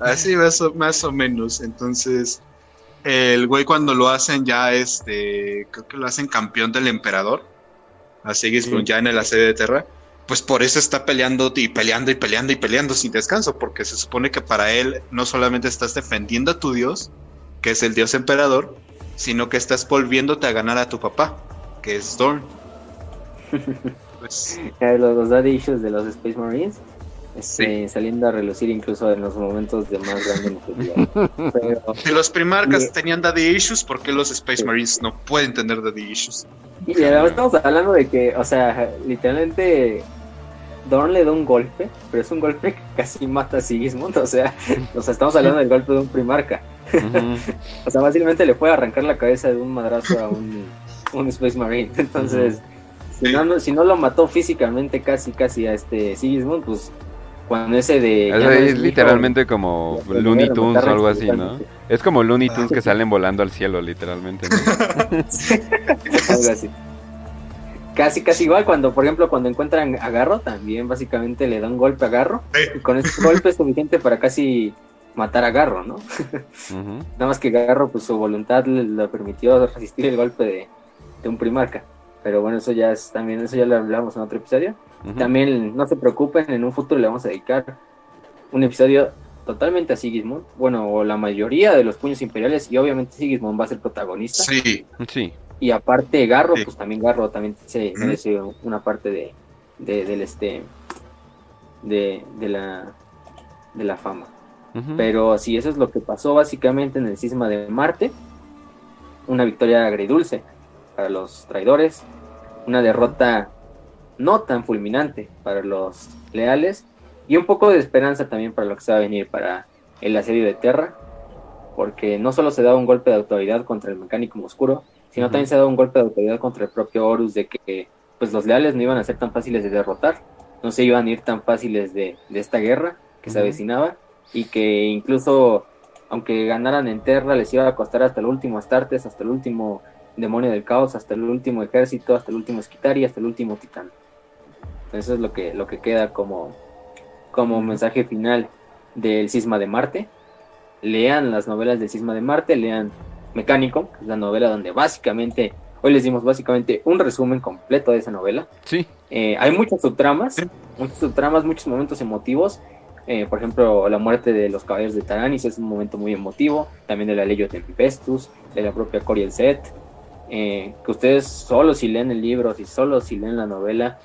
[0.00, 1.60] Así más más o menos.
[1.60, 2.42] Entonces,
[3.04, 7.44] el güey cuando lo hacen ya, este, creo que lo hacen campeón del emperador,
[8.22, 9.86] así es ya en el asedio de Terra,
[10.26, 13.96] pues por eso está peleando y peleando y peleando y peleando sin descanso, porque se
[13.96, 17.10] supone que para él no solamente estás defendiendo a tu dios,
[17.60, 18.74] que es el dios emperador,
[19.16, 21.36] sino que estás volviéndote a ganar a tu papá,
[21.82, 22.42] que es Dorn.
[24.20, 24.58] pues...
[24.80, 26.80] los, los daddy issues de los Space Marines
[27.36, 31.30] este, saliendo a relucir incluso en los momentos de más grande necesidad.
[31.96, 36.02] Si los primarcas tenían daddy issues, ¿por qué los Space Marines no pueden tener daddy
[36.10, 36.46] issues?
[36.86, 40.02] Y además estamos hablando de que, o sea, literalmente
[40.88, 44.26] Dorn le da un golpe, pero es un golpe que casi mata a Sigismund, o
[44.26, 44.54] sea,
[44.94, 46.60] o sea estamos hablando del golpe de un primarca.
[47.86, 50.64] o sea, básicamente le puede arrancar la cabeza de un madrazo a un,
[51.12, 51.90] un Space Marine.
[51.96, 52.60] Entonces,
[53.18, 56.92] si, no, si no lo mató físicamente casi casi a este Sigismund, pues
[57.48, 58.30] Con ese de...
[58.68, 61.58] es, literalmente como Looney Tunes o algo así, ¿no?
[61.88, 64.46] Es como Looney Tunes que salen volando al cielo, literalmente.
[66.28, 66.70] algo así.
[67.94, 71.76] Casi, casi igual cuando, por ejemplo, cuando encuentran a Garro, también básicamente le da un
[71.76, 72.42] golpe a Garro.
[72.74, 74.74] Y con ese golpe es suficiente para casi
[75.14, 75.96] matar a Garro, ¿no?
[77.12, 80.68] Nada más que Garro, pues su voluntad le, permitió resistir el golpe de,
[81.22, 81.84] de, un primarca.
[82.24, 84.74] Pero bueno, eso ya es también, eso ya lo hablamos en otro episodio.
[85.18, 87.76] También no se preocupen, en un futuro le vamos a dedicar
[88.52, 89.10] un episodio
[89.44, 90.44] totalmente a Sigismund.
[90.56, 94.44] Bueno, o la mayoría de los puños imperiales, y obviamente Sigismund va a ser protagonista.
[94.44, 95.32] Sí, sí.
[95.60, 99.34] Y aparte Garro, pues también Garro también se merece una parte de,
[99.78, 100.62] del este
[101.82, 102.92] de, de la
[103.74, 104.26] de la fama.
[104.96, 108.10] Pero sí, eso es lo que pasó básicamente en el cisma de Marte.
[109.28, 110.42] Una victoria agridulce
[110.96, 112.02] para los traidores,
[112.66, 113.50] una derrota
[114.18, 116.84] no tan fulminante para los leales
[117.26, 119.66] y un poco de esperanza también para lo que se va a venir para
[120.00, 120.94] el asedio de Terra,
[121.76, 125.46] porque no solo se da un golpe de autoridad contra el mecánico oscuro, sino también
[125.46, 127.88] se dado un golpe de autoridad contra el propio Horus de que
[128.18, 130.22] pues los leales no iban a ser tan fáciles de derrotar,
[130.62, 133.96] no se iban a ir tan fáciles de, esta guerra que se avecinaba
[134.32, 135.66] y que incluso
[136.08, 139.82] aunque ganaran en Terra les iba a costar hasta el último Astartes, hasta el último
[140.16, 143.90] demonio del caos, hasta el último ejército, hasta el último Esquitari, hasta el último titán.
[144.94, 146.52] Eso es lo que, lo que queda como,
[147.30, 148.48] como mensaje final
[148.94, 150.08] del cisma de Marte.
[150.82, 152.92] Lean las novelas del cisma de Marte, lean
[153.34, 155.52] Mecánico, la novela donde básicamente,
[155.82, 158.46] hoy les dimos básicamente un resumen completo de esa novela.
[158.64, 158.86] Sí.
[159.10, 160.36] Eh, hay muchas subtramas,
[160.78, 162.60] muchas subtramas, muchos momentos emotivos.
[163.06, 166.68] Eh, por ejemplo, la muerte de los caballeros de Taranis es un momento muy emotivo.
[166.86, 169.60] También de la Legio Tempestus, de la propia Coriel Set.
[170.30, 173.98] Eh, que ustedes solo si leen el libro, si solo si leen la novela,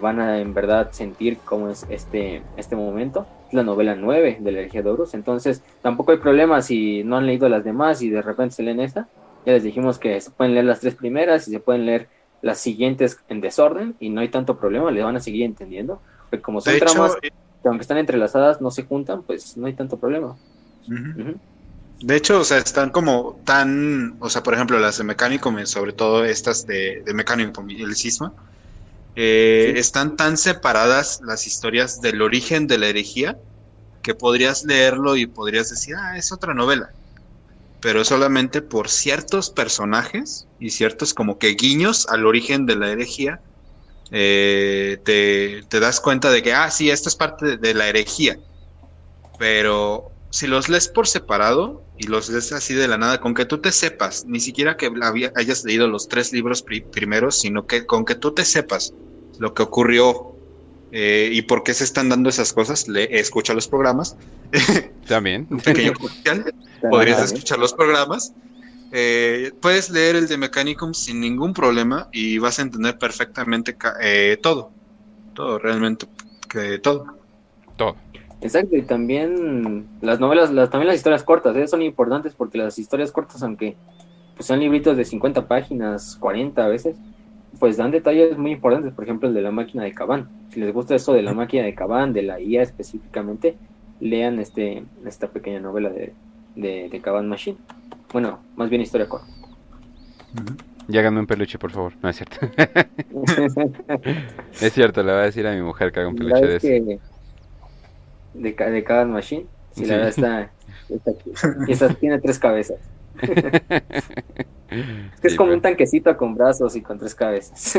[0.00, 3.26] van a en verdad sentir cómo es este, este momento.
[3.52, 7.26] La novela 9 de la herejía de Horus, entonces tampoco hay problema si no han
[7.26, 9.08] leído las demás y de repente se leen esta,
[9.46, 12.08] ya les dijimos que se pueden leer las tres primeras y se pueden leer
[12.42, 16.00] las siguientes en desorden y no hay tanto problema, le van a seguir entendiendo,
[16.30, 17.30] porque como son tramas eh,
[17.62, 20.36] que aunque están entrelazadas no se juntan, pues no hay tanto problema.
[22.00, 25.92] De hecho, o sea, están como tan, o sea, por ejemplo, las de Mecánico, sobre
[25.92, 28.32] todo estas de, de Mecánico y el Cisma,
[29.16, 33.38] eh, están tan separadas las historias del origen de la herejía
[34.02, 36.90] que podrías leerlo y podrías decir, ah, es otra novela.
[37.80, 43.40] Pero solamente por ciertos personajes y ciertos como que guiños al origen de la herejía,
[44.10, 48.38] eh, te, das cuenta de que, ah, sí, esto es parte de, la herejía.
[49.38, 53.44] Pero si los lees por separado y los lees así de la nada, con que
[53.44, 54.90] tú te sepas, ni siquiera que
[55.36, 58.92] hayas leído los tres libros primeros, sino que con que tú te sepas
[59.38, 60.34] lo que ocurrió
[60.90, 64.16] eh, y por qué se están dando esas cosas, le, escucha los programas.
[65.06, 65.46] También.
[65.50, 65.92] Un pequeño
[66.90, 68.32] Podrías escuchar los programas.
[68.90, 74.36] Eh, puedes leer el de Mechanicum sin ningún problema y vas a entender perfectamente eh,
[74.42, 74.72] todo.
[75.32, 76.08] Todo, realmente.
[76.48, 77.18] Que, todo.
[77.76, 78.03] Todo.
[78.44, 83.10] Exacto, y también las novelas, las, también las historias cortas, son importantes porque las historias
[83.10, 83.74] cortas, aunque
[84.36, 86.94] pues, sean libritos de 50 páginas, 40 a veces,
[87.58, 90.28] pues dan detalles muy importantes, por ejemplo el de la máquina de Caban.
[90.50, 93.56] Si les gusta eso de la máquina de Caban, de la IA específicamente,
[93.98, 96.12] lean este esta pequeña novela de,
[96.54, 97.56] de, Caban Machine.
[98.12, 99.26] Bueno, más bien historia corta.
[100.86, 101.94] Ya un peluche, por favor.
[102.02, 102.46] No es cierto.
[104.60, 106.68] es cierto, le voy a decir a mi mujer que haga un peluche de eso.
[108.34, 109.46] De, de Caban Machine.
[109.72, 110.50] Si la verdad está,
[111.66, 112.78] Y esa tiene tres cabezas.
[115.22, 117.72] Es como un tanquecito con brazos y con tres cabezas.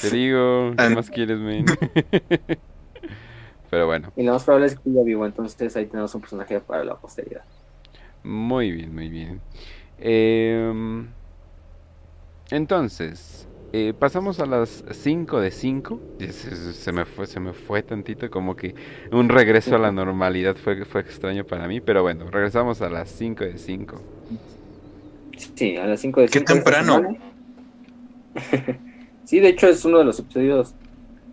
[0.00, 1.64] Te digo, ¿qué más quieres, men?
[3.70, 4.12] Pero bueno.
[4.14, 6.96] Y lo más probable es que ya vivo, entonces ahí tenemos un personaje para la
[6.96, 7.42] posteridad.
[8.22, 9.40] Muy bien, muy bien.
[9.98, 11.08] Em,
[12.50, 16.00] entonces, eh, pasamos a las 5 de 5.
[16.30, 18.72] Se, me fue, se me fue tantito, como que
[19.10, 23.10] un regreso a la normalidad fue, fue extraño para mí, pero bueno, regresamos a las
[23.10, 24.00] 5 de 5.
[25.56, 27.16] Sí, a las 5 de Qué temprano.
[29.24, 30.76] sí, de hecho es uno de los episodios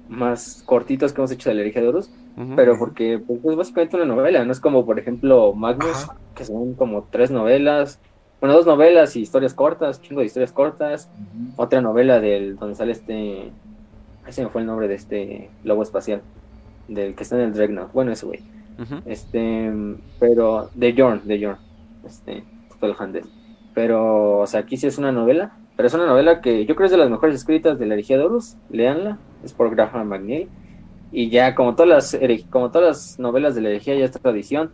[0.10, 2.10] más cortitos que hemos hecho de la herejía de Horus,
[2.56, 6.74] pero porque pues, es básicamente una novela, no es como por ejemplo Magnus, que son
[6.74, 8.00] como tres novelas,
[8.42, 11.10] bueno, dos novelas y historias cortas, chingo de historias cortas,
[11.56, 13.52] otra novela del donde sale este,
[14.26, 16.22] ahí se me fue el nombre de este lobo espacial,
[16.88, 18.42] del que está en el Dreadnought, bueno ese güey,
[19.06, 19.72] este,
[20.20, 21.60] pero de Jorn, de Jorn,
[22.06, 22.44] este,
[22.82, 23.26] el Handel.
[23.74, 26.86] Pero, o sea, aquí sí es una novela, pero es una novela que yo creo
[26.86, 30.50] es de las mejores escritas de la herejía de Horus, leanla, es por Graham McNeil.
[31.14, 32.20] Y ya como todas las
[32.50, 34.72] como todas las novelas de la herejía ya esta tradición,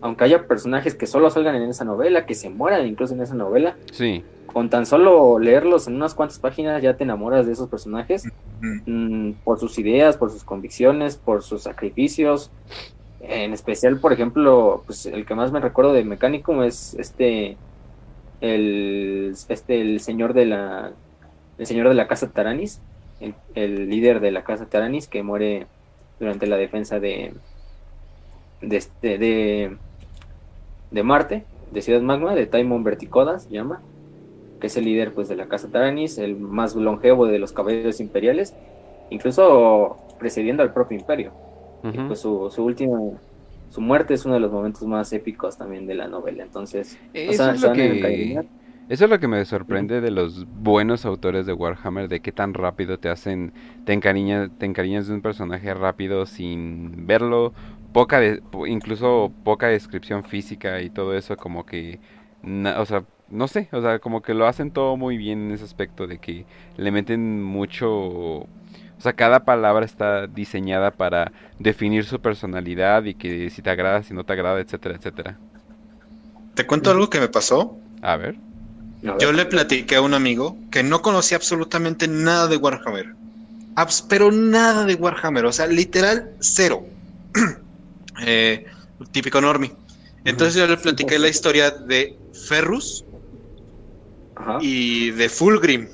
[0.00, 3.34] aunque haya personajes que solo salgan en esa novela, que se mueran incluso en esa
[3.34, 4.22] novela, sí.
[4.46, 8.24] con tan solo leerlos en unas cuantas páginas ya te enamoras de esos personajes
[8.60, 12.50] mm, por sus ideas, por sus convicciones, por sus sacrificios.
[13.20, 17.56] En especial, por ejemplo, pues el que más me recuerdo de Mecánico es este
[18.40, 20.92] el este el señor de la
[21.58, 22.80] el señor de la casa Taranis,
[23.54, 25.66] el, líder de la casa Taranis que muere
[26.20, 27.34] durante la defensa de
[28.60, 29.76] de, este, de
[30.90, 33.80] de Marte, de Ciudad Magma, de Taimon Verticoda se llama,
[34.60, 38.00] que es el líder pues de la casa Taranis, el más longevo de los caballeros
[38.00, 38.54] imperiales,
[39.10, 41.32] incluso precediendo al propio imperio.
[41.84, 42.98] Y pues su, su última
[43.70, 46.42] su muerte es uno de los momentos más épicos también de la novela.
[46.42, 48.46] Entonces, eso, es, lo que,
[48.88, 52.54] eso es lo que me sorprende de los buenos autores de Warhammer, de qué tan
[52.54, 53.52] rápido te hacen,
[53.84, 57.52] te encariñas, te encariñas de un personaje rápido sin verlo
[57.92, 62.00] poca de, incluso poca descripción física y todo eso como que
[62.42, 65.64] o sea no sé o sea como que lo hacen todo muy bien en ese
[65.64, 66.46] aspecto de que
[66.76, 68.46] le meten mucho o
[68.98, 74.14] sea cada palabra está diseñada para definir su personalidad y que si te agrada si
[74.14, 75.38] no te agrada etcétera etcétera.
[76.54, 77.78] Te cuento algo que me pasó.
[78.02, 78.34] A ver.
[79.20, 83.14] Yo le platiqué a un amigo que no conocía absolutamente nada de Warhammer.
[84.08, 86.84] Pero nada de Warhammer o sea literal cero
[88.20, 88.66] eh,
[89.10, 89.72] típico normie.
[90.24, 92.18] Entonces yo le platiqué la historia de
[92.48, 93.04] Ferrus
[94.60, 95.88] y de Fulgrim.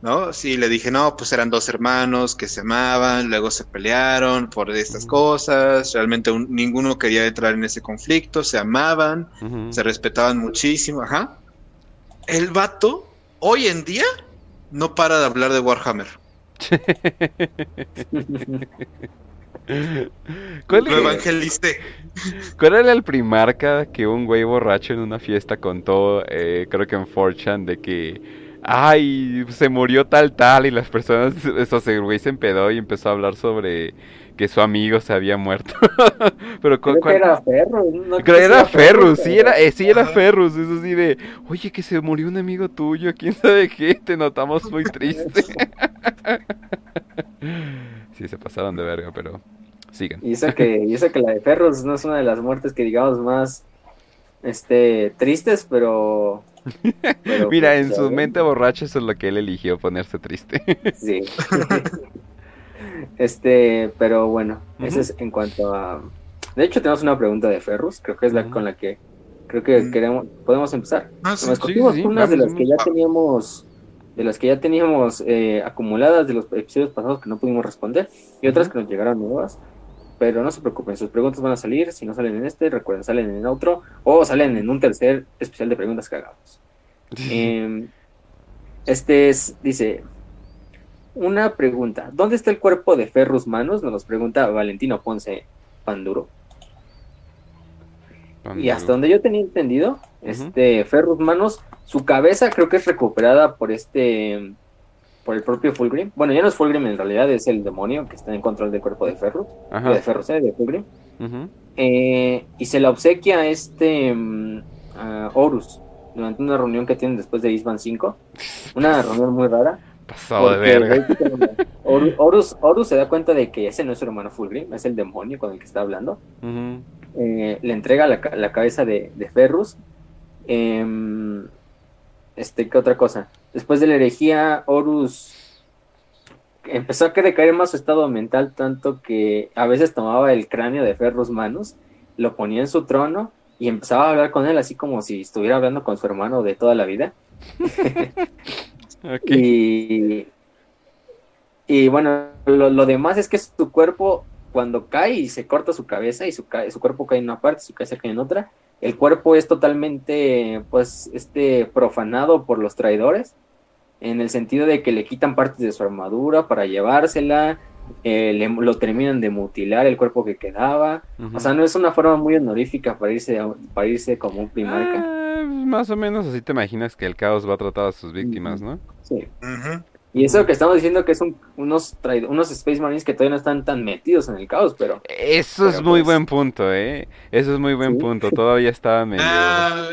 [0.00, 0.32] ¿No?
[0.32, 4.70] Sí, le dije, no, pues eran dos hermanos que se amaban, luego se pelearon por
[4.70, 9.28] estas cosas, realmente ninguno quería entrar en ese conflicto, se amaban,
[9.70, 11.38] se respetaban muchísimo, ajá.
[12.28, 14.04] El vato, hoy en día,
[14.70, 16.06] no para de hablar de Warhammer.
[20.66, 21.78] ¿Cuál Lo evangeliste.
[22.58, 26.96] ¿Cuál era el primarca que un güey borracho en una fiesta contó, eh, creo que
[26.96, 28.20] en Fortune, de que,
[28.62, 33.08] ay, se murió tal tal y las personas, eso, el güey se empedó y empezó
[33.08, 33.94] a hablar sobre
[34.36, 35.74] que su amigo se había muerto.
[36.62, 38.06] pero creo que era Ferrus.
[38.06, 41.18] No creo que era Ferrus, sí era, eh, sí era Ferrus, eso sí de,
[41.48, 45.42] oye que se murió un amigo tuyo, quién sabe qué, te notamos muy triste.
[48.12, 49.40] sí, se pasaron de verga, pero
[50.22, 52.72] y eso que, y eso que la de Ferros no es una de las muertes
[52.72, 53.64] que digamos más
[54.42, 56.44] este tristes, pero,
[57.50, 60.62] Mira, pues, en su mente borracha eso es lo que él eligió, ponerse triste.
[60.94, 61.22] sí.
[63.18, 66.02] este, pero bueno, eso es en cuanto a.
[66.56, 68.98] De hecho, tenemos una pregunta de Ferrus, creo que es la con la que
[69.46, 71.10] creo que queremos, podemos empezar.
[71.22, 73.64] Ah, escogimos unas de las que ya teníamos
[74.16, 78.10] de las que ya teníamos eh, acumuladas de los episodios pasados que no pudimos responder
[78.42, 79.58] y otras que nos llegaron nuevas.
[80.18, 81.92] Pero no se preocupen, sus preguntas van a salir.
[81.92, 85.68] Si no salen en este, recuerden, salen en otro o salen en un tercer especial
[85.68, 86.60] de preguntas que hagamos.
[87.30, 87.88] Em,
[88.84, 90.02] este es, dice,
[91.14, 92.10] una pregunta.
[92.12, 93.82] ¿Dónde está el cuerpo de Ferrus Manos?
[93.82, 95.44] Nos pregunta Valentino Ponce
[95.84, 96.28] Panduro.
[98.56, 103.56] Y hasta donde yo tenía entendido, este Ferrus Manos, su cabeza creo que es recuperada
[103.56, 104.54] por este
[105.28, 106.10] por el propio Fulgrim.
[106.16, 108.80] Bueno, ya no es Fulgrim en realidad, es el demonio que está en control del
[108.80, 110.40] cuerpo de Ferro, de Ferro, ¿eh?
[110.40, 110.84] de Fulgrim.
[111.76, 114.62] Eh, y se la obsequia a este um,
[115.34, 115.82] Horus
[116.14, 118.16] durante una reunión que tienen después de Isban 5.
[118.74, 119.78] Una reunión muy rara.
[120.06, 121.06] Pasado de verga.
[121.84, 124.96] Horus, Horus, se da cuenta de que ese no es su hermano Fulgrim, es el
[124.96, 126.18] demonio con el que está hablando.
[127.18, 129.76] Eh, le entrega la, la cabeza de, de Ferrus.
[130.46, 131.48] Em,
[132.34, 133.28] este, ¿qué otra cosa?
[133.52, 135.34] Después de la herejía, Horus
[136.64, 140.94] empezó a decaer más su estado mental, tanto que a veces tomaba el cráneo de
[140.94, 141.76] Ferrus Manos,
[142.16, 145.56] lo ponía en su trono y empezaba a hablar con él así como si estuviera
[145.56, 147.12] hablando con su hermano de toda la vida.
[149.26, 150.26] y,
[151.66, 156.26] y bueno, lo, demás es que su cuerpo, cuando cae y se corta su cabeza
[156.26, 158.50] y su, su cuerpo cae en una parte, su cabeza cae en otra,
[158.80, 163.34] el cuerpo es totalmente, pues, este, profanado por los traidores,
[164.00, 167.58] en el sentido de que le quitan partes de su armadura para llevársela,
[168.04, 171.02] eh, lo terminan de mutilar el cuerpo que quedaba.
[171.34, 173.40] O sea, no es una forma muy honorífica para irse,
[173.74, 175.04] para irse como un primarca.
[175.04, 178.12] Ah, más o menos así te imaginas que el caos va a tratar a sus
[178.12, 178.78] víctimas, ¿no?
[179.02, 179.26] Sí.
[180.14, 181.96] Y eso que estamos diciendo que son unos
[182.28, 185.02] unos Space Marines que todavía no están tan metidos en el caos, pero...
[185.08, 187.08] Eso es muy pues buen punto, ¿eh?
[187.30, 189.24] Eso es muy buen punto, todavía estaban medio...
[189.26, 189.90] Ah,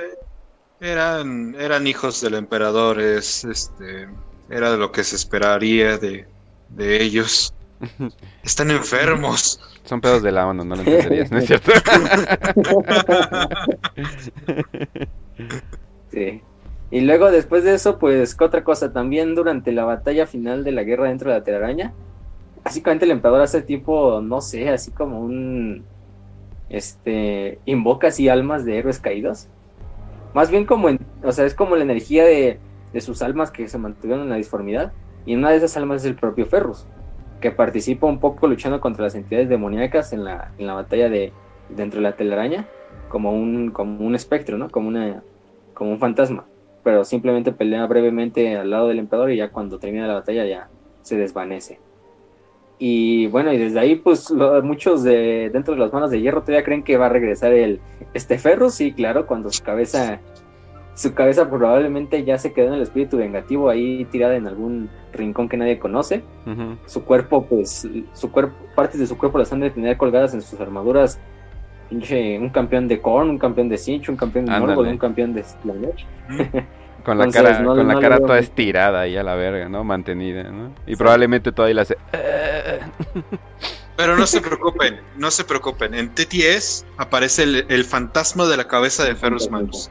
[0.80, 4.08] eran, eran hijos del emperador, es, este,
[4.50, 6.28] era de lo que se esperaría de,
[6.78, 7.54] ellos.
[8.44, 9.60] Están enfermos.
[9.84, 11.72] Son pedos de la ONU, no lo entenderías, ¿no es cierto?
[16.12, 16.42] sí.
[16.96, 18.94] Y luego después de eso, pues, ¿qué otra cosa?
[18.94, 21.92] También durante la batalla final de la guerra dentro de la telaraña,
[22.64, 25.84] básicamente el emperador hace tipo, no sé, así como un,
[26.70, 29.50] este, invoca así almas de héroes caídos.
[30.34, 30.88] Más bien como,
[31.22, 32.60] o sea, es como la energía de,
[32.94, 34.94] de sus almas que se mantuvieron en la disformidad.
[35.26, 36.88] Y una de esas almas es el propio Ferrus,
[37.42, 41.34] que participa un poco luchando contra las entidades demoníacas en la, en la batalla de
[41.68, 42.68] dentro de la telaraña,
[43.10, 44.70] como un, como un espectro, ¿no?
[44.70, 45.24] Como, una,
[45.74, 46.46] como un fantasma
[46.86, 50.70] pero simplemente pelea brevemente al lado del emperador y ya cuando termina la batalla ya
[51.02, 51.80] se desvanece.
[52.78, 54.32] Y bueno, y desde ahí, pues
[54.62, 57.80] muchos de dentro de las manos de hierro todavía creen que va a regresar el
[58.14, 60.20] este ferro, sí, claro, cuando su cabeza,
[60.94, 65.50] su cabeza probablemente ya se quedó en el espíritu vengativo ahí tirada en algún rincón
[65.50, 66.22] que nadie conoce.
[66.86, 70.44] Su cuerpo, pues, su cuerpo, partes de su cuerpo las han de tener colgadas en
[70.44, 71.20] sus armaduras
[71.92, 75.44] un campeón de Korn, un campeón de Sinch, un campeón de Morgoth, un campeón de
[75.44, 76.06] Slanesh.
[77.06, 79.84] Con la cara, con la cara toda estirada ahí a la verga, ¿no?
[79.84, 80.72] Mantenida, ¿no?
[80.88, 81.98] Y probablemente todavía la hace.
[83.96, 85.94] Pero no se preocupen, no se preocupen.
[85.94, 89.90] En TTS aparece el, fantasma de la cabeza de Ferrus Manus,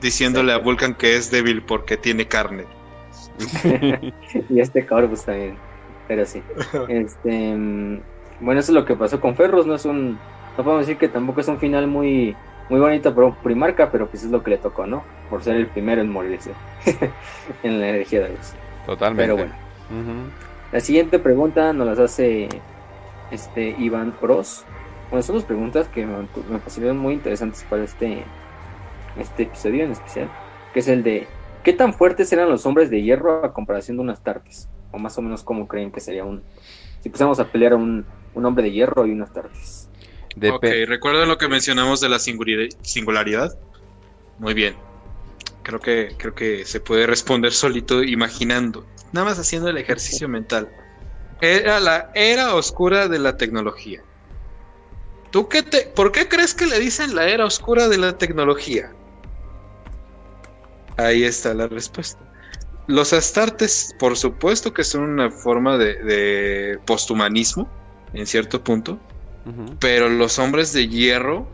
[0.00, 2.64] diciéndole a Vulcan que es débil porque tiene carne.
[4.48, 5.56] y este Corvus también.
[6.08, 6.42] Pero sí.
[6.88, 8.00] Este, mm,
[8.40, 10.18] bueno, eso es lo que pasó con Ferrus, no es un
[10.58, 12.36] no podemos decir que tampoco es un final muy,
[12.68, 15.04] muy bonito para un primarca, pero pues es lo que le tocó, ¿no?
[15.30, 16.50] Por ser el primero en morirse
[17.62, 18.54] en la energía de luz.
[18.84, 19.22] Totalmente.
[19.22, 19.54] Pero bueno.
[20.72, 22.48] La siguiente pregunta nos las hace
[23.30, 24.64] este Iván Bros.
[25.10, 26.16] Bueno, son dos preguntas que me,
[26.50, 28.24] me parecieron muy interesantes para este,
[29.16, 30.28] este episodio en especial,
[30.74, 31.28] que es el de
[31.62, 34.68] ¿qué tan fuertes eran los hombres de hierro a comparación de unas tartes?
[34.90, 36.42] O más o menos cómo creen que sería un...
[36.98, 38.04] Si pusiéramos a pelear a un,
[38.34, 39.87] un hombre de hierro y unas tartes
[40.36, 43.58] ok, ¿recuerdan lo que mencionamos de la singularidad?
[44.38, 44.76] Muy bien.
[45.62, 50.68] Creo que, creo que se puede responder solito imaginando, nada más haciendo el ejercicio mental.
[51.40, 54.02] Era la era oscura de la tecnología.
[55.30, 58.92] ¿Tú qué te, ¿Por qué crees que le dicen la era oscura de la tecnología?
[60.96, 62.18] Ahí está la respuesta.
[62.86, 67.68] Los astartes, por supuesto que son una forma de, de posthumanismo,
[68.14, 68.98] en cierto punto,
[69.80, 71.46] pero los hombres de hierro,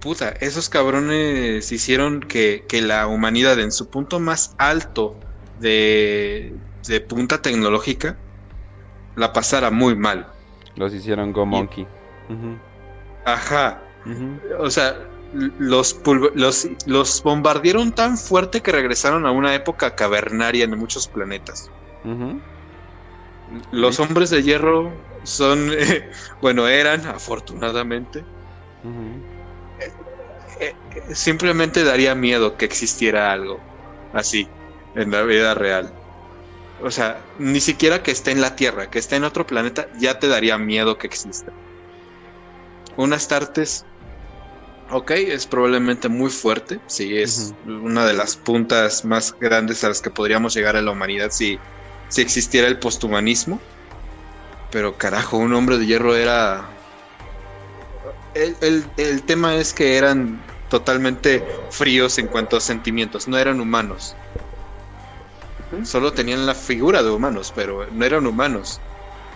[0.00, 5.16] puta, esos cabrones hicieron que, la humanidad en su punto más alto
[5.60, 6.54] de,
[6.86, 8.16] de punta tecnológica
[9.16, 10.28] la pasara muy mal.
[10.76, 11.86] Los hicieron Go Monkey.
[13.24, 13.82] Ajá.
[14.58, 14.96] O sea,
[15.58, 16.00] los,
[16.34, 21.70] los, los, bombardearon tan fuerte que regresaron a una época cavernaria en muchos planetas.
[23.72, 24.92] Los hombres de hierro
[25.26, 25.70] son,
[26.40, 28.24] bueno, eran, afortunadamente.
[30.60, 33.60] Eh, eh, simplemente daría miedo que existiera algo
[34.12, 34.48] así
[34.94, 35.92] en la vida real.
[36.80, 40.18] O sea, ni siquiera que esté en la Tierra, que esté en otro planeta, ya
[40.18, 41.52] te daría miedo que exista.
[42.96, 43.84] Unas tartes,
[44.90, 50.00] ok, es probablemente muy fuerte, sí, es una de las puntas más grandes a las
[50.00, 51.58] que podríamos llegar a la humanidad si
[52.08, 53.60] si existiera el posthumanismo.
[54.76, 56.62] Pero carajo, un hombre de hierro era...
[58.34, 60.38] El, tema es que eran
[60.68, 64.14] totalmente fríos en cuanto a sentimientos, no eran humanos.
[65.82, 68.78] Solo tenían la figura de humanos, pero no eran humanos.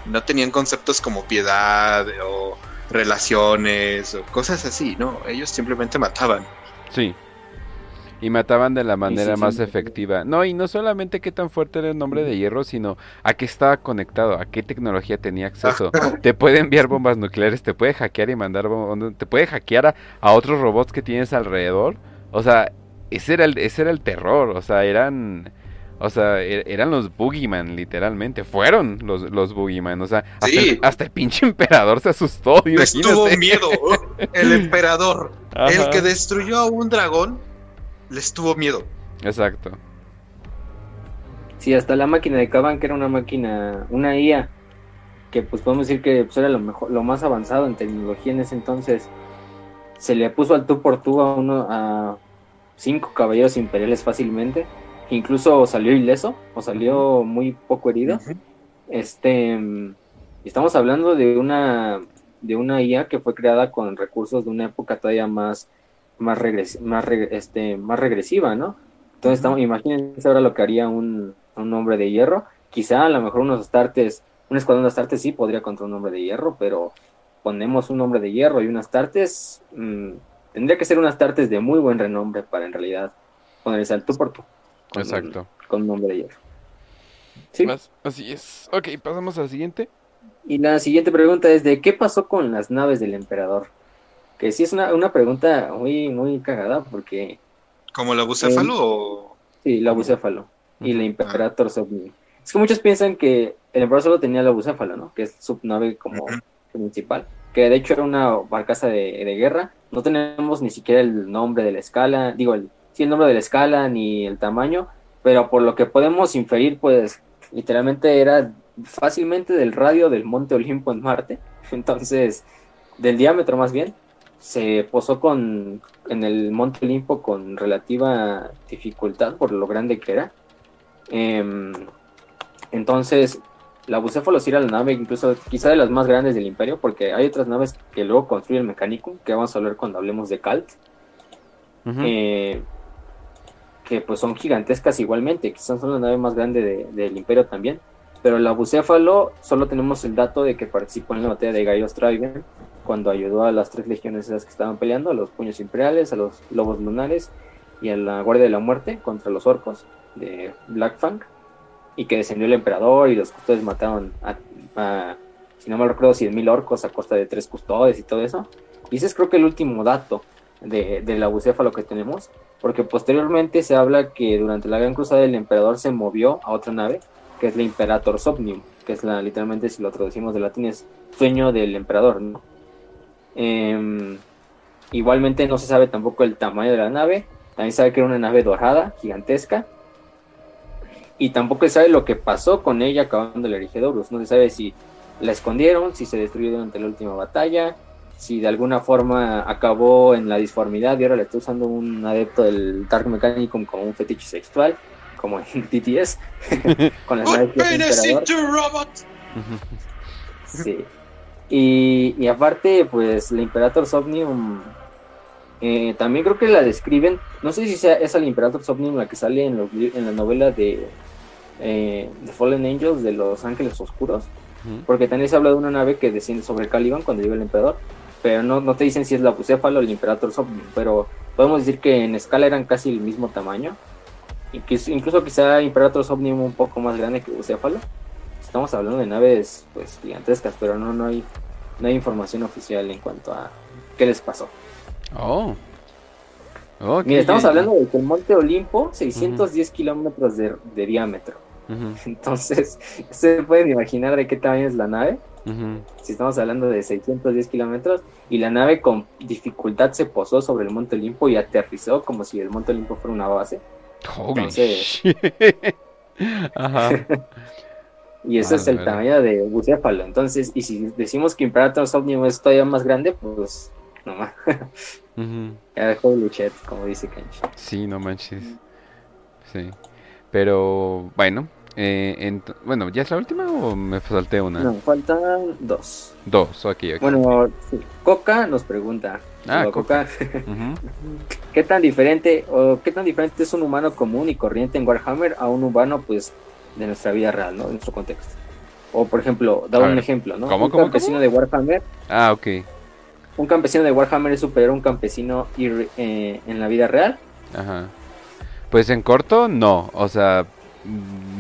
[0.05, 2.59] No tenían conceptos como piedad o
[2.91, 5.23] relaciones o cosas así, ¿no?
[5.27, 6.47] Ellos simplemente mataban.
[6.95, 7.15] Sí.
[8.21, 10.25] Y mataban de la manera más efectiva.
[10.25, 13.47] No, y no solamente qué tan fuerte era el nombre de hierro, sino a qué
[13.47, 15.91] estaba conectado, a qué tecnología tenía acceso.
[16.23, 20.33] te puede enviar bombas nucleares, te puede hackear y mandar bombas, te puede hackear a,
[20.33, 21.97] otros robots que tienes alrededor.
[22.31, 22.73] O sea,
[23.11, 25.53] ese era el, ese era el terror, o sea, eran...
[26.03, 28.43] O sea, er, eran los Boogeyman, literalmente.
[28.43, 30.01] Fueron los, los Boogeyman.
[30.01, 30.25] O sea,
[30.81, 32.63] hasta, el, pinche emperador se asustó.
[32.65, 33.69] Les tuvo miedo.
[34.33, 35.33] El emperador.
[35.55, 37.50] El que destruyó a un dragón
[38.11, 38.83] les tuvo miedo.
[39.23, 39.71] Exacto.
[41.59, 44.49] Sí, hasta la máquina de Kaban, que era una máquina, una IA,
[45.31, 48.41] que pues podemos decir que pues, era lo mejor, lo más avanzado en tecnología en
[48.41, 49.09] ese entonces,
[49.99, 52.17] se le puso al tú por tú a uno, a
[52.77, 54.65] cinco caballeros imperiales fácilmente,
[55.11, 58.19] incluso salió ileso, o salió muy poco herido.
[58.89, 59.61] Este,
[60.45, 62.01] estamos hablando de una,
[62.41, 65.69] de una IA que fue creada con recursos de una época todavía más
[66.21, 66.39] más,
[66.81, 68.77] más, este, más regresiva, ¿no?
[69.17, 72.45] Entonces, estamos, imagínense ahora lo que haría un, hombre de hierro.
[72.71, 76.11] Quizá a lo mejor unos astartes un escuadrón de Astartes sí podría contra un hombre
[76.11, 76.93] de hierro, pero
[77.43, 80.11] ponemos un hombre de hierro y unas Astartes, mm,
[80.53, 83.13] tendría que ser unas Astartes de muy buen renombre para en realidad
[83.63, 84.43] ponerse al tú por tú.
[84.97, 85.47] Exacto.
[85.69, 86.37] con un hombre de hierro.
[87.53, 87.65] ¿Sí?
[88.03, 88.69] así es.
[88.73, 89.89] Ok, pasamos a la siguiente.
[90.49, 93.69] Y la siguiente pregunta es de qué pasó con las naves del emperador.
[94.41, 97.39] Que sí es una, una pregunta muy, muy cagada porque...
[97.93, 99.37] ¿Como la bucéfalo o...?
[99.63, 100.47] Sí, la bucéfalo.
[100.81, 102.11] Y la Imperator Sovni.
[102.43, 105.13] Es que muchos piensan que el emperador solo tenía la bucéfalo, ¿no?
[105.13, 106.25] Que es su nave como
[106.73, 107.27] principal.
[107.53, 109.75] Que de hecho era una barcaza de, de, guerra.
[109.91, 112.33] No tenemos ni siquiera el nombre de la escala.
[112.33, 114.89] Digo, el, sí, el nombre de la escala ni el tamaño.
[115.23, 117.21] Pero por lo que podemos inferir, pues
[117.53, 118.53] literalmente era
[118.85, 121.39] fácilmente del radio del Monte Olimpo en Marte.
[121.73, 122.43] Entonces,
[122.97, 123.93] del diámetro más bien
[124.41, 130.33] se posó con en el Monte Olimpo con relativa dificultad por lo grande que era.
[131.11, 131.73] Em,
[132.73, 133.41] entonces,
[133.87, 137.13] la Bucéfalo sí era la nave, incluso quizá de las más grandes del Imperio, porque
[137.13, 140.41] hay otras naves que luego construye el Mechanicum, que vamos a hablar cuando hablemos de
[140.41, 140.71] Calt.
[141.87, 142.63] Eh,
[143.85, 147.79] que pues son gigantescas igualmente, quizás son la nave más grande del Imperio también.
[148.23, 151.95] Pero la Bucéfalo, solo tenemos el dato de que participó en la batalla de Gaius
[151.95, 152.45] Trigon
[152.91, 156.17] cuando ayudó a las tres legiones esas que estaban peleando, a los puños imperiales, a
[156.17, 157.31] los lobos lunares
[157.81, 159.87] y a la Guardia de la Muerte contra los orcos
[160.17, 161.21] de Blackfang,
[161.95, 165.15] y que descendió el emperador y los custodios mataron a,
[165.59, 168.49] si no me recuerdo, 100.000 orcos a costa de tres custodios y todo eso.
[168.91, 170.23] Y ese es creo que el último dato
[170.61, 172.29] de, de la bucéfalo que tenemos,
[172.61, 176.73] porque posteriormente se habla que durante la Gran Cruzada el emperador se movió a otra
[176.73, 176.99] nave,
[177.39, 180.89] que es la Imperator Somnium, que es la, literalmente si lo traducimos de latín, es
[181.17, 182.51] sueño del emperador, ¿no?
[183.35, 184.19] Em,
[184.93, 187.27] igualmente no se sabe tampoco el tamaño de la nave.
[187.57, 189.67] También sabe que era una nave dorada, gigantesca.
[191.19, 194.11] Y tampoco se sabe lo que pasó con ella acabando el Erigedorus.
[194.11, 194.73] No se sabe si
[195.21, 197.77] la escondieron, si se destruyó durante la última batalla,
[198.17, 202.43] si de alguna forma acabó en la disformidad y ahora le está usando un adepto
[202.43, 204.77] del Dark Mechanicum como un fetiche sexual,
[205.17, 206.19] como en TTS,
[207.07, 207.51] con las naves
[210.47, 210.85] Sí.
[211.51, 214.61] Y, aparte, pues la Imperator Somnium
[215.61, 217.19] eh, también creo que la describen.
[217.43, 220.53] No sé si sea esa la Imperator Somnium la que sale en, en la novela
[220.53, 220.87] de,
[221.59, 222.09] eh,
[222.39, 224.25] Fallen Angels de los Ángeles Oscuros.
[224.87, 227.77] Porque también se habla de una nave que desciende sobre Caliban cuando llega el Emperador.
[228.23, 230.61] Pero no, no te dicen si es la Bucéfalo o el Imperator Somnium.
[230.75, 233.75] Pero podemos decir que en escala eran casi el mismo tamaño.
[234.53, 237.79] Incluso quizá Imperator Somnium un poco más grande que Bucéfalo
[238.51, 241.23] estamos hablando de naves pues gigantescas, pero no, no hay
[241.79, 243.49] no hay información oficial en cuanto a
[243.97, 244.49] qué les pasó.
[245.17, 245.55] Oh.
[247.05, 251.37] Mira, estamos hablando de que el Monte Olimpo, 610 kilómetros de, diámetro.
[252.07, 252.79] Entonces,
[253.11, 255.19] se pueden imaginar de qué tamaño es la nave.
[256.03, 260.75] Si estamos hablando de 610 kilómetros y la nave con dificultad se posó sobre el
[260.75, 263.61] Monte Olimpo y aterrizó como si el Monte Olimpo fuera una base.
[264.19, 265.03] Entonces,
[266.55, 266.91] Ajá.
[268.25, 270.05] Y ese es el tamaño de Bucéfalo.
[270.05, 273.73] Entonces, y si decimos que Imperator Somnium es todavía más grande, pues
[274.05, 274.33] no más.
[275.77, 277.43] Ya dejó Luchet, como dice Kench.
[277.55, 278.43] Sí, no manches.
[279.53, 279.71] Sí.
[280.31, 284.61] Pero bueno, eh, bueno, ¿ya es la última o me salté una?
[284.61, 286.15] No, faltan dos.
[286.25, 287.01] Dos, ok, ok.
[287.01, 287.51] Bueno,
[288.03, 289.21] Coca nos pregunta.
[289.47, 290.07] Ah, Coca.
[291.53, 295.37] ¿Qué tan diferente o qué tan diferente es un humano común y corriente en Warhammer
[295.39, 296.33] a un humano, pues,
[296.77, 297.65] de nuestra vida real, ¿no?
[297.65, 298.35] De nuestro contexto.
[298.93, 300.49] O, por ejemplo, da un ejemplo, ¿no?
[300.49, 301.83] ¿Cómo, un campesino de Warhammer.
[302.09, 302.47] Ah, ok.
[303.37, 307.19] Un campesino de Warhammer es superior a un campesino eh, en la vida real.
[307.55, 307.87] Ajá.
[308.71, 309.91] Pues en corto, no.
[309.95, 310.47] O sea,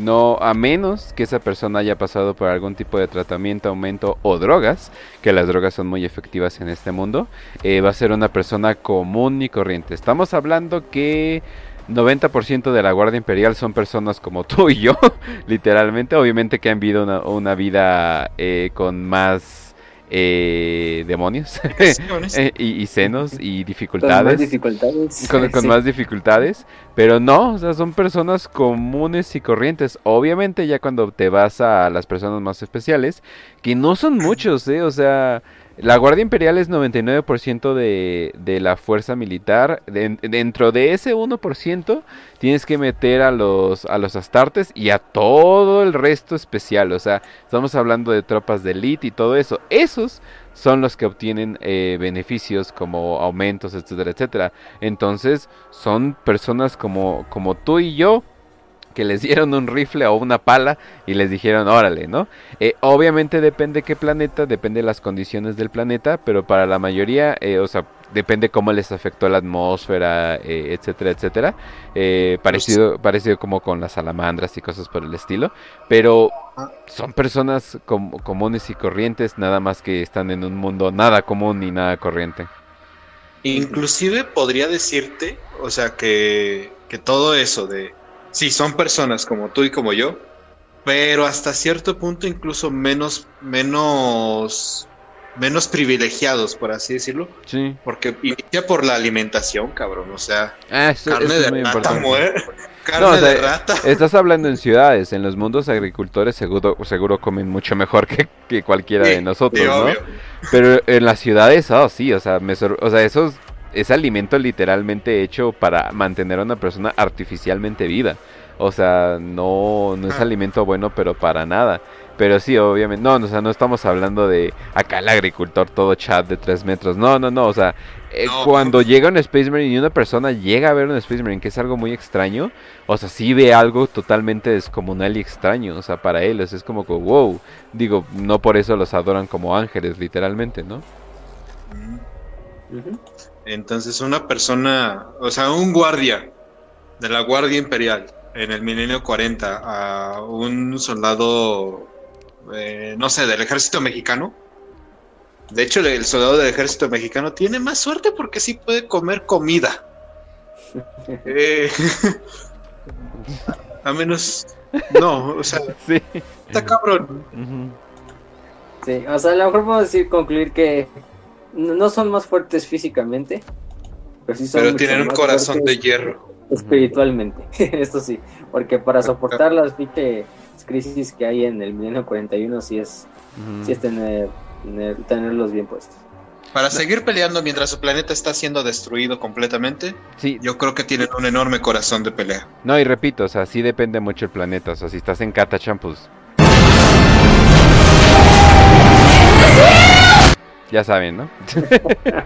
[0.00, 4.38] no, a menos que esa persona haya pasado por algún tipo de tratamiento, aumento o
[4.38, 4.92] drogas,
[5.22, 7.26] que las drogas son muy efectivas en este mundo,
[7.62, 9.94] eh, va a ser una persona común y corriente.
[9.94, 11.42] Estamos hablando que
[11.90, 14.98] 90% de la Guardia Imperial son personas como tú y yo,
[15.46, 16.16] literalmente.
[16.16, 19.74] Obviamente que han vivido una, vida eh, con más
[20.12, 24.16] eh, demonios eh, y, senos y dificultades.
[24.16, 25.28] Con más dificultades.
[25.28, 26.66] Con, más dificultades.
[26.96, 29.98] Pero no, o sea, son personas comunes y corrientes.
[30.02, 33.22] Obviamente ya cuando te vas a las personas más especiales,
[33.62, 34.82] que no son muchos, ¿eh?
[34.82, 35.42] O sea...
[35.82, 39.82] La Guardia Imperial es 99% de, de la fuerza militar.
[39.86, 42.02] dentro de ese 1%
[42.38, 46.92] tienes que meter a los, a los astartes y a todo el resto especial.
[46.92, 49.60] O sea, estamos hablando de tropas de elite y todo eso.
[49.70, 50.20] Esos
[50.52, 54.52] son los que obtienen eh, beneficios como aumentos, etcétera, etcétera.
[54.82, 58.22] Entonces, son personas como, como tú y yo
[58.94, 62.28] que les dieron un rifle o una pala y les dijeron, órale, ¿no?
[62.58, 67.36] Eh, obviamente depende qué planeta, depende de las condiciones del planeta, pero para la mayoría,
[67.40, 71.54] eh, o sea, depende cómo les afectó la atmósfera, eh, etcétera, etcétera.
[72.42, 75.52] parecido, parecido como con las salamandras y cosas por el estilo.
[75.88, 76.70] Pero ah.
[76.86, 81.70] son personas comunes y corrientes, nada más que están en un mundo nada común ni
[81.70, 82.46] nada corriente.
[83.42, 87.94] Inclusive podría decirte, o sea, que, que todo eso de
[88.30, 90.18] Sí, son personas como tú y como yo,
[90.84, 94.88] pero hasta cierto punto incluso menos, menos,
[95.36, 97.28] menos privilegiados, por así decirlo.
[97.46, 97.76] Sí.
[97.84, 100.10] Porque inicia por la alimentación, cabrón.
[100.12, 102.34] O sea, ah, carne de rata muere.
[102.84, 103.74] Carne de rata.
[103.84, 109.06] Estás hablando en ciudades, en los mundos agricultores seguro, seguro comen mucho mejor que, cualquiera
[109.06, 109.92] de nosotros, ¿no?
[110.50, 113.34] Pero en las ciudades, oh, sí, o sea, me o sea, esos
[113.72, 118.16] es alimento literalmente hecho para mantener a una persona artificialmente viva.
[118.58, 120.22] O sea, no, no es ah.
[120.22, 121.80] alimento bueno, pero para nada.
[122.18, 126.28] Pero sí, obviamente, no, o sea, no estamos hablando de acá el agricultor todo chat
[126.28, 126.98] de 3 metros.
[126.98, 127.74] No, no, no, o sea,
[128.12, 131.40] eh, cuando llega un Space Marine y una persona llega a ver un Space Marine,
[131.40, 132.52] que es algo muy extraño,
[132.86, 136.84] o sea, sí ve algo totalmente descomunal y extraño, o sea, para él es como
[136.84, 137.40] que, wow,
[137.72, 140.82] digo, no por eso los adoran como ángeles, literalmente, ¿no?
[143.52, 146.30] Entonces una persona, o sea, un guardia
[147.00, 151.88] de la Guardia Imperial en el milenio 40 a un soldado,
[152.54, 154.32] eh, no sé, del ejército mexicano.
[155.50, 159.84] De hecho, el soldado del ejército mexicano tiene más suerte porque sí puede comer comida.
[161.24, 161.68] Eh,
[163.84, 164.46] a menos...
[165.00, 166.00] No, o sea, sí.
[166.46, 167.24] está cabrón.
[168.84, 170.86] Sí, o sea, a lo mejor podemos decir, concluir que
[171.52, 173.42] no son más fuertes físicamente,
[174.26, 176.28] pero sí son Pero tienen un corazón de hierro.
[176.50, 177.44] Espiritualmente,
[177.80, 178.18] esto sí,
[178.50, 179.74] porque para soportar las
[180.66, 183.06] crisis que hay en el milenio 41 sí es,
[183.64, 184.28] sí es tener,
[185.06, 185.96] tenerlos bien puestos.
[186.52, 190.40] Para seguir peleando mientras su planeta está siendo destruido completamente, sí.
[190.42, 192.48] yo creo que tienen un enorme corazón de pelea.
[192.64, 194.72] No, y repito, o sea, sí depende mucho el planeta.
[194.72, 196.10] O sea, si estás en Katachan, pues
[200.70, 201.30] Ya saben, ¿no?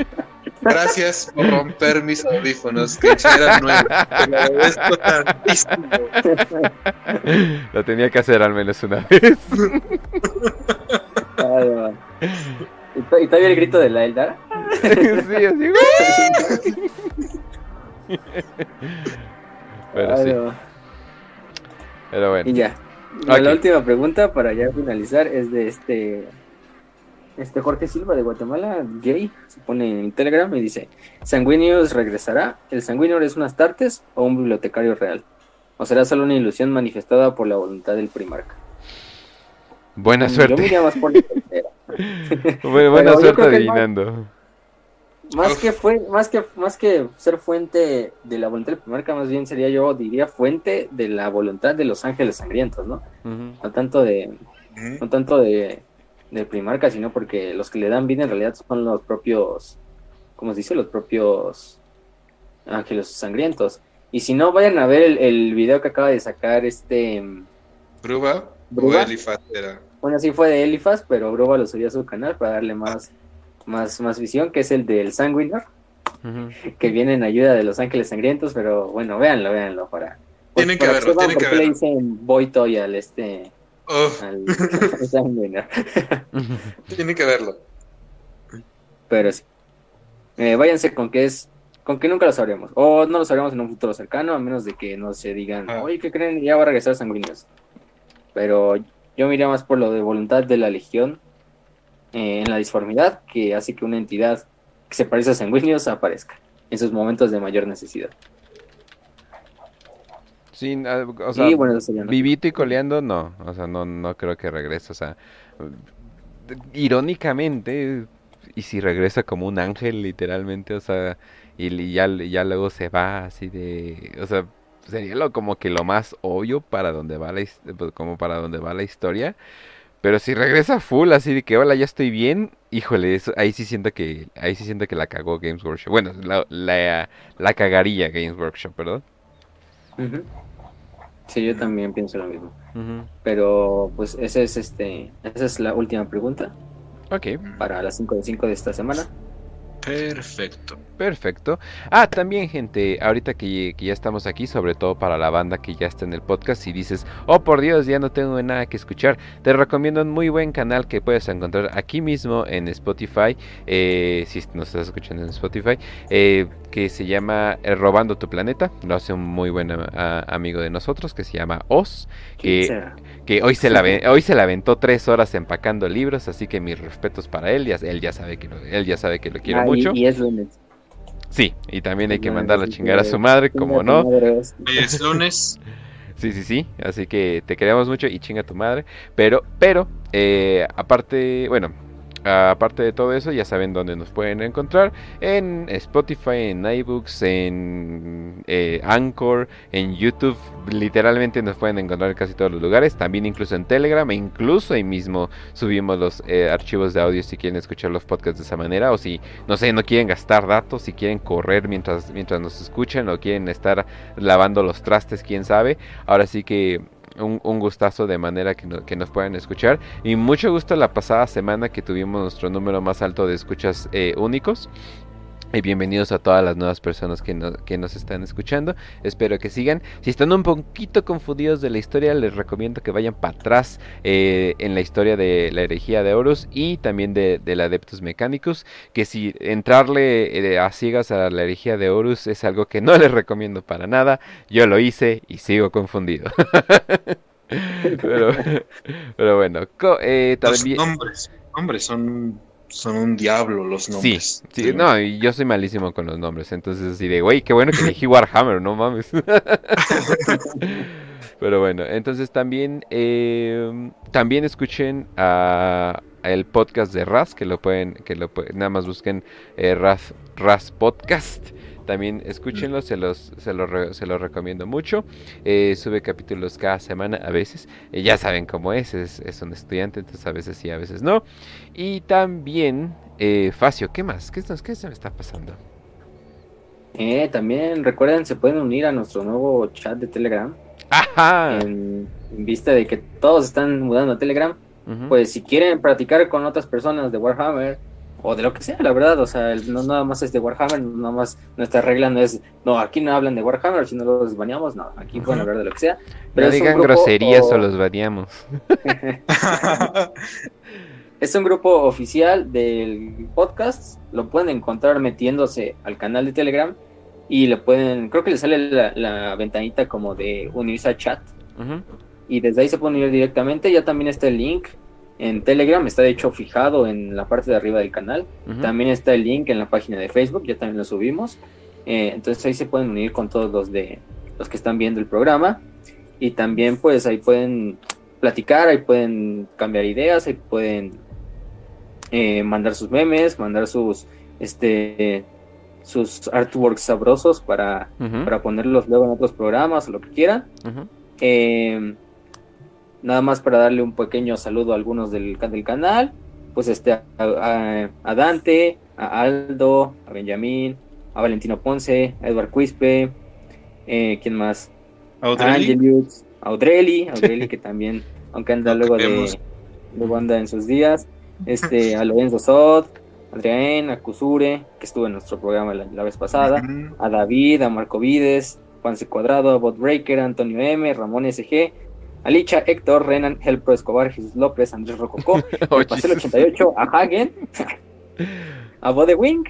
[0.60, 3.84] Gracias por romper mis audífonos, que eran nuevos.
[7.72, 9.20] Lo tenía que hacer al menos una vez.
[12.96, 14.36] ¿Y todavía el grito de la Eldara?
[14.80, 15.72] sí, así.
[19.92, 20.34] Pero sí.
[22.10, 22.48] Pero bueno.
[22.50, 22.74] Y ya.
[23.26, 26.24] La última pregunta para ya finalizar es de este
[27.36, 30.88] este Jorge Silva de Guatemala, gay, se pone en Telegram y dice,
[31.22, 32.58] ¿Sanguinius regresará?
[32.70, 35.24] ¿El Sanguinior es un Astartes o un bibliotecario real?
[35.76, 38.54] ¿O será solo una ilusión manifestada por la voluntad del primarca?
[39.96, 40.68] Buena suerte.
[40.68, 41.20] Yo más por la
[42.90, 44.26] buena suerte adivinando.
[45.36, 49.28] Más que fue, más que más que ser fuente de la voluntad del primarca, más
[49.28, 53.02] bien sería yo diría fuente de la voluntad de los ángeles sangrientos, ¿no?
[53.24, 54.36] No tanto de
[55.00, 55.82] no tanto de
[56.34, 59.78] de Primarca, sino porque los que le dan vida en realidad son los propios,
[60.36, 60.74] ¿cómo se dice?
[60.74, 61.78] Los propios
[62.66, 63.80] ángeles sangrientos.
[64.10, 67.22] Y si no, vayan a ver el, el video que acaba de sacar este...
[68.02, 69.02] Bruba, Bruba.
[69.02, 69.80] Elifaz era.
[70.00, 73.10] Bueno, sí fue de Elifaz, pero Bruba lo subió a su canal para darle más,
[73.64, 75.64] más, más visión, que es el del Sanguinor,
[76.78, 80.18] que viene en ayuda de los ángeles sangrientos, pero bueno, véanlo, véanlo para...
[80.54, 81.62] Tienen que verlo, tienen que verlo.
[81.62, 83.50] le dicen Boitoy al este
[86.96, 87.58] Tiene que verlo.
[89.08, 89.42] Pero sí.
[90.36, 91.48] Eh, váyanse con que es.
[91.82, 92.70] Con que nunca lo sabremos.
[92.74, 95.68] O no lo sabremos en un futuro cercano, a menos de que no se digan,
[95.68, 95.82] ah.
[95.82, 96.40] oye, ¿qué creen?
[96.40, 97.46] Ya va a regresar sanguíneos.
[98.32, 101.20] Pero yo miraría más por lo de voluntad de la legión
[102.14, 104.46] eh, en la disformidad, que hace que una entidad
[104.88, 106.40] que se parece a sanguíneos aparezca
[106.70, 108.10] en sus momentos de mayor necesidad.
[110.54, 111.48] Sí, ah, o sea,
[112.06, 115.16] vivito y coleando, no, o sea, no, no creo que regrese, o sea,
[116.72, 118.06] irónicamente,
[118.54, 121.18] y si regresa como un ángel, literalmente, o sea,
[121.58, 124.46] y ya, ya luego se va así de, o sea,
[124.86, 127.44] sería lo como que lo más obvio para donde va la,
[127.76, 129.34] pues, como para donde va la historia,
[130.00, 133.64] pero si regresa full, así de que hola, ya estoy bien, híjole, eso, ahí sí
[133.64, 137.08] siento que, ahí sí siento que la cagó Games Workshop, bueno, la, la,
[137.38, 138.74] la cagaría Games Workshop,
[141.26, 142.50] Sí, yo también pienso lo mismo.
[143.22, 146.52] Pero pues ese es este, esa es la última pregunta.
[147.10, 147.26] Ok.
[147.58, 149.06] Para las 5 de 5 de esta semana.
[149.84, 150.78] Perfecto.
[150.96, 151.58] Perfecto.
[151.90, 155.88] Ah, también gente, ahorita que, ya estamos aquí, sobre todo para la banda que ya
[155.88, 159.18] está en el podcast, y dices, oh por Dios, ya no tengo nada que escuchar,
[159.42, 163.36] te recomiendo un muy buen canal que puedes encontrar aquí mismo en Spotify,
[163.66, 165.78] eh, si nos estás escuchando en Spotify,
[166.10, 170.70] eh, que se llama eh, Robando tu Planeta, lo hace un muy buen amigo de
[170.70, 172.08] nosotros que se llama Oz,
[172.38, 172.82] que,
[173.26, 176.78] que hoy, se la, hoy se la aventó tres horas empacando libros, así que mis
[176.78, 179.73] respetos para él, ya, él ya sabe que lo, él ya sabe que lo quiero
[179.76, 179.92] mucho.
[179.94, 180.48] Y, es lunes.
[181.30, 184.00] Sí, y también hay que mandar a chingar a su madre, como no.
[184.02, 185.58] Hoy es lunes.
[186.16, 186.66] Sí, sí, sí.
[186.80, 188.84] Así que te queremos mucho y chinga tu madre.
[189.16, 191.72] Pero, pero, eh, aparte, bueno,
[192.24, 194.92] aparte de todo eso, ya saben dónde nos pueden encontrar.
[195.20, 200.36] En Spotify, en iBooks, en eh, Anchor, en YouTube.
[200.70, 202.96] Literalmente nos pueden encontrar en casi todos los lugares.
[202.96, 204.10] También incluso en Telegram.
[204.10, 208.38] E incluso ahí mismo subimos los eh, archivos de audio si quieren escuchar los podcasts
[208.38, 208.92] de esa manera.
[208.92, 210.82] O si, no sé, no quieren gastar datos.
[210.82, 213.08] Si quieren correr mientras, mientras nos escuchan.
[213.08, 213.86] O quieren estar
[214.16, 215.76] lavando los trastes, quién sabe.
[216.06, 216.80] Ahora sí que
[217.18, 219.78] un, gustazo de manera que, que, nos puedan escuchar.
[220.02, 224.14] Y mucho gusto la pasada semana que tuvimos nuestro número más alto de escuchas eh,
[224.16, 224.68] únicos.
[225.54, 228.74] Y bienvenidos a todas las nuevas personas que, que, nos están escuchando.
[229.04, 229.84] Espero que sigan.
[230.00, 234.56] Si están un poquito confundidos de la historia, les recomiendo que vayan para atrás eh,
[234.58, 238.66] en la historia de la herejía de Horus y también de, del Adeptus Mechanicus.
[238.92, 242.98] Que si entrarle eh, a ciegas a la herejía de Horus es algo que no
[242.98, 244.18] les recomiendo para nada.
[244.50, 246.32] Yo lo hice y sigo confundido.
[248.02, 248.32] pero,
[249.16, 249.68] pero, bueno,
[250.00, 250.78] eh, también...
[250.78, 252.40] Los nombres son
[252.74, 254.42] son un diablo los nombres.
[254.52, 257.52] Sí, sí, no, y yo soy malísimo con los nombres, entonces así de, güey, qué
[257.52, 259.10] bueno que elegí Warhammer, no mames.
[261.38, 267.94] Pero bueno, entonces también, eh, también escuchen a, el podcast de Raz, que lo pueden,
[267.94, 269.22] que lo pueden, nada más busquen
[269.56, 271.50] eh, Raz, Raz Podcast.
[271.84, 275.04] También escúchenlo, se los, se los, se los recomiendo mucho.
[275.44, 277.68] Eh, sube capítulos cada semana, a veces.
[277.92, 281.24] Eh, ya saben cómo es, es, un estudiante, entonces a veces sí, a veces no.
[281.74, 284.30] Y también, eh, Facio, ¿qué más?
[284.30, 285.54] ¿Qué, ¿Qué se me está pasando?
[286.94, 290.54] Eh, también recuerden, se pueden unir a nuestro nuevo chat de Telegram.
[290.90, 291.58] Ajá.
[291.60, 294.54] En, vista de que todos están mudando a Telegram,
[295.08, 297.78] pues si quieren practicar con otras personas de Warhammer,
[298.26, 300.80] o de lo que sea, la verdad, o sea, no nada más es de Warhammer,
[300.80, 304.34] nada más nuestra regla no es, no, aquí no hablan de Warhammer, si no los
[304.34, 305.98] bañamos, no, aquí pueden hablar de lo que sea.
[306.34, 307.58] Pero no digan groserías o...
[307.58, 308.30] los bañamos.
[311.20, 316.74] es un grupo oficial del podcast, lo pueden encontrar metiéndose al canal de Telegram
[317.28, 321.20] y le pueden, creo que le sale la, ventanita como de unirse a chat.
[322.26, 324.68] Y desde ahí se pueden unir directamente, ya también está el link
[325.18, 328.26] en Telegram, está de hecho fijado en la parte de arriba del canal.
[328.60, 331.38] También está el link en la página de Facebook, ya también lo subimos.
[331.86, 333.98] Eh, entonces ahí se pueden unir con todos los de
[334.38, 335.60] los que están viendo el programa.
[336.18, 337.78] Y también pues ahí pueden
[338.20, 340.92] platicar, ahí pueden cambiar ideas, ahí pueden
[342.10, 344.06] eh, mandar sus memes, mandar sus
[344.40, 345.24] este
[345.82, 350.46] sus artworks sabrosos para, para ponerlos luego en otros programas o lo que quieran.
[353.04, 356.14] Nada más para darle un pequeño saludo a algunos del, del canal.
[356.54, 360.76] Pues este, a, Dante, a Aldo, a Benjamín,
[361.12, 363.10] a Valentino Ponce, a Edward Quispe,
[363.86, 364.70] eh, ¿quién más?
[365.20, 368.02] A Angelius, a Audreli, Audreli que también,
[368.32, 369.38] aunque anda luego de,
[369.98, 371.06] luego anda en sus días,
[371.44, 372.86] este, a Lorenzo Sod,
[373.32, 376.62] a Adrián, a Kusure, que estuvo en nuestro programa la, vez pasada,
[376.98, 379.06] a David, a Marco Vides, Juan C.
[379.06, 381.84] Cuadrado, a Botbreaker, Antonio M, Ramón SG,
[382.24, 385.36] Alicia, Héctor, Renan, Helpro Escobar, Jesús López, Andrés Rococó,
[385.78, 387.32] el Pastel 88, a Hagen,
[388.80, 389.44] a Bodewing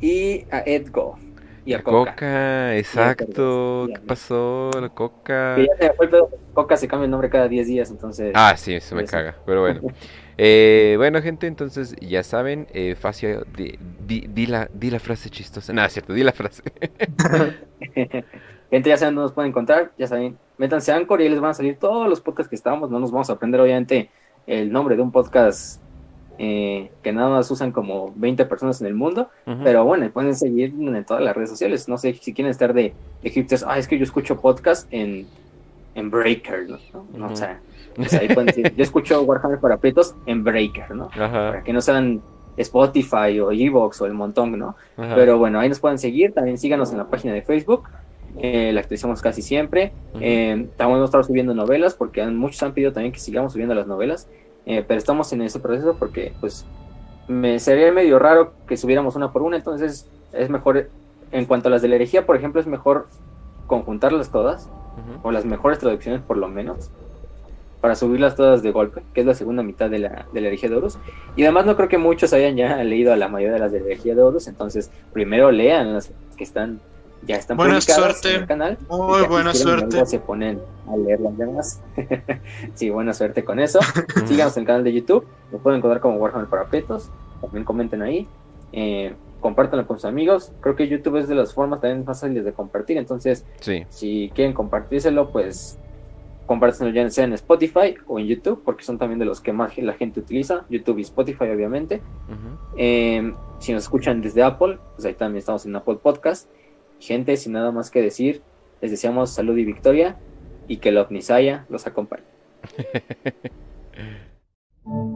[0.00, 1.18] y a Edgo.
[1.64, 2.12] Y a Coca.
[2.12, 3.88] Coca, exacto.
[3.92, 4.70] ¿Qué pasó?
[4.80, 5.56] La Coca.
[5.58, 6.08] ya se fue
[6.54, 8.30] Coca se cambia el nombre cada 10 días, entonces.
[8.36, 9.34] Ah, sí, se me caga.
[9.44, 9.80] Pero bueno.
[10.38, 13.76] eh, bueno, gente, entonces ya saben, eh, Facio, di,
[14.06, 15.72] di, la, di la frase chistosa.
[15.72, 16.62] No, es cierto, di la frase.
[18.70, 19.92] Gente, ya saben dónde nos pueden encontrar.
[19.98, 22.56] Ya saben, métanse a Anchor y ahí les van a salir todos los podcasts que
[22.56, 22.90] estamos.
[22.90, 24.10] No nos vamos a aprender, obviamente,
[24.46, 25.80] el nombre de un podcast
[26.38, 29.30] eh, que nada más usan como 20 personas en el mundo.
[29.64, 31.88] Pero bueno, pueden seguir en todas las redes sociales.
[31.88, 35.26] No sé si quieren estar de, de Ah, es que yo escucho podcast en,
[35.94, 37.26] en Breaker, ¿no?
[37.26, 37.60] o sea,
[37.94, 41.08] pues ahí pueden decir, yo escucho Warhammer para Pretos en Breaker, ¿no?
[41.08, 42.20] Para que no sean
[42.58, 44.76] Spotify o Evox o el montón, ¿no?
[44.96, 46.32] Pero bueno, ahí nos pueden seguir.
[46.34, 47.88] También síganos en la página de Facebook
[48.38, 49.92] eh, la actualizamos casi siempre.
[50.20, 54.28] Eh, estamos estado subiendo novelas porque muchos han pedido también que sigamos subiendo las novelas,
[54.66, 56.66] eh, pero estamos en ese proceso porque pues
[57.28, 60.90] me sería medio raro que subiéramos una por una, entonces es mejor,
[61.32, 63.08] en cuanto a las de la herejía, por ejemplo, es mejor
[63.66, 64.68] conjuntarlas todas,
[65.22, 66.90] o las mejores traducciones por lo menos,
[67.80, 70.70] para subirlas todas de golpe, que es la segunda mitad de la, de la herejía
[70.70, 70.98] de Horus.
[71.36, 73.80] Y además no creo que muchos hayan ya leído a la mayoría de las de
[73.80, 76.80] la herejía de Horus, entonces primero lean las que están
[77.26, 78.34] ya están buena suerte.
[78.34, 78.78] en el canal.
[78.88, 80.06] Muy buena suerte.
[80.06, 81.82] Se ponen a leer las demás.
[82.74, 83.80] sí, buena suerte con eso.
[84.26, 85.26] Síganos en el canal de YouTube.
[85.52, 87.10] Lo pueden encontrar como Warhammer Parapetos.
[87.40, 88.28] También comenten ahí.
[88.72, 90.52] Eh, compártanlo con sus amigos.
[90.60, 92.96] Creo que YouTube es de las formas también más fáciles de compartir.
[92.96, 93.44] Entonces,
[93.90, 95.78] si quieren compartírselo, pues
[96.46, 99.76] compártenselo ya sea en Spotify o en YouTube, porque son también de los que más
[99.78, 100.64] la gente utiliza.
[100.70, 102.00] YouTube y Spotify, obviamente.
[102.76, 106.48] Eh, si nos escuchan desde Apple, pues ahí también estamos en Apple Podcast.
[107.06, 108.42] Gente, sin nada más que decir,
[108.82, 110.16] les deseamos salud y victoria
[110.66, 112.24] y que la Omnisaya los acompañe.